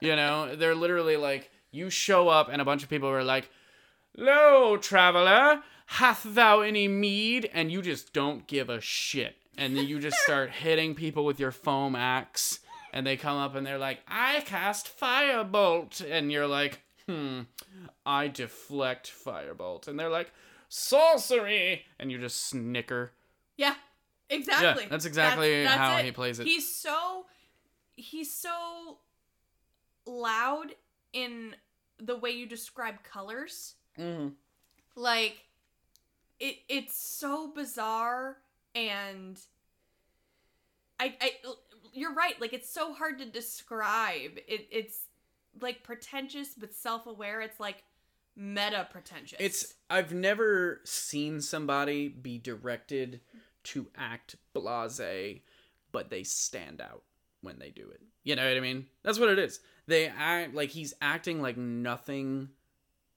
You 0.00 0.14
know, 0.14 0.54
they're 0.54 0.76
literally 0.76 1.16
like, 1.16 1.50
you 1.72 1.90
show 1.90 2.28
up 2.28 2.48
and 2.50 2.62
a 2.62 2.64
bunch 2.64 2.82
of 2.82 2.88
people 2.88 3.08
are 3.08 3.24
like, 3.24 3.50
Lo, 4.16 4.76
traveler, 4.76 5.62
hath 5.88 6.22
thou 6.22 6.60
any 6.60 6.86
mead? 6.86 7.50
And 7.52 7.72
you 7.72 7.80
just 7.80 8.12
don't 8.12 8.46
give 8.46 8.68
a 8.68 8.80
shit. 8.80 9.36
And 9.56 9.76
then 9.76 9.86
you 9.86 9.98
just 9.98 10.16
start 10.24 10.50
hitting 10.50 10.94
people 10.94 11.24
with 11.24 11.40
your 11.40 11.50
foam 11.50 11.96
axe. 11.96 12.60
And 12.92 13.06
they 13.06 13.16
come 13.16 13.38
up 13.38 13.54
and 13.54 13.66
they're 13.66 13.78
like, 13.78 14.00
I 14.06 14.40
cast 14.40 14.98
firebolt. 14.98 16.04
And 16.08 16.30
you're 16.30 16.46
like, 16.46 16.82
hmm, 17.06 17.40
I 18.04 18.28
deflect 18.28 19.10
firebolt. 19.10 19.88
And 19.88 19.98
they're 19.98 20.10
like, 20.10 20.30
sorcery. 20.68 21.84
And 21.98 22.12
you 22.12 22.18
just 22.18 22.48
snicker. 22.48 23.12
Yeah, 23.56 23.74
exactly. 24.28 24.86
that's 24.88 25.06
exactly 25.06 25.64
how 25.64 25.96
he 25.98 26.12
plays 26.12 26.38
it. 26.38 26.46
He's 26.46 26.72
so 26.72 27.24
he's 27.96 28.32
so 28.32 28.98
loud 30.06 30.74
in 31.12 31.54
the 31.98 32.16
way 32.16 32.30
you 32.30 32.46
describe 32.46 33.02
colors. 33.02 33.74
Mm-hmm. 33.98 34.28
Like 34.94 35.47
it 36.40 36.56
it's 36.68 36.96
so 36.96 37.52
bizarre 37.52 38.36
and 38.74 39.40
I 41.00 41.14
I 41.20 41.32
you're 41.92 42.14
right, 42.14 42.40
like 42.40 42.52
it's 42.52 42.70
so 42.70 42.92
hard 42.92 43.18
to 43.18 43.26
describe. 43.26 44.38
It 44.46 44.68
it's 44.70 45.06
like 45.60 45.82
pretentious 45.82 46.50
but 46.56 46.74
self-aware. 46.74 47.40
It's 47.40 47.58
like 47.58 47.82
meta 48.36 48.86
pretentious. 48.90 49.38
It's 49.40 49.74
I've 49.90 50.12
never 50.12 50.80
seen 50.84 51.40
somebody 51.40 52.08
be 52.08 52.38
directed 52.38 53.20
to 53.64 53.88
act 53.96 54.36
blasé, 54.54 55.42
but 55.92 56.10
they 56.10 56.22
stand 56.22 56.80
out 56.80 57.02
when 57.42 57.58
they 57.58 57.70
do 57.70 57.88
it. 57.90 58.00
You 58.24 58.36
know 58.36 58.46
what 58.46 58.56
I 58.56 58.60
mean? 58.60 58.86
That's 59.02 59.18
what 59.18 59.30
it 59.30 59.38
is. 59.38 59.60
They 59.86 60.06
act 60.06 60.54
like 60.54 60.70
he's 60.70 60.94
acting 61.00 61.40
like 61.40 61.56
nothing 61.56 62.50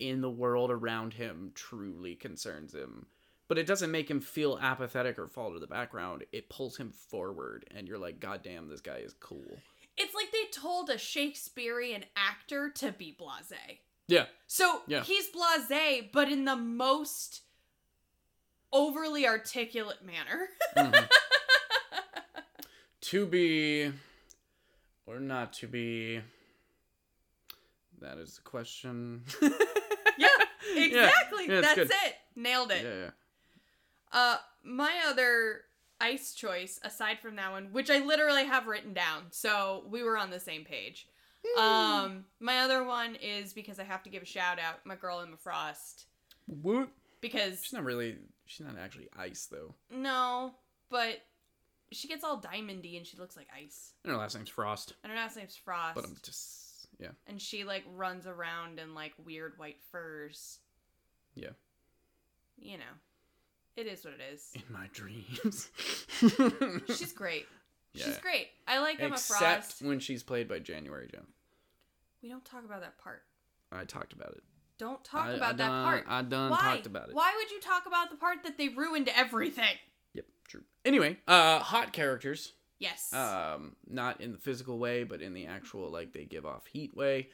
in 0.01 0.21
the 0.21 0.29
world 0.29 0.71
around 0.71 1.13
him 1.13 1.51
truly 1.55 2.15
concerns 2.15 2.73
him. 2.73 3.05
But 3.47 3.57
it 3.57 3.67
doesn't 3.67 3.91
make 3.91 4.09
him 4.09 4.21
feel 4.21 4.57
apathetic 4.61 5.19
or 5.19 5.27
fall 5.27 5.51
to 5.53 5.59
the 5.59 5.67
background. 5.67 6.23
It 6.31 6.49
pulls 6.49 6.77
him 6.77 6.91
forward, 6.91 7.65
and 7.75 7.87
you're 7.87 7.97
like, 7.97 8.19
God 8.19 8.41
damn, 8.43 8.67
this 8.69 8.81
guy 8.81 8.97
is 8.97 9.13
cool. 9.19 9.59
it's 9.97 10.15
like 10.15 10.31
they 10.31 10.45
told 10.51 10.89
a 10.89 10.97
Shakespearean 10.97 12.05
actor 12.15 12.69
to 12.75 12.91
be 12.93 13.15
blasé. 13.19 13.79
Yeah. 14.07 14.25
So 14.47 14.81
Yeah. 14.87 15.03
he's 15.03 15.29
blasé, 15.29 16.09
but 16.11 16.29
in 16.31 16.45
the 16.45 16.55
most 16.55 17.41
overly 18.73 19.27
articulate 19.27 20.01
manner. 20.03 20.47
Mhm. 20.77 21.09
to 23.01 23.25
be 23.25 23.91
or 25.05 25.19
not 25.19 25.51
to 25.53 25.67
be. 25.67 26.21
That 27.99 28.17
is 28.17 28.37
the 28.37 28.41
question. 28.41 29.23
yeah, 30.91 31.07
exactly. 31.07 31.45
Yeah, 31.47 31.53
it's 31.59 31.67
That's 31.67 31.75
good. 31.79 31.91
it. 31.91 32.15
Nailed 32.35 32.71
it. 32.71 32.83
Yeah, 32.83 32.95
yeah. 33.05 33.09
Uh, 34.11 34.37
my 34.63 34.91
other 35.07 35.61
ice 35.99 36.33
choice, 36.33 36.79
aside 36.83 37.19
from 37.19 37.35
that 37.37 37.51
one, 37.51 37.69
which 37.71 37.89
I 37.89 37.99
literally 37.99 38.45
have 38.45 38.67
written 38.67 38.93
down, 38.93 39.23
so 39.31 39.83
we 39.89 40.03
were 40.03 40.17
on 40.17 40.29
the 40.31 40.39
same 40.39 40.65
page. 40.65 41.07
Um, 41.59 42.25
my 42.39 42.59
other 42.59 42.83
one 42.83 43.15
is 43.15 43.51
because 43.53 43.79
I 43.79 43.83
have 43.83 44.03
to 44.03 44.09
give 44.09 44.21
a 44.21 44.25
shout 44.27 44.59
out, 44.59 44.85
my 44.85 44.95
girl 44.95 45.19
Emma 45.21 45.37
Frost, 45.37 46.05
What? 46.45 46.89
because 47.19 47.63
She's 47.63 47.73
not 47.73 47.83
really. 47.83 48.17
She's 48.45 48.65
not 48.65 48.77
actually 48.77 49.07
ice 49.17 49.47
though. 49.51 49.73
no, 49.89 50.53
but 50.89 51.21
she 51.91 52.07
gets 52.07 52.23
all 52.23 52.39
diamondy 52.39 52.95
and 52.97 53.05
she 53.07 53.17
looks 53.17 53.35
like 53.37 53.47
ice, 53.55 53.93
And 54.03 54.11
her 54.11 54.17
last 54.19 54.35
name's 54.35 54.49
Frost. 54.49 54.93
and 55.03 55.11
her 55.11 55.17
last 55.17 55.35
name's 55.37 55.55
Frost, 55.55 55.95
But 55.95 56.05
I'm 56.05 56.15
just 56.23 56.87
yeah. 56.99 57.09
and 57.27 57.41
she 57.41 57.63
like 57.63 57.83
runs 57.95 58.27
around 58.27 58.79
in 58.79 58.93
like 58.93 59.13
weird 59.23 59.53
white 59.57 59.79
furs. 59.91 60.59
Yeah. 61.35 61.49
You 62.57 62.77
know, 62.77 62.93
it 63.75 63.87
is 63.87 64.03
what 64.05 64.13
it 64.13 64.33
is. 64.33 64.49
In 64.55 64.61
my 64.71 64.87
dreams. 64.93 65.69
She's 66.97 67.13
great. 67.13 67.47
She's 67.95 68.17
great. 68.19 68.47
I 68.67 68.79
like 68.79 68.99
Emma 69.01 69.15
Except 69.15 69.39
Frost. 69.65 69.81
when 69.81 69.99
she's 69.99 70.23
played 70.23 70.47
by 70.47 70.59
January 70.59 71.09
Jones. 71.11 71.33
We 72.23 72.29
don't 72.29 72.45
talk 72.45 72.63
about 72.63 72.81
that 72.81 72.97
part. 72.97 73.23
I 73.71 73.83
talked 73.83 74.13
about 74.13 74.31
it. 74.31 74.43
Don't 74.77 75.03
talk 75.03 75.25
I- 75.27 75.31
I 75.31 75.33
about 75.33 75.57
that 75.57 75.67
done- 75.67 75.83
part. 75.85 76.05
I 76.07 76.21
done 76.21 76.51
Why? 76.51 76.57
talked 76.61 76.85
about 76.85 77.09
it. 77.09 77.15
Why 77.15 77.33
would 77.35 77.51
you 77.51 77.59
talk 77.59 77.85
about 77.85 78.09
the 78.09 78.15
part 78.15 78.43
that 78.43 78.57
they 78.57 78.69
ruined 78.69 79.09
everything? 79.13 79.75
Yep, 80.13 80.25
true. 80.47 80.63
Anyway, 80.85 81.17
uh 81.27 81.59
hot 81.59 81.91
characters. 81.93 82.53
Yes. 82.79 83.13
um 83.13 83.75
not 83.87 84.21
in 84.21 84.31
the 84.31 84.37
physical 84.39 84.79
way 84.79 85.03
but 85.03 85.21
in 85.21 85.33
the 85.35 85.45
actual 85.45 85.91
like 85.91 86.13
they 86.13 86.23
give 86.25 86.45
off 86.47 86.65
heat 86.65 86.95
way 86.95 87.29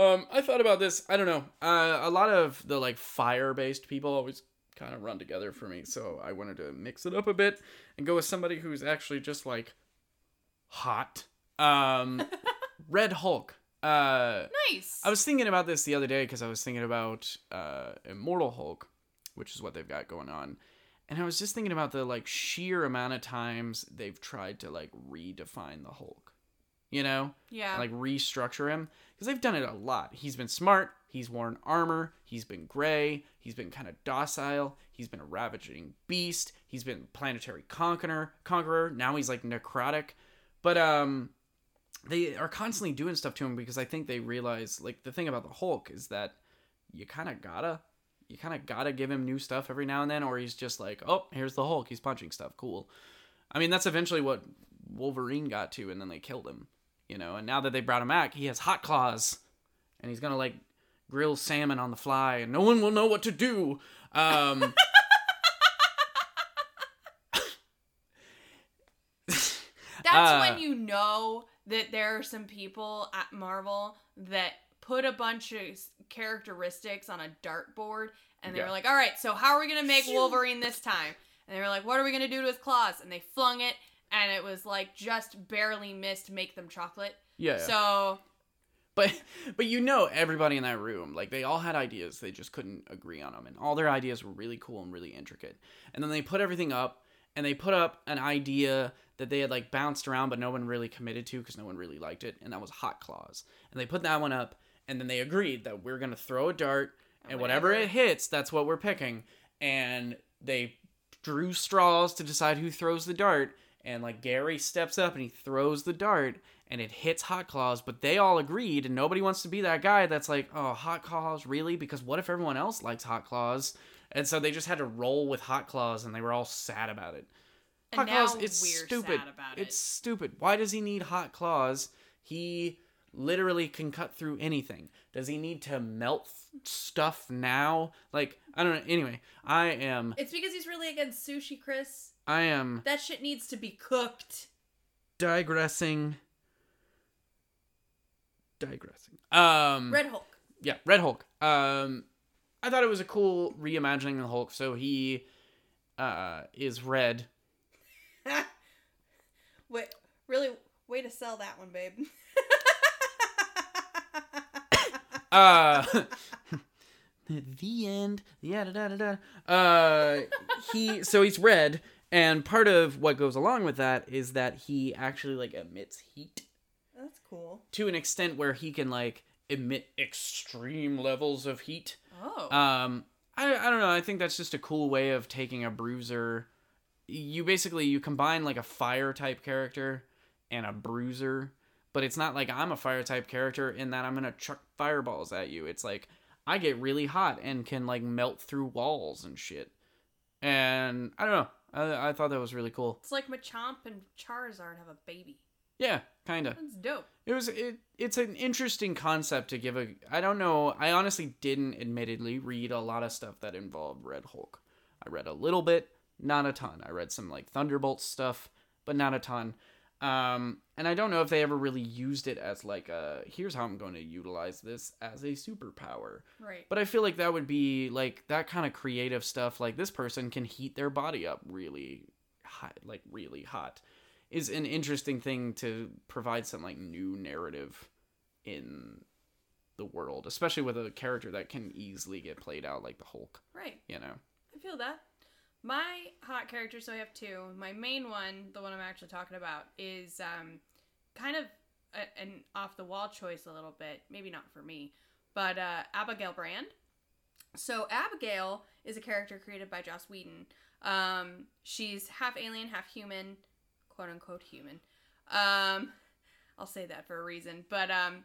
um 0.00 0.26
i 0.32 0.40
thought 0.40 0.60
about 0.60 0.78
this 0.78 1.02
i 1.08 1.16
don't 1.16 1.26
know 1.26 1.44
uh 1.62 2.00
a 2.02 2.10
lot 2.10 2.30
of 2.30 2.66
the 2.66 2.78
like 2.78 2.96
fire 2.96 3.54
based 3.54 3.88
people 3.88 4.12
always 4.12 4.42
kind 4.76 4.94
of 4.94 5.02
run 5.02 5.18
together 5.18 5.52
for 5.52 5.68
me 5.68 5.84
so 5.84 6.20
i 6.24 6.32
wanted 6.32 6.56
to 6.56 6.72
mix 6.72 7.04
it 7.06 7.14
up 7.14 7.26
a 7.26 7.34
bit 7.34 7.60
and 7.98 8.06
go 8.06 8.14
with 8.14 8.24
somebody 8.24 8.58
who's 8.58 8.82
actually 8.82 9.20
just 9.20 9.44
like 9.44 9.74
hot. 10.70 11.24
Um 11.58 12.22
red 12.88 13.12
hulk. 13.12 13.56
Uh 13.82 14.44
nice. 14.70 15.00
I 15.04 15.10
was 15.10 15.24
thinking 15.24 15.48
about 15.48 15.66
this 15.66 15.82
the 15.84 15.94
other 15.94 16.06
day 16.06 16.24
because 16.24 16.42
I 16.42 16.48
was 16.48 16.62
thinking 16.62 16.84
about 16.84 17.34
uh, 17.50 17.92
Immortal 18.04 18.50
Hulk, 18.50 18.88
which 19.34 19.54
is 19.54 19.62
what 19.62 19.72
they've 19.74 19.88
got 19.88 20.06
going 20.06 20.28
on, 20.28 20.58
and 21.08 21.18
I 21.20 21.24
was 21.24 21.38
just 21.38 21.54
thinking 21.54 21.72
about 21.72 21.92
the 21.92 22.04
like 22.04 22.26
sheer 22.26 22.84
amount 22.84 23.14
of 23.14 23.22
times 23.22 23.86
they've 23.90 24.20
tried 24.20 24.60
to 24.60 24.70
like 24.70 24.90
redefine 25.10 25.82
the 25.82 25.90
Hulk, 25.90 26.32
you 26.90 27.02
know, 27.02 27.32
yeah. 27.50 27.78
like 27.78 27.92
restructure 27.92 28.70
him 28.70 28.88
because 29.14 29.26
they've 29.26 29.40
done 29.40 29.54
it 29.54 29.68
a 29.68 29.72
lot. 29.72 30.10
He's 30.12 30.36
been 30.36 30.48
smart. 30.48 30.90
He's 31.08 31.28
worn 31.28 31.58
armor. 31.64 32.12
He's 32.24 32.44
been 32.44 32.66
gray. 32.66 33.24
He's 33.40 33.54
been 33.54 33.70
kind 33.70 33.88
of 33.88 33.94
docile. 34.04 34.76
He's 34.92 35.08
been 35.08 35.20
a 35.20 35.24
ravaging 35.24 35.94
beast. 36.06 36.52
He's 36.66 36.84
been 36.84 37.08
planetary 37.12 37.62
conqueror. 37.68 38.32
Conqueror. 38.44 38.90
Now 38.90 39.16
he's 39.16 39.28
like 39.28 39.42
necrotic, 39.42 40.10
but 40.62 40.78
um 40.78 41.30
they 42.08 42.36
are 42.36 42.48
constantly 42.48 42.92
doing 42.92 43.14
stuff 43.14 43.34
to 43.34 43.44
him 43.44 43.56
because 43.56 43.76
I 43.76 43.84
think 43.84 44.06
they 44.06 44.20
realize 44.20 44.80
like 44.80 45.02
the 45.02 45.12
thing 45.12 45.28
about 45.28 45.42
the 45.42 45.54
Hulk 45.54 45.90
is 45.90 46.08
that 46.08 46.34
you 46.92 47.06
kind 47.06 47.28
of 47.28 47.40
gotta 47.40 47.80
you 48.28 48.38
kind 48.38 48.54
of 48.54 48.64
gotta 48.64 48.92
give 48.92 49.10
him 49.10 49.24
new 49.24 49.38
stuff 49.38 49.70
every 49.70 49.86
now 49.86 50.02
and 50.02 50.10
then 50.10 50.22
or 50.22 50.38
he's 50.38 50.54
just 50.54 50.80
like 50.80 51.02
oh 51.06 51.26
here's 51.32 51.54
the 51.54 51.66
Hulk 51.66 51.88
he's 51.88 52.00
punching 52.00 52.30
stuff 52.30 52.56
cool 52.56 52.88
I 53.52 53.58
mean 53.58 53.70
that's 53.70 53.86
eventually 53.86 54.20
what 54.20 54.42
Wolverine 54.94 55.48
got 55.48 55.72
to 55.72 55.90
and 55.90 56.00
then 56.00 56.08
they 56.08 56.20
killed 56.20 56.46
him 56.46 56.68
you 57.10 57.18
know 57.18 57.36
and 57.36 57.46
now 57.46 57.60
that 57.60 57.72
they 57.72 57.80
brought 57.80 58.00
him 58.02 58.08
back 58.08 58.34
he 58.34 58.46
has 58.46 58.58
hot 58.60 58.82
claws 58.82 59.38
and 60.00 60.08
he's 60.10 60.20
gonna 60.20 60.36
like 60.36 60.54
grill 61.10 61.34
salmon 61.36 61.78
on 61.78 61.90
the 61.90 61.96
fly 61.96 62.36
and 62.36 62.52
no 62.52 62.60
one 62.60 62.80
will 62.80 62.90
know 62.92 63.06
what 63.06 63.22
to 63.22 63.32
do 63.32 63.78
um 64.12 64.72
That's 70.02 70.30
uh, 70.32 70.38
when 70.38 70.58
you 70.58 70.74
know 70.74 71.44
that 71.66 71.92
there 71.92 72.16
are 72.16 72.22
some 72.22 72.44
people 72.44 73.08
at 73.12 73.32
Marvel 73.36 73.96
that 74.16 74.52
put 74.80 75.04
a 75.04 75.12
bunch 75.12 75.52
of 75.52 75.60
characteristics 76.08 77.08
on 77.10 77.20
a 77.20 77.28
dartboard 77.42 78.08
and 78.42 78.54
they 78.54 78.60
Yeah. 78.60 78.64
were 78.64 78.70
like, 78.70 78.86
all 78.86 78.94
right, 78.94 79.18
so 79.18 79.34
how 79.34 79.54
are 79.54 79.60
we 79.60 79.68
going 79.68 79.80
to 79.80 79.86
make 79.86 80.06
Wolverine 80.06 80.60
this 80.60 80.80
time? 80.80 81.14
And 81.46 81.56
they 81.56 81.60
were 81.60 81.68
like, 81.68 81.84
what 81.84 82.00
are 82.00 82.04
we 82.04 82.10
going 82.12 82.22
to 82.22 82.28
do 82.28 82.40
to 82.40 82.46
his 82.46 82.56
claws? 82.56 82.94
And 83.02 83.12
they 83.12 83.22
flung 83.34 83.60
it 83.60 83.74
and 84.12 84.32
it 84.32 84.42
was 84.44 84.64
like 84.66 84.94
just 84.94 85.48
barely 85.48 85.92
missed 85.92 86.30
make 86.30 86.54
them 86.54 86.68
chocolate. 86.68 87.14
yeah 87.38 87.58
So, 87.58 88.18
But 88.94 89.12
but 89.56 89.66
you 89.66 89.80
know 89.80 90.06
everybody 90.12 90.56
in 90.56 90.64
that 90.64 90.78
room, 90.78 91.14
like 91.14 91.30
they 91.30 91.44
all 91.44 91.58
had 91.60 91.74
ideas, 91.76 92.20
they 92.20 92.30
just 92.32 92.52
couldn't 92.52 92.84
agree 92.90 93.22
on 93.22 93.32
them, 93.32 93.46
and 93.46 93.56
all 93.58 93.74
their 93.74 93.88
ideas 93.88 94.24
were 94.24 94.32
really 94.32 94.58
cool 94.58 94.82
and 94.82 94.92
really 94.92 95.10
intricate. 95.10 95.56
And 95.94 96.02
then 96.02 96.10
they 96.10 96.22
put 96.22 96.40
everything 96.40 96.72
up, 96.72 97.04
and 97.36 97.46
they 97.46 97.54
put 97.54 97.72
up 97.74 98.02
an 98.06 98.18
idea 98.18 98.92
that 99.18 99.30
they 99.30 99.40
had 99.40 99.50
like 99.50 99.70
bounced 99.70 100.08
around, 100.08 100.28
but 100.30 100.38
no 100.38 100.50
one 100.50 100.64
really 100.64 100.88
committed 100.88 101.26
to 101.26 101.38
because 101.38 101.56
no 101.58 101.64
one 101.64 101.76
really 101.76 101.98
liked 101.98 102.24
it, 102.24 102.36
and 102.42 102.52
that 102.52 102.60
was 102.60 102.70
Hot 102.70 103.00
Claws. 103.00 103.44
And 103.70 103.80
they 103.80 103.86
put 103.86 104.02
that 104.02 104.20
one 104.20 104.32
up, 104.32 104.56
and 104.88 104.98
then 105.00 105.06
they 105.06 105.20
agreed 105.20 105.64
that 105.64 105.84
we're 105.84 105.98
gonna 105.98 106.16
throw 106.16 106.48
a 106.48 106.52
dart, 106.52 106.92
and 107.28 107.38
whatever, 107.38 107.68
whatever- 107.68 107.84
it 107.84 107.90
hits, 107.90 108.26
that's 108.26 108.50
what 108.52 108.66
we're 108.66 108.76
picking. 108.76 109.22
And 109.60 110.16
they 110.40 110.78
drew 111.22 111.52
straws 111.52 112.14
to 112.14 112.24
decide 112.24 112.56
who 112.58 112.70
throws 112.70 113.04
the 113.04 113.12
dart, 113.14 113.54
and 113.84 114.02
like 114.02 114.20
Gary 114.20 114.58
steps 114.58 114.98
up 114.98 115.14
and 115.14 115.22
he 115.22 115.28
throws 115.28 115.82
the 115.82 115.92
dart 115.92 116.36
and 116.70 116.80
it 116.80 116.90
hits 116.92 117.22
Hot 117.22 117.48
Claws, 117.48 117.82
but 117.82 118.00
they 118.00 118.18
all 118.18 118.38
agreed 118.38 118.86
and 118.86 118.94
nobody 118.94 119.20
wants 119.20 119.42
to 119.42 119.48
be 119.48 119.60
that 119.62 119.82
guy 119.82 120.06
that's 120.06 120.28
like, 120.28 120.48
"Oh, 120.54 120.72
Hot 120.74 121.02
Claws, 121.02 121.46
really?" 121.46 121.76
Because 121.76 122.02
what 122.02 122.18
if 122.18 122.30
everyone 122.30 122.56
else 122.56 122.82
likes 122.82 123.04
Hot 123.04 123.24
Claws? 123.24 123.76
And 124.12 124.26
so 124.26 124.40
they 124.40 124.50
just 124.50 124.66
had 124.68 124.78
to 124.78 124.84
roll 124.84 125.28
with 125.28 125.40
Hot 125.42 125.68
Claws 125.68 126.04
and 126.04 126.14
they 126.14 126.20
were 126.20 126.32
all 126.32 126.44
sad 126.44 126.90
about 126.90 127.14
it. 127.14 127.26
and 127.92 128.08
Hot 128.08 128.08
Claws, 128.08 128.42
it's 128.42 128.56
stupid. 128.56 129.20
about 129.22 129.58
It's 129.58 129.78
stupid. 129.78 130.32
Why 130.38 130.56
does 130.56 130.70
he 130.72 130.80
need 130.80 131.02
Hot 131.02 131.32
Claws? 131.32 131.88
He 132.22 132.78
literally 133.12 133.66
can 133.68 133.90
cut 133.90 134.14
through 134.14 134.38
anything. 134.40 134.88
Does 135.12 135.26
he 135.26 135.38
need 135.38 135.62
to 135.62 135.80
melt 135.80 136.28
stuff 136.64 137.26
now? 137.28 137.92
Like, 138.12 138.38
I 138.54 138.62
don't 138.62 138.74
know. 138.74 138.82
Anyway, 138.92 139.20
I 139.44 139.66
am 139.66 140.14
It's 140.16 140.32
because 140.32 140.52
he's 140.52 140.66
really 140.66 140.88
against 140.88 141.26
sushi, 141.28 141.60
Chris. 141.60 142.12
I 142.30 142.42
am 142.42 142.82
That 142.84 143.00
shit 143.00 143.22
needs 143.22 143.46
to 143.48 143.56
be 143.56 143.70
cooked. 143.70 144.46
digressing 145.18 146.16
digressing. 148.60 149.18
Um 149.32 149.92
Red 149.92 150.06
Hulk. 150.06 150.26
yeah, 150.62 150.76
Red 150.84 151.00
Hulk. 151.00 151.24
Um, 151.40 152.04
I 152.62 152.68
thought 152.70 152.82
it 152.84 152.88
was 152.88 153.00
a 153.00 153.04
cool 153.04 153.52
reimagining 153.60 154.16
of 154.16 154.22
the 154.22 154.28
Hulk. 154.28 154.50
So 154.52 154.74
he 154.74 155.24
uh, 155.98 156.42
is 156.52 156.82
red. 156.84 157.26
Wait, 159.68 159.86
really? 160.28 160.50
Way 160.88 161.02
to 161.02 161.10
sell 161.10 161.36
that 161.38 161.58
one, 161.58 161.70
babe. 161.72 161.92
Uh, 165.32 165.84
the 167.28 167.86
end. 167.86 168.20
Yeah, 168.40 168.64
da, 168.64 168.72
da, 168.72 168.88
da, 168.88 169.16
da. 169.46 169.52
Uh, 169.54 170.20
he 170.72 171.04
so 171.04 171.22
he's 171.22 171.38
red, 171.38 171.80
and 172.12 172.44
part 172.44 172.68
of 172.68 173.00
what 173.00 173.16
goes 173.16 173.36
along 173.36 173.64
with 173.64 173.76
that 173.76 174.08
is 174.08 174.32
that 174.32 174.56
he 174.66 174.94
actually 174.94 175.34
like 175.34 175.54
emits 175.54 175.98
heat 176.14 176.42
That's 176.98 177.20
cool. 177.28 177.62
to 177.72 177.88
an 177.88 177.94
extent 177.94 178.36
where 178.36 178.52
he 178.52 178.72
can 178.72 178.90
like 178.90 179.22
emit 179.48 179.88
extreme 179.98 180.98
levels 180.98 181.46
of 181.46 181.60
heat. 181.60 181.96
Oh. 182.22 182.54
Um, 182.56 183.04
I, 183.36 183.54
I 183.54 183.70
don't 183.70 183.80
know. 183.80 183.90
I 183.90 184.00
think 184.00 184.18
that's 184.18 184.36
just 184.36 184.54
a 184.54 184.58
cool 184.58 184.90
way 184.90 185.10
of 185.10 185.28
taking 185.28 185.64
a 185.64 185.70
bruiser. 185.70 186.46
You 187.06 187.42
basically 187.44 187.86
you 187.86 187.98
combine 188.00 188.44
like 188.44 188.56
a 188.56 188.62
fire 188.62 189.12
type 189.12 189.42
character 189.44 190.04
and 190.50 190.64
a 190.66 190.72
bruiser, 190.72 191.52
but 191.92 192.04
it's 192.04 192.16
not 192.16 192.34
like 192.34 192.50
I'm 192.50 192.70
a 192.72 192.76
fire 192.76 193.02
type 193.02 193.26
character 193.28 193.70
in 193.70 193.90
that 193.90 194.04
I'm 194.04 194.14
gonna 194.14 194.34
chuck 194.38 194.60
fireballs 194.76 195.32
at 195.32 195.48
you. 195.50 195.66
It's 195.66 195.82
like 195.82 196.08
I 196.46 196.58
get 196.58 196.78
really 196.78 197.06
hot 197.06 197.40
and 197.42 197.64
can 197.66 197.86
like 197.86 198.02
melt 198.02 198.40
through 198.40 198.66
walls 198.66 199.24
and 199.24 199.38
shit. 199.38 199.70
And 200.42 201.12
I 201.18 201.24
don't 201.24 201.34
know. 201.34 201.48
I, 201.72 202.08
I 202.08 202.12
thought 202.12 202.30
that 202.30 202.40
was 202.40 202.54
really 202.54 202.70
cool. 202.70 202.98
It's 203.00 203.12
like 203.12 203.28
Machamp 203.28 203.86
and 203.86 204.02
Charizard 204.18 204.78
have 204.78 204.88
a 204.88 204.96
baby. 205.06 205.38
Yeah, 205.78 206.00
kind 206.26 206.46
of. 206.46 206.56
That's 206.56 206.74
dope. 206.74 207.06
It 207.24 207.32
was 207.32 207.48
it. 207.48 207.78
It's 207.96 208.18
an 208.18 208.36
interesting 208.36 208.94
concept 208.94 209.48
to 209.50 209.58
give 209.58 209.76
a. 209.76 209.88
I 210.10 210.20
don't 210.20 210.38
know. 210.38 210.74
I 210.78 210.92
honestly 210.92 211.34
didn't, 211.40 211.80
admittedly, 211.80 212.38
read 212.38 212.70
a 212.70 212.80
lot 212.80 213.02
of 213.02 213.12
stuff 213.12 213.40
that 213.40 213.54
involved 213.54 214.04
Red 214.04 214.26
Hulk. 214.26 214.60
I 215.04 215.08
read 215.08 215.26
a 215.26 215.32
little 215.32 215.62
bit, 215.62 215.88
not 216.20 216.44
a 216.44 216.52
ton. 216.52 216.82
I 216.84 216.90
read 216.90 217.12
some 217.12 217.30
like 217.30 217.50
Thunderbolt 217.50 218.02
stuff, 218.02 218.50
but 218.84 218.94
not 218.94 219.14
a 219.14 219.18
ton. 219.18 219.54
Um, 220.00 220.58
and 220.78 220.88
I 220.88 220.94
don't 220.94 221.10
know 221.10 221.20
if 221.20 221.28
they 221.28 221.42
ever 221.42 221.56
really 221.56 221.82
used 221.82 222.26
it 222.26 222.38
as 222.38 222.64
like 222.64 222.88
a 222.88 223.22
here's 223.26 223.54
how 223.54 223.64
I'm 223.64 223.76
going 223.76 223.94
to 223.94 224.02
utilize 224.02 224.60
this 224.60 224.92
as 225.02 225.22
a 225.22 225.32
superpower. 225.32 226.20
Right. 226.40 226.66
But 226.68 226.78
I 226.78 226.86
feel 226.86 227.02
like 227.02 227.18
that 227.18 227.32
would 227.32 227.46
be 227.46 227.90
like 227.90 228.24
that 228.28 228.46
kind 228.46 228.64
of 228.66 228.72
creative 228.72 229.24
stuff. 229.24 229.60
Like 229.60 229.76
this 229.76 229.90
person 229.90 230.30
can 230.30 230.44
heat 230.44 230.74
their 230.74 230.88
body 230.90 231.26
up 231.26 231.40
really 231.44 232.06
hot, 232.46 232.78
like 232.82 233.02
really 233.10 233.42
hot, 233.42 233.80
is 234.30 234.48
an 234.48 234.64
interesting 234.64 235.20
thing 235.20 235.52
to 235.54 235.90
provide 236.08 236.46
some 236.46 236.62
like 236.62 236.78
new 236.78 237.16
narrative 237.16 237.88
in 238.44 239.02
the 239.76 239.84
world, 239.84 240.26
especially 240.26 240.62
with 240.62 240.78
a 240.78 240.90
character 240.90 241.30
that 241.32 241.48
can 241.50 241.72
easily 241.74 242.20
get 242.20 242.38
played 242.38 242.64
out 242.64 242.82
like 242.82 242.98
the 242.98 243.04
Hulk. 243.04 243.42
right. 243.54 243.80
You 243.86 243.98
know. 243.98 244.12
I 244.54 244.58
feel 244.62 244.78
that. 244.78 245.00
My 245.62 246.06
hot 246.22 246.48
character, 246.48 246.80
so 246.80 246.92
I 246.92 246.96
have 246.96 247.12
two. 247.12 247.40
My 247.56 247.72
main 247.72 248.08
one, 248.08 248.46
the 248.54 248.62
one 248.62 248.72
I'm 248.72 248.80
actually 248.80 249.08
talking 249.08 249.36
about, 249.36 249.64
is 249.78 250.20
um, 250.20 250.60
kind 251.14 251.36
of 251.36 251.44
a, 251.94 252.20
an 252.20 252.40
off 252.54 252.76
the 252.76 252.84
wall 252.84 253.08
choice 253.08 253.46
a 253.46 253.52
little 253.52 253.74
bit. 253.78 254.02
Maybe 254.10 254.30
not 254.30 254.50
for 254.52 254.62
me, 254.62 254.92
but 255.34 255.58
uh, 255.58 255.82
Abigail 255.92 256.32
Brand. 256.32 256.66
So 257.56 257.86
Abigail 257.90 258.62
is 258.84 258.96
a 258.96 259.00
character 259.00 259.38
created 259.42 259.70
by 259.70 259.82
Joss 259.82 260.08
Whedon. 260.08 260.46
Um, 260.82 261.44
she's 261.62 262.08
half 262.08 262.36
alien, 262.38 262.68
half 262.68 262.88
human, 262.88 263.36
quote 263.88 264.08
unquote 264.08 264.42
human. 264.42 264.80
Um, 265.30 265.90
I'll 266.58 266.66
say 266.66 266.86
that 266.86 267.06
for 267.06 267.20
a 267.20 267.24
reason, 267.24 267.64
but 267.68 267.90
um, 267.90 268.24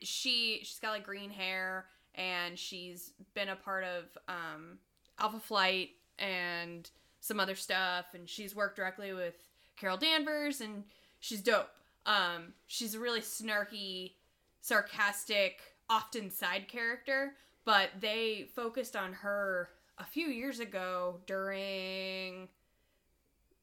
she 0.00 0.60
she's 0.62 0.78
got 0.78 0.92
like 0.92 1.04
green 1.04 1.30
hair 1.30 1.86
and 2.14 2.58
she's 2.58 3.12
been 3.34 3.48
a 3.50 3.56
part 3.56 3.84
of 3.84 4.04
um, 4.28 4.78
Alpha 5.18 5.38
Flight 5.40 5.90
and 6.20 6.88
some 7.20 7.40
other 7.40 7.54
stuff, 7.56 8.06
and 8.14 8.28
she's 8.28 8.54
worked 8.54 8.76
directly 8.76 9.12
with 9.12 9.34
Carol 9.76 9.96
Danvers, 9.96 10.60
and 10.60 10.84
she's 11.18 11.40
dope. 11.40 11.70
Um, 12.06 12.54
she's 12.66 12.94
a 12.94 13.00
really 13.00 13.20
snarky, 13.20 14.12
sarcastic, 14.60 15.60
often 15.88 16.30
side 16.30 16.68
character, 16.68 17.34
but 17.64 17.90
they 18.00 18.48
focused 18.54 18.96
on 18.96 19.12
her 19.12 19.70
a 19.98 20.04
few 20.04 20.28
years 20.28 20.60
ago 20.60 21.20
during 21.26 22.48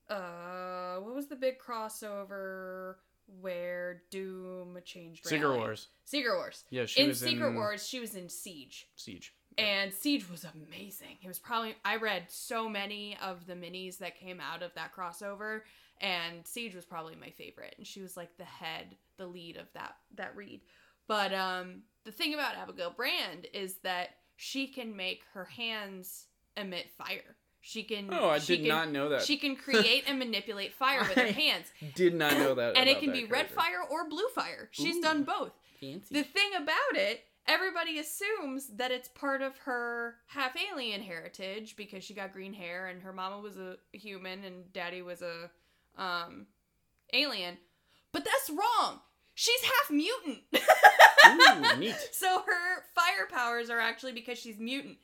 uh 0.10 0.96
what 0.98 1.16
was 1.16 1.28
the 1.28 1.36
big 1.36 1.60
crossover 1.60 2.96
where 3.42 4.04
Doom 4.10 4.78
changed 4.86 5.26
Secret? 5.26 5.58
Wars. 5.58 5.88
Secret 6.06 6.36
Wars. 6.36 6.64
Yeah, 6.70 6.86
she 6.86 7.02
in 7.02 7.08
was 7.10 7.20
Secret 7.20 7.50
in 7.50 7.56
Wars, 7.56 7.88
she 7.88 8.00
was 8.00 8.16
in 8.16 8.30
Siege. 8.30 8.88
Siege. 8.96 9.34
And 9.58 9.94
Siege 9.94 10.30
was 10.30 10.46
amazing. 10.46 11.18
It 11.24 11.28
was 11.28 11.40
probably 11.40 11.76
I 11.84 11.96
read 11.98 12.26
so 12.30 12.70
many 12.70 13.18
of 13.24 13.48
the 13.48 13.54
minis 13.54 13.98
that 14.00 14.20
came 14.20 14.40
out 14.40 14.62
of 14.62 14.72
that 14.76 14.94
crossover, 14.96 15.62
and 16.00 16.46
Siege 16.46 16.76
was 16.76 16.86
probably 16.86 17.16
my 17.16 17.32
favorite. 17.32 17.74
And 17.78 17.88
she 17.88 18.02
was 18.02 18.16
like 18.16 18.38
the 18.38 18.44
head, 18.44 18.96
the 19.18 19.26
lead 19.26 19.58
of 19.58 19.66
that 19.74 19.96
that 20.16 20.36
read. 20.36 20.62
But 21.08 21.34
um, 21.34 21.82
the 22.04 22.12
thing 22.12 22.34
about 22.34 22.56
Abigail 22.56 22.92
Brand 22.96 23.48
is 23.54 23.76
that 23.84 24.10
she 24.36 24.68
can 24.68 24.96
make 24.96 25.24
her 25.34 25.46
hands 25.46 26.26
emit 26.56 26.92
fire. 26.98 27.36
She 27.62 27.84
can. 27.84 28.10
Oh, 28.14 28.30
I 28.30 28.40
she 28.40 28.58
did 28.58 28.60
can- 28.62 28.70
not 28.70 28.92
know 28.92 29.10
that. 29.10 29.24
She 29.24 29.38
can 29.38 29.56
create 29.56 30.04
and 30.08 30.20
manipulate 30.20 30.74
fire 30.74 31.00
with 31.00 31.12
her 31.18 31.32
hands, 31.32 31.66
Did 31.96 32.14
not 32.14 32.34
know 32.34 32.54
that. 32.56 32.78
and 32.78 32.88
it 32.88 33.00
can 33.00 33.12
be 33.12 33.26
red 33.26 33.50
fire 33.50 33.82
or 33.90 34.08
blue 34.08 34.28
fire. 34.36 34.70
She's 34.72 34.98
Ooh. 34.98 35.02
done 35.02 35.24
both. 35.24 35.52
Fancy. 35.82 36.14
The 36.16 36.24
thing 36.24 36.50
about 36.56 36.96
it, 36.96 37.22
everybody 37.48 38.00
assumes 38.00 38.68
that 38.76 38.92
it's 38.92 39.08
part 39.08 39.42
of 39.42 39.58
her 39.60 40.16
half 40.28 40.56
alien 40.72 41.02
heritage 41.02 41.76
because 41.76 42.04
she 42.04 42.14
got 42.14 42.34
green 42.34 42.54
hair 42.54 42.88
and 42.88 43.02
her 43.02 43.14
mama 43.14 43.40
was 43.40 43.58
a 43.58 43.78
human 43.92 44.44
and 44.44 44.72
daddy 44.74 45.02
was 45.02 45.22
a 45.22 45.50
um 45.98 46.48
alien. 47.14 47.58
But 48.12 48.26
that's 48.26 48.50
wrong. 48.50 49.00
She's 49.36 49.62
half 49.62 49.92
mutant. 49.92 50.40
Ooh, 51.28 51.78
neat. 51.80 51.96
so 52.12 52.42
her 52.46 52.84
fire 52.96 53.28
powers 53.32 53.70
are 53.70 53.80
actually 53.80 54.14
because 54.14 54.40
she's 54.40 54.58
mutant. 54.58 54.98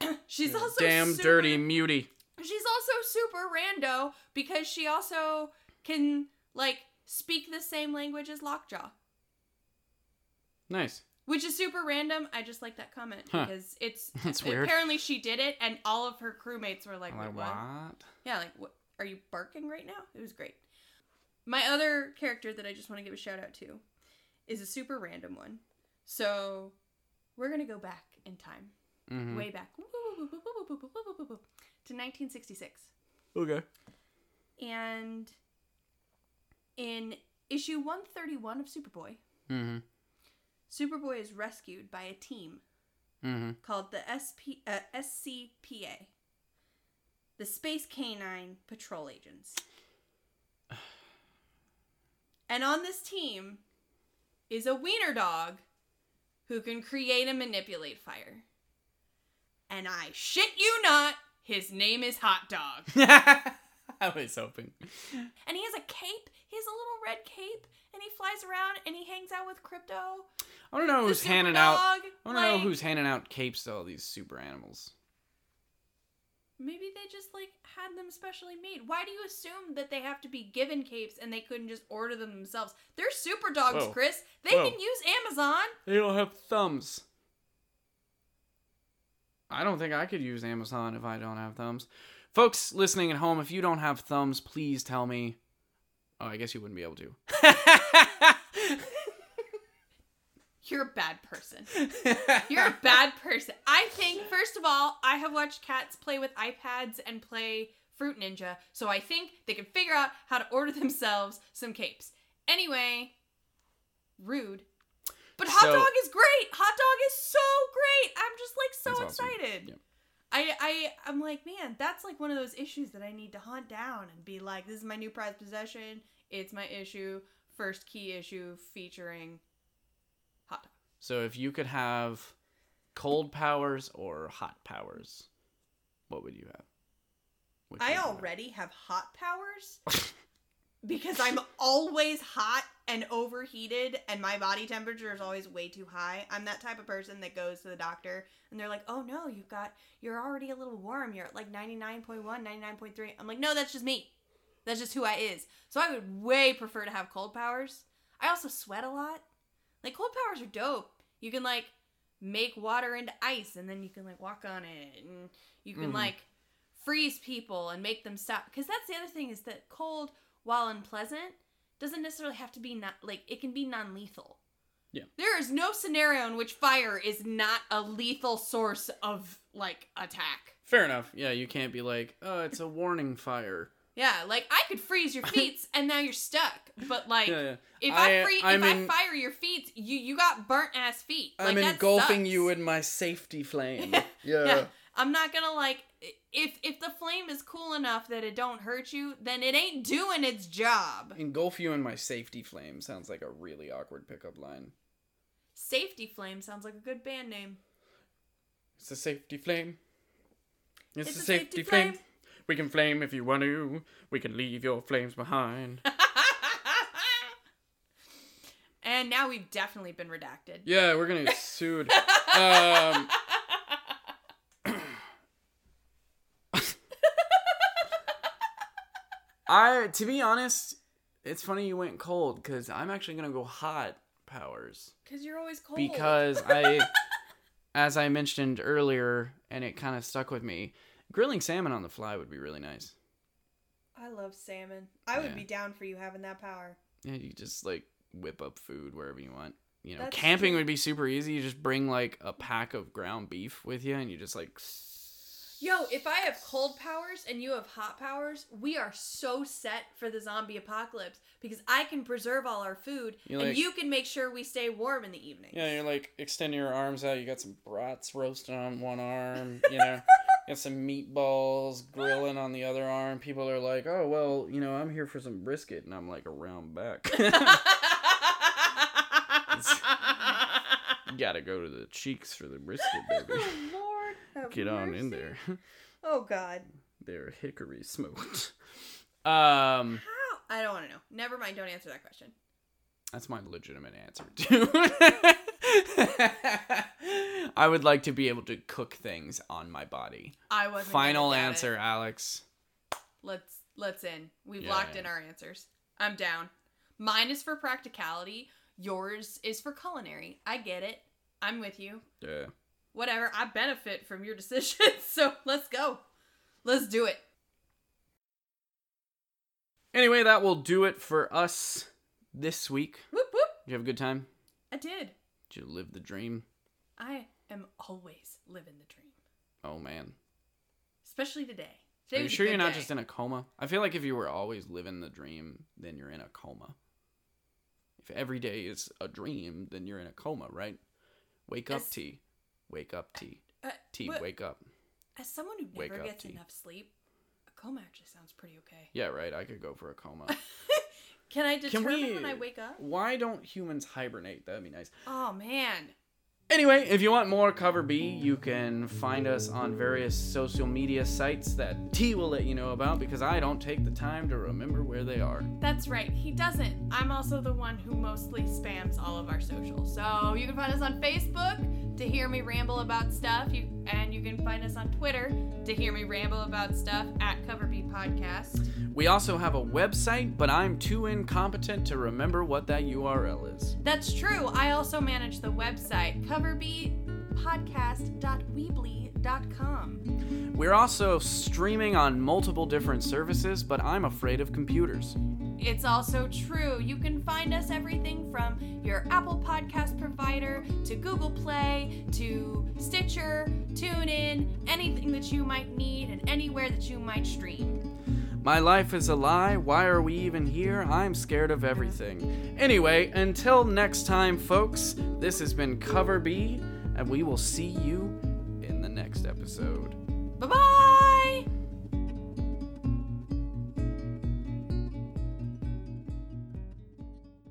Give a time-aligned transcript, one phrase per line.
[0.26, 2.08] she's also Damn super- dirty mutie.
[2.42, 5.50] She's also super rando because she also
[5.84, 8.88] can like speak the same language as Lockjaw.
[10.68, 11.02] Nice.
[11.26, 12.28] Which is super random.
[12.32, 13.44] I just like that comment Huh.
[13.46, 14.64] because it's That's weird.
[14.64, 17.46] apparently she did it, and all of her crewmates were like, I'm "Wait, like, what?
[17.46, 18.04] what?
[18.24, 18.74] Yeah, like, what?
[18.98, 20.02] Are you barking right now?
[20.14, 20.54] It was great.
[21.44, 23.78] My other character that I just want to give a shout out to
[24.46, 25.58] is a super random one.
[26.04, 26.72] So
[27.36, 28.70] we're gonna go back in time,
[29.10, 29.36] Mhm.
[29.36, 29.82] way back, to
[31.94, 32.80] 1966,
[33.36, 33.62] Okay.
[34.60, 35.30] and
[36.76, 37.16] in
[37.50, 39.16] issue 131 of Superboy,
[39.50, 39.78] Mm-hmm.
[40.76, 42.60] Superboy is rescued by a team
[43.24, 43.52] Mm-hmm.
[43.62, 46.06] called the SP, uh, SCPA,
[47.38, 49.54] the Space Canine Patrol Agents.
[52.48, 53.58] And on this team
[54.50, 55.54] is a wiener dog
[56.46, 58.44] who can create and manipulate fire.
[59.68, 62.84] And I shit you not, his name is Hot Dog.
[64.00, 64.72] I was hoping.
[65.12, 66.30] And he has a cape.
[66.48, 67.66] He has a little red cape.
[67.94, 70.46] And he flies around and he hangs out with Krypto.
[70.72, 71.78] I don't know who's handing out.
[71.78, 74.92] I want to know who's handing out capes to all these super animals.
[76.58, 78.80] Maybe they just like had them specially made.
[78.86, 81.82] Why do you assume that they have to be given capes and they couldn't just
[81.90, 82.74] order them themselves?
[82.96, 83.90] They're super dogs, Whoa.
[83.90, 84.22] Chris.
[84.42, 84.70] They Whoa.
[84.70, 85.64] can use Amazon.
[85.86, 87.02] They don't have thumbs.
[89.50, 91.86] I don't think I could use Amazon if I don't have thumbs.
[92.36, 95.38] Folks listening at home, if you don't have thumbs, please tell me.
[96.20, 97.14] Oh, I guess you wouldn't be able to.
[100.64, 101.64] You're a bad person.
[102.50, 103.54] You're a bad person.
[103.66, 108.20] I think, first of all, I have watched cats play with iPads and play Fruit
[108.20, 112.12] Ninja, so I think they can figure out how to order themselves some capes.
[112.46, 113.12] Anyway,
[114.22, 114.60] rude.
[115.38, 116.48] But Hot So- Dog is great.
[116.52, 117.38] Hot Dog is so
[117.72, 118.12] great.
[118.18, 119.26] I'm just like so awesome.
[119.26, 119.68] excited.
[119.68, 119.78] Yep.
[120.32, 123.38] I, I I'm like, man, that's like one of those issues that I need to
[123.38, 126.00] hunt down and be like, this is my new prized possession.
[126.30, 127.20] It's my issue,
[127.56, 129.38] first key issue featuring
[130.46, 130.70] Hot Dog.
[130.98, 132.20] so if you could have
[132.94, 135.24] cold powers or hot powers,
[136.08, 136.64] what would you have?
[137.68, 138.06] Which I you have?
[138.06, 139.80] already have hot powers
[140.86, 146.26] because I'm always hot and overheated and my body temperature is always way too high.
[146.30, 149.26] I'm that type of person that goes to the doctor and they're like, "Oh no,
[149.26, 151.12] you've got you're already a little warm.
[151.14, 154.12] You're at like 99.1, 99.3." I'm like, "No, that's just me.
[154.64, 157.84] That's just who I is." So I would way prefer to have cold powers.
[158.20, 159.20] I also sweat a lot.
[159.82, 160.90] Like cold powers are dope.
[161.20, 161.66] You can like
[162.20, 165.28] make water into ice and then you can like walk on it and
[165.64, 165.94] you can Mhm.
[165.94, 166.24] like
[166.84, 170.12] freeze people and make them stop because that's the other thing is that cold
[170.44, 171.34] while unpleasant
[171.80, 174.38] doesn't necessarily have to be not like it can be non-lethal
[174.92, 175.04] Yeah.
[175.18, 180.54] there is no scenario in which fire is not a lethal source of like attack
[180.64, 181.12] Fair enough.
[181.14, 183.70] Yeah, you can't be like, oh, it's a warning fire.
[183.94, 187.56] yeah like i could freeze your feet and now you're stuck but like Yeah, yeah.
[187.80, 190.70] if i, I- free I'm if in- i fire your feet you you got burnt
[190.74, 192.30] ass feet like, I'm that engulfing sucks.
[192.30, 193.90] you in my safety flame.
[193.92, 194.02] Yeah.
[194.24, 194.44] yeah.
[194.44, 194.64] Yeah.
[194.98, 195.78] I'm not gonna like
[196.32, 199.84] if if the flame is cool enough that it don't hurt you, then it ain't
[199.86, 201.14] doing its job.
[201.16, 204.72] Engulf you in my safety flame sounds like a really awkward pickup line.
[205.54, 207.56] Safety flame sounds like a good band name.
[208.78, 209.78] It's a safety flame.
[210.94, 211.92] It's, It's a, a safety, safety flame.
[211.92, 212.02] flame.
[212.46, 213.82] We can flame if you want to.
[214.10, 215.80] We can leave your flames behind.
[218.82, 220.60] and now we've definitely been redacted.
[220.64, 221.90] yeah, we're gonna get sued.
[222.36, 223.08] Um,
[229.48, 230.76] I, to be honest,
[231.24, 235.60] it's funny you went cold because I'm actually gonna go hot powers Cause you're always
[235.60, 235.76] cold.
[235.76, 236.80] because I,
[237.74, 240.74] as I mentioned earlier, and it kind of stuck with me.
[241.12, 242.92] Grilling salmon on the fly would be really nice.
[243.96, 244.88] I love salmon.
[245.06, 245.34] I would Yeah.
[245.36, 246.76] be down for you having that power.
[247.04, 249.54] Yeah, you just like whip up food wherever you want.
[249.84, 250.58] You know, That's camping true.
[250.58, 251.34] would be super easy.
[251.34, 254.58] You just bring like a pack of ground beef with you, and you just like.
[255.58, 259.84] Yo, if I have cold powers and you have hot powers, we are so set
[259.96, 263.72] for the zombie apocalypse because I can preserve all our food You and like- you
[263.72, 265.52] can make sure we stay warm in the evening.
[265.54, 267.18] Yeah, you're like extending your arms out.
[267.18, 269.62] You got some brats roasting on one arm.
[269.70, 273.18] You know, you got some meatballs grilling on the other arm.
[273.18, 276.24] People are like, "Oh well, you know, I'm here for some brisket," and I'm like
[276.26, 277.10] around back.
[281.10, 283.40] you gotta go to the cheeks for the brisket, baby.
[284.50, 285.36] Get on in there.
[286.08, 286.62] Oh God,
[287.04, 288.52] They're hickory smoked.
[289.24, 290.38] Um, how?
[290.48, 291.00] I don't want to know.
[291.10, 291.56] Never mind.
[291.56, 292.28] Don't answer that question.
[293.12, 294.68] that's my legitimate answer too.
[297.56, 300.34] I would like to be able to cook things on my body.
[300.50, 300.92] I wasn't.
[300.92, 301.78] Final answer, it.
[301.80, 302.42] Alex.
[303.24, 304.30] Let's let's in.
[304.44, 305.00] We've Yeah, locked yeah.
[305.00, 305.66] in our answers.
[305.98, 306.48] I'm down.
[306.98, 308.48] Mine is for practicality.
[308.78, 310.38] Yours is for culinary.
[310.46, 311.00] I get it.
[311.42, 312.00] I'm with you.
[312.20, 312.46] Yeah.
[312.96, 313.30] Whatever.
[313.34, 314.86] I benefit from your decision.
[315.06, 315.98] So let's go.
[316.64, 317.16] Let's do it.
[319.94, 321.86] Anyway, that will do it for us
[322.34, 322.98] this week.
[323.12, 323.48] Whoop whoop.
[323.64, 324.26] Did you have a good time?
[324.72, 325.10] I did.
[325.48, 326.42] Did you live the dream?
[326.98, 329.12] I am always living the dream,
[329.64, 330.12] Oh man.
[331.06, 331.78] especially today.
[332.10, 332.78] Today Are you sure you're not day.
[332.80, 333.46] just in a coma?
[333.58, 336.74] I feel like if you were always living the dream, then you're in a coma.
[337.98, 340.78] If every day is a dream, then you're in a coma, right?
[341.48, 342.18] Wake up, As- T.
[342.70, 343.40] Wake up, T.
[343.64, 344.58] Uh, T, wake up.
[345.18, 346.30] As someone who never up, gets T.
[346.30, 346.90] enough sleep,
[347.48, 348.90] a coma actually sounds pretty okay.
[348.92, 349.32] Yeah, right.
[349.32, 350.26] I could go for a coma.
[351.30, 352.14] Can I Can determine we?
[352.14, 352.78] when I wake up?
[352.78, 354.46] Why don't humans hibernate?
[354.46, 354.90] That'd be nice.
[355.06, 355.88] Oh man.
[356.48, 361.04] Anyway, if you want more Cover B, you can find us on various social media
[361.04, 364.38] sites that T will let you know about because I don't take the time to
[364.38, 365.42] remember where they are.
[365.58, 366.08] That's right.
[366.12, 366.88] He doesn't.
[366.92, 369.92] I'm also the one who mostly spams all of our socials.
[369.92, 371.58] So you can find us on Facebook
[371.96, 373.52] to hear me ramble about stuff.
[373.52, 375.32] You and you can find us on Twitter
[375.64, 378.70] to hear me ramble about stuff at Cover B Podcast.
[378.94, 383.76] We also have a website, but I'm too incompetent to remember what that URL is.
[383.82, 384.46] That's true.
[384.54, 386.26] I also manage the website
[390.56, 395.16] We're also streaming on multiple different services, but I'm afraid of computers.
[395.58, 396.80] It's also true.
[396.80, 403.52] You can find us everything from your Apple Podcast provider to Google Play to Stitcher,
[403.74, 407.82] TuneIn, anything that you might need and anywhere that you might stream.
[408.42, 409.56] My life is a lie.
[409.56, 410.86] Why are we even here?
[410.88, 412.54] I'm scared of everything.
[412.58, 416.60] Anyway, until next time, folks, this has been Cover B,
[416.94, 418.18] and we will see you
[418.96, 419.94] next episode.
[420.40, 421.55] Bye bye!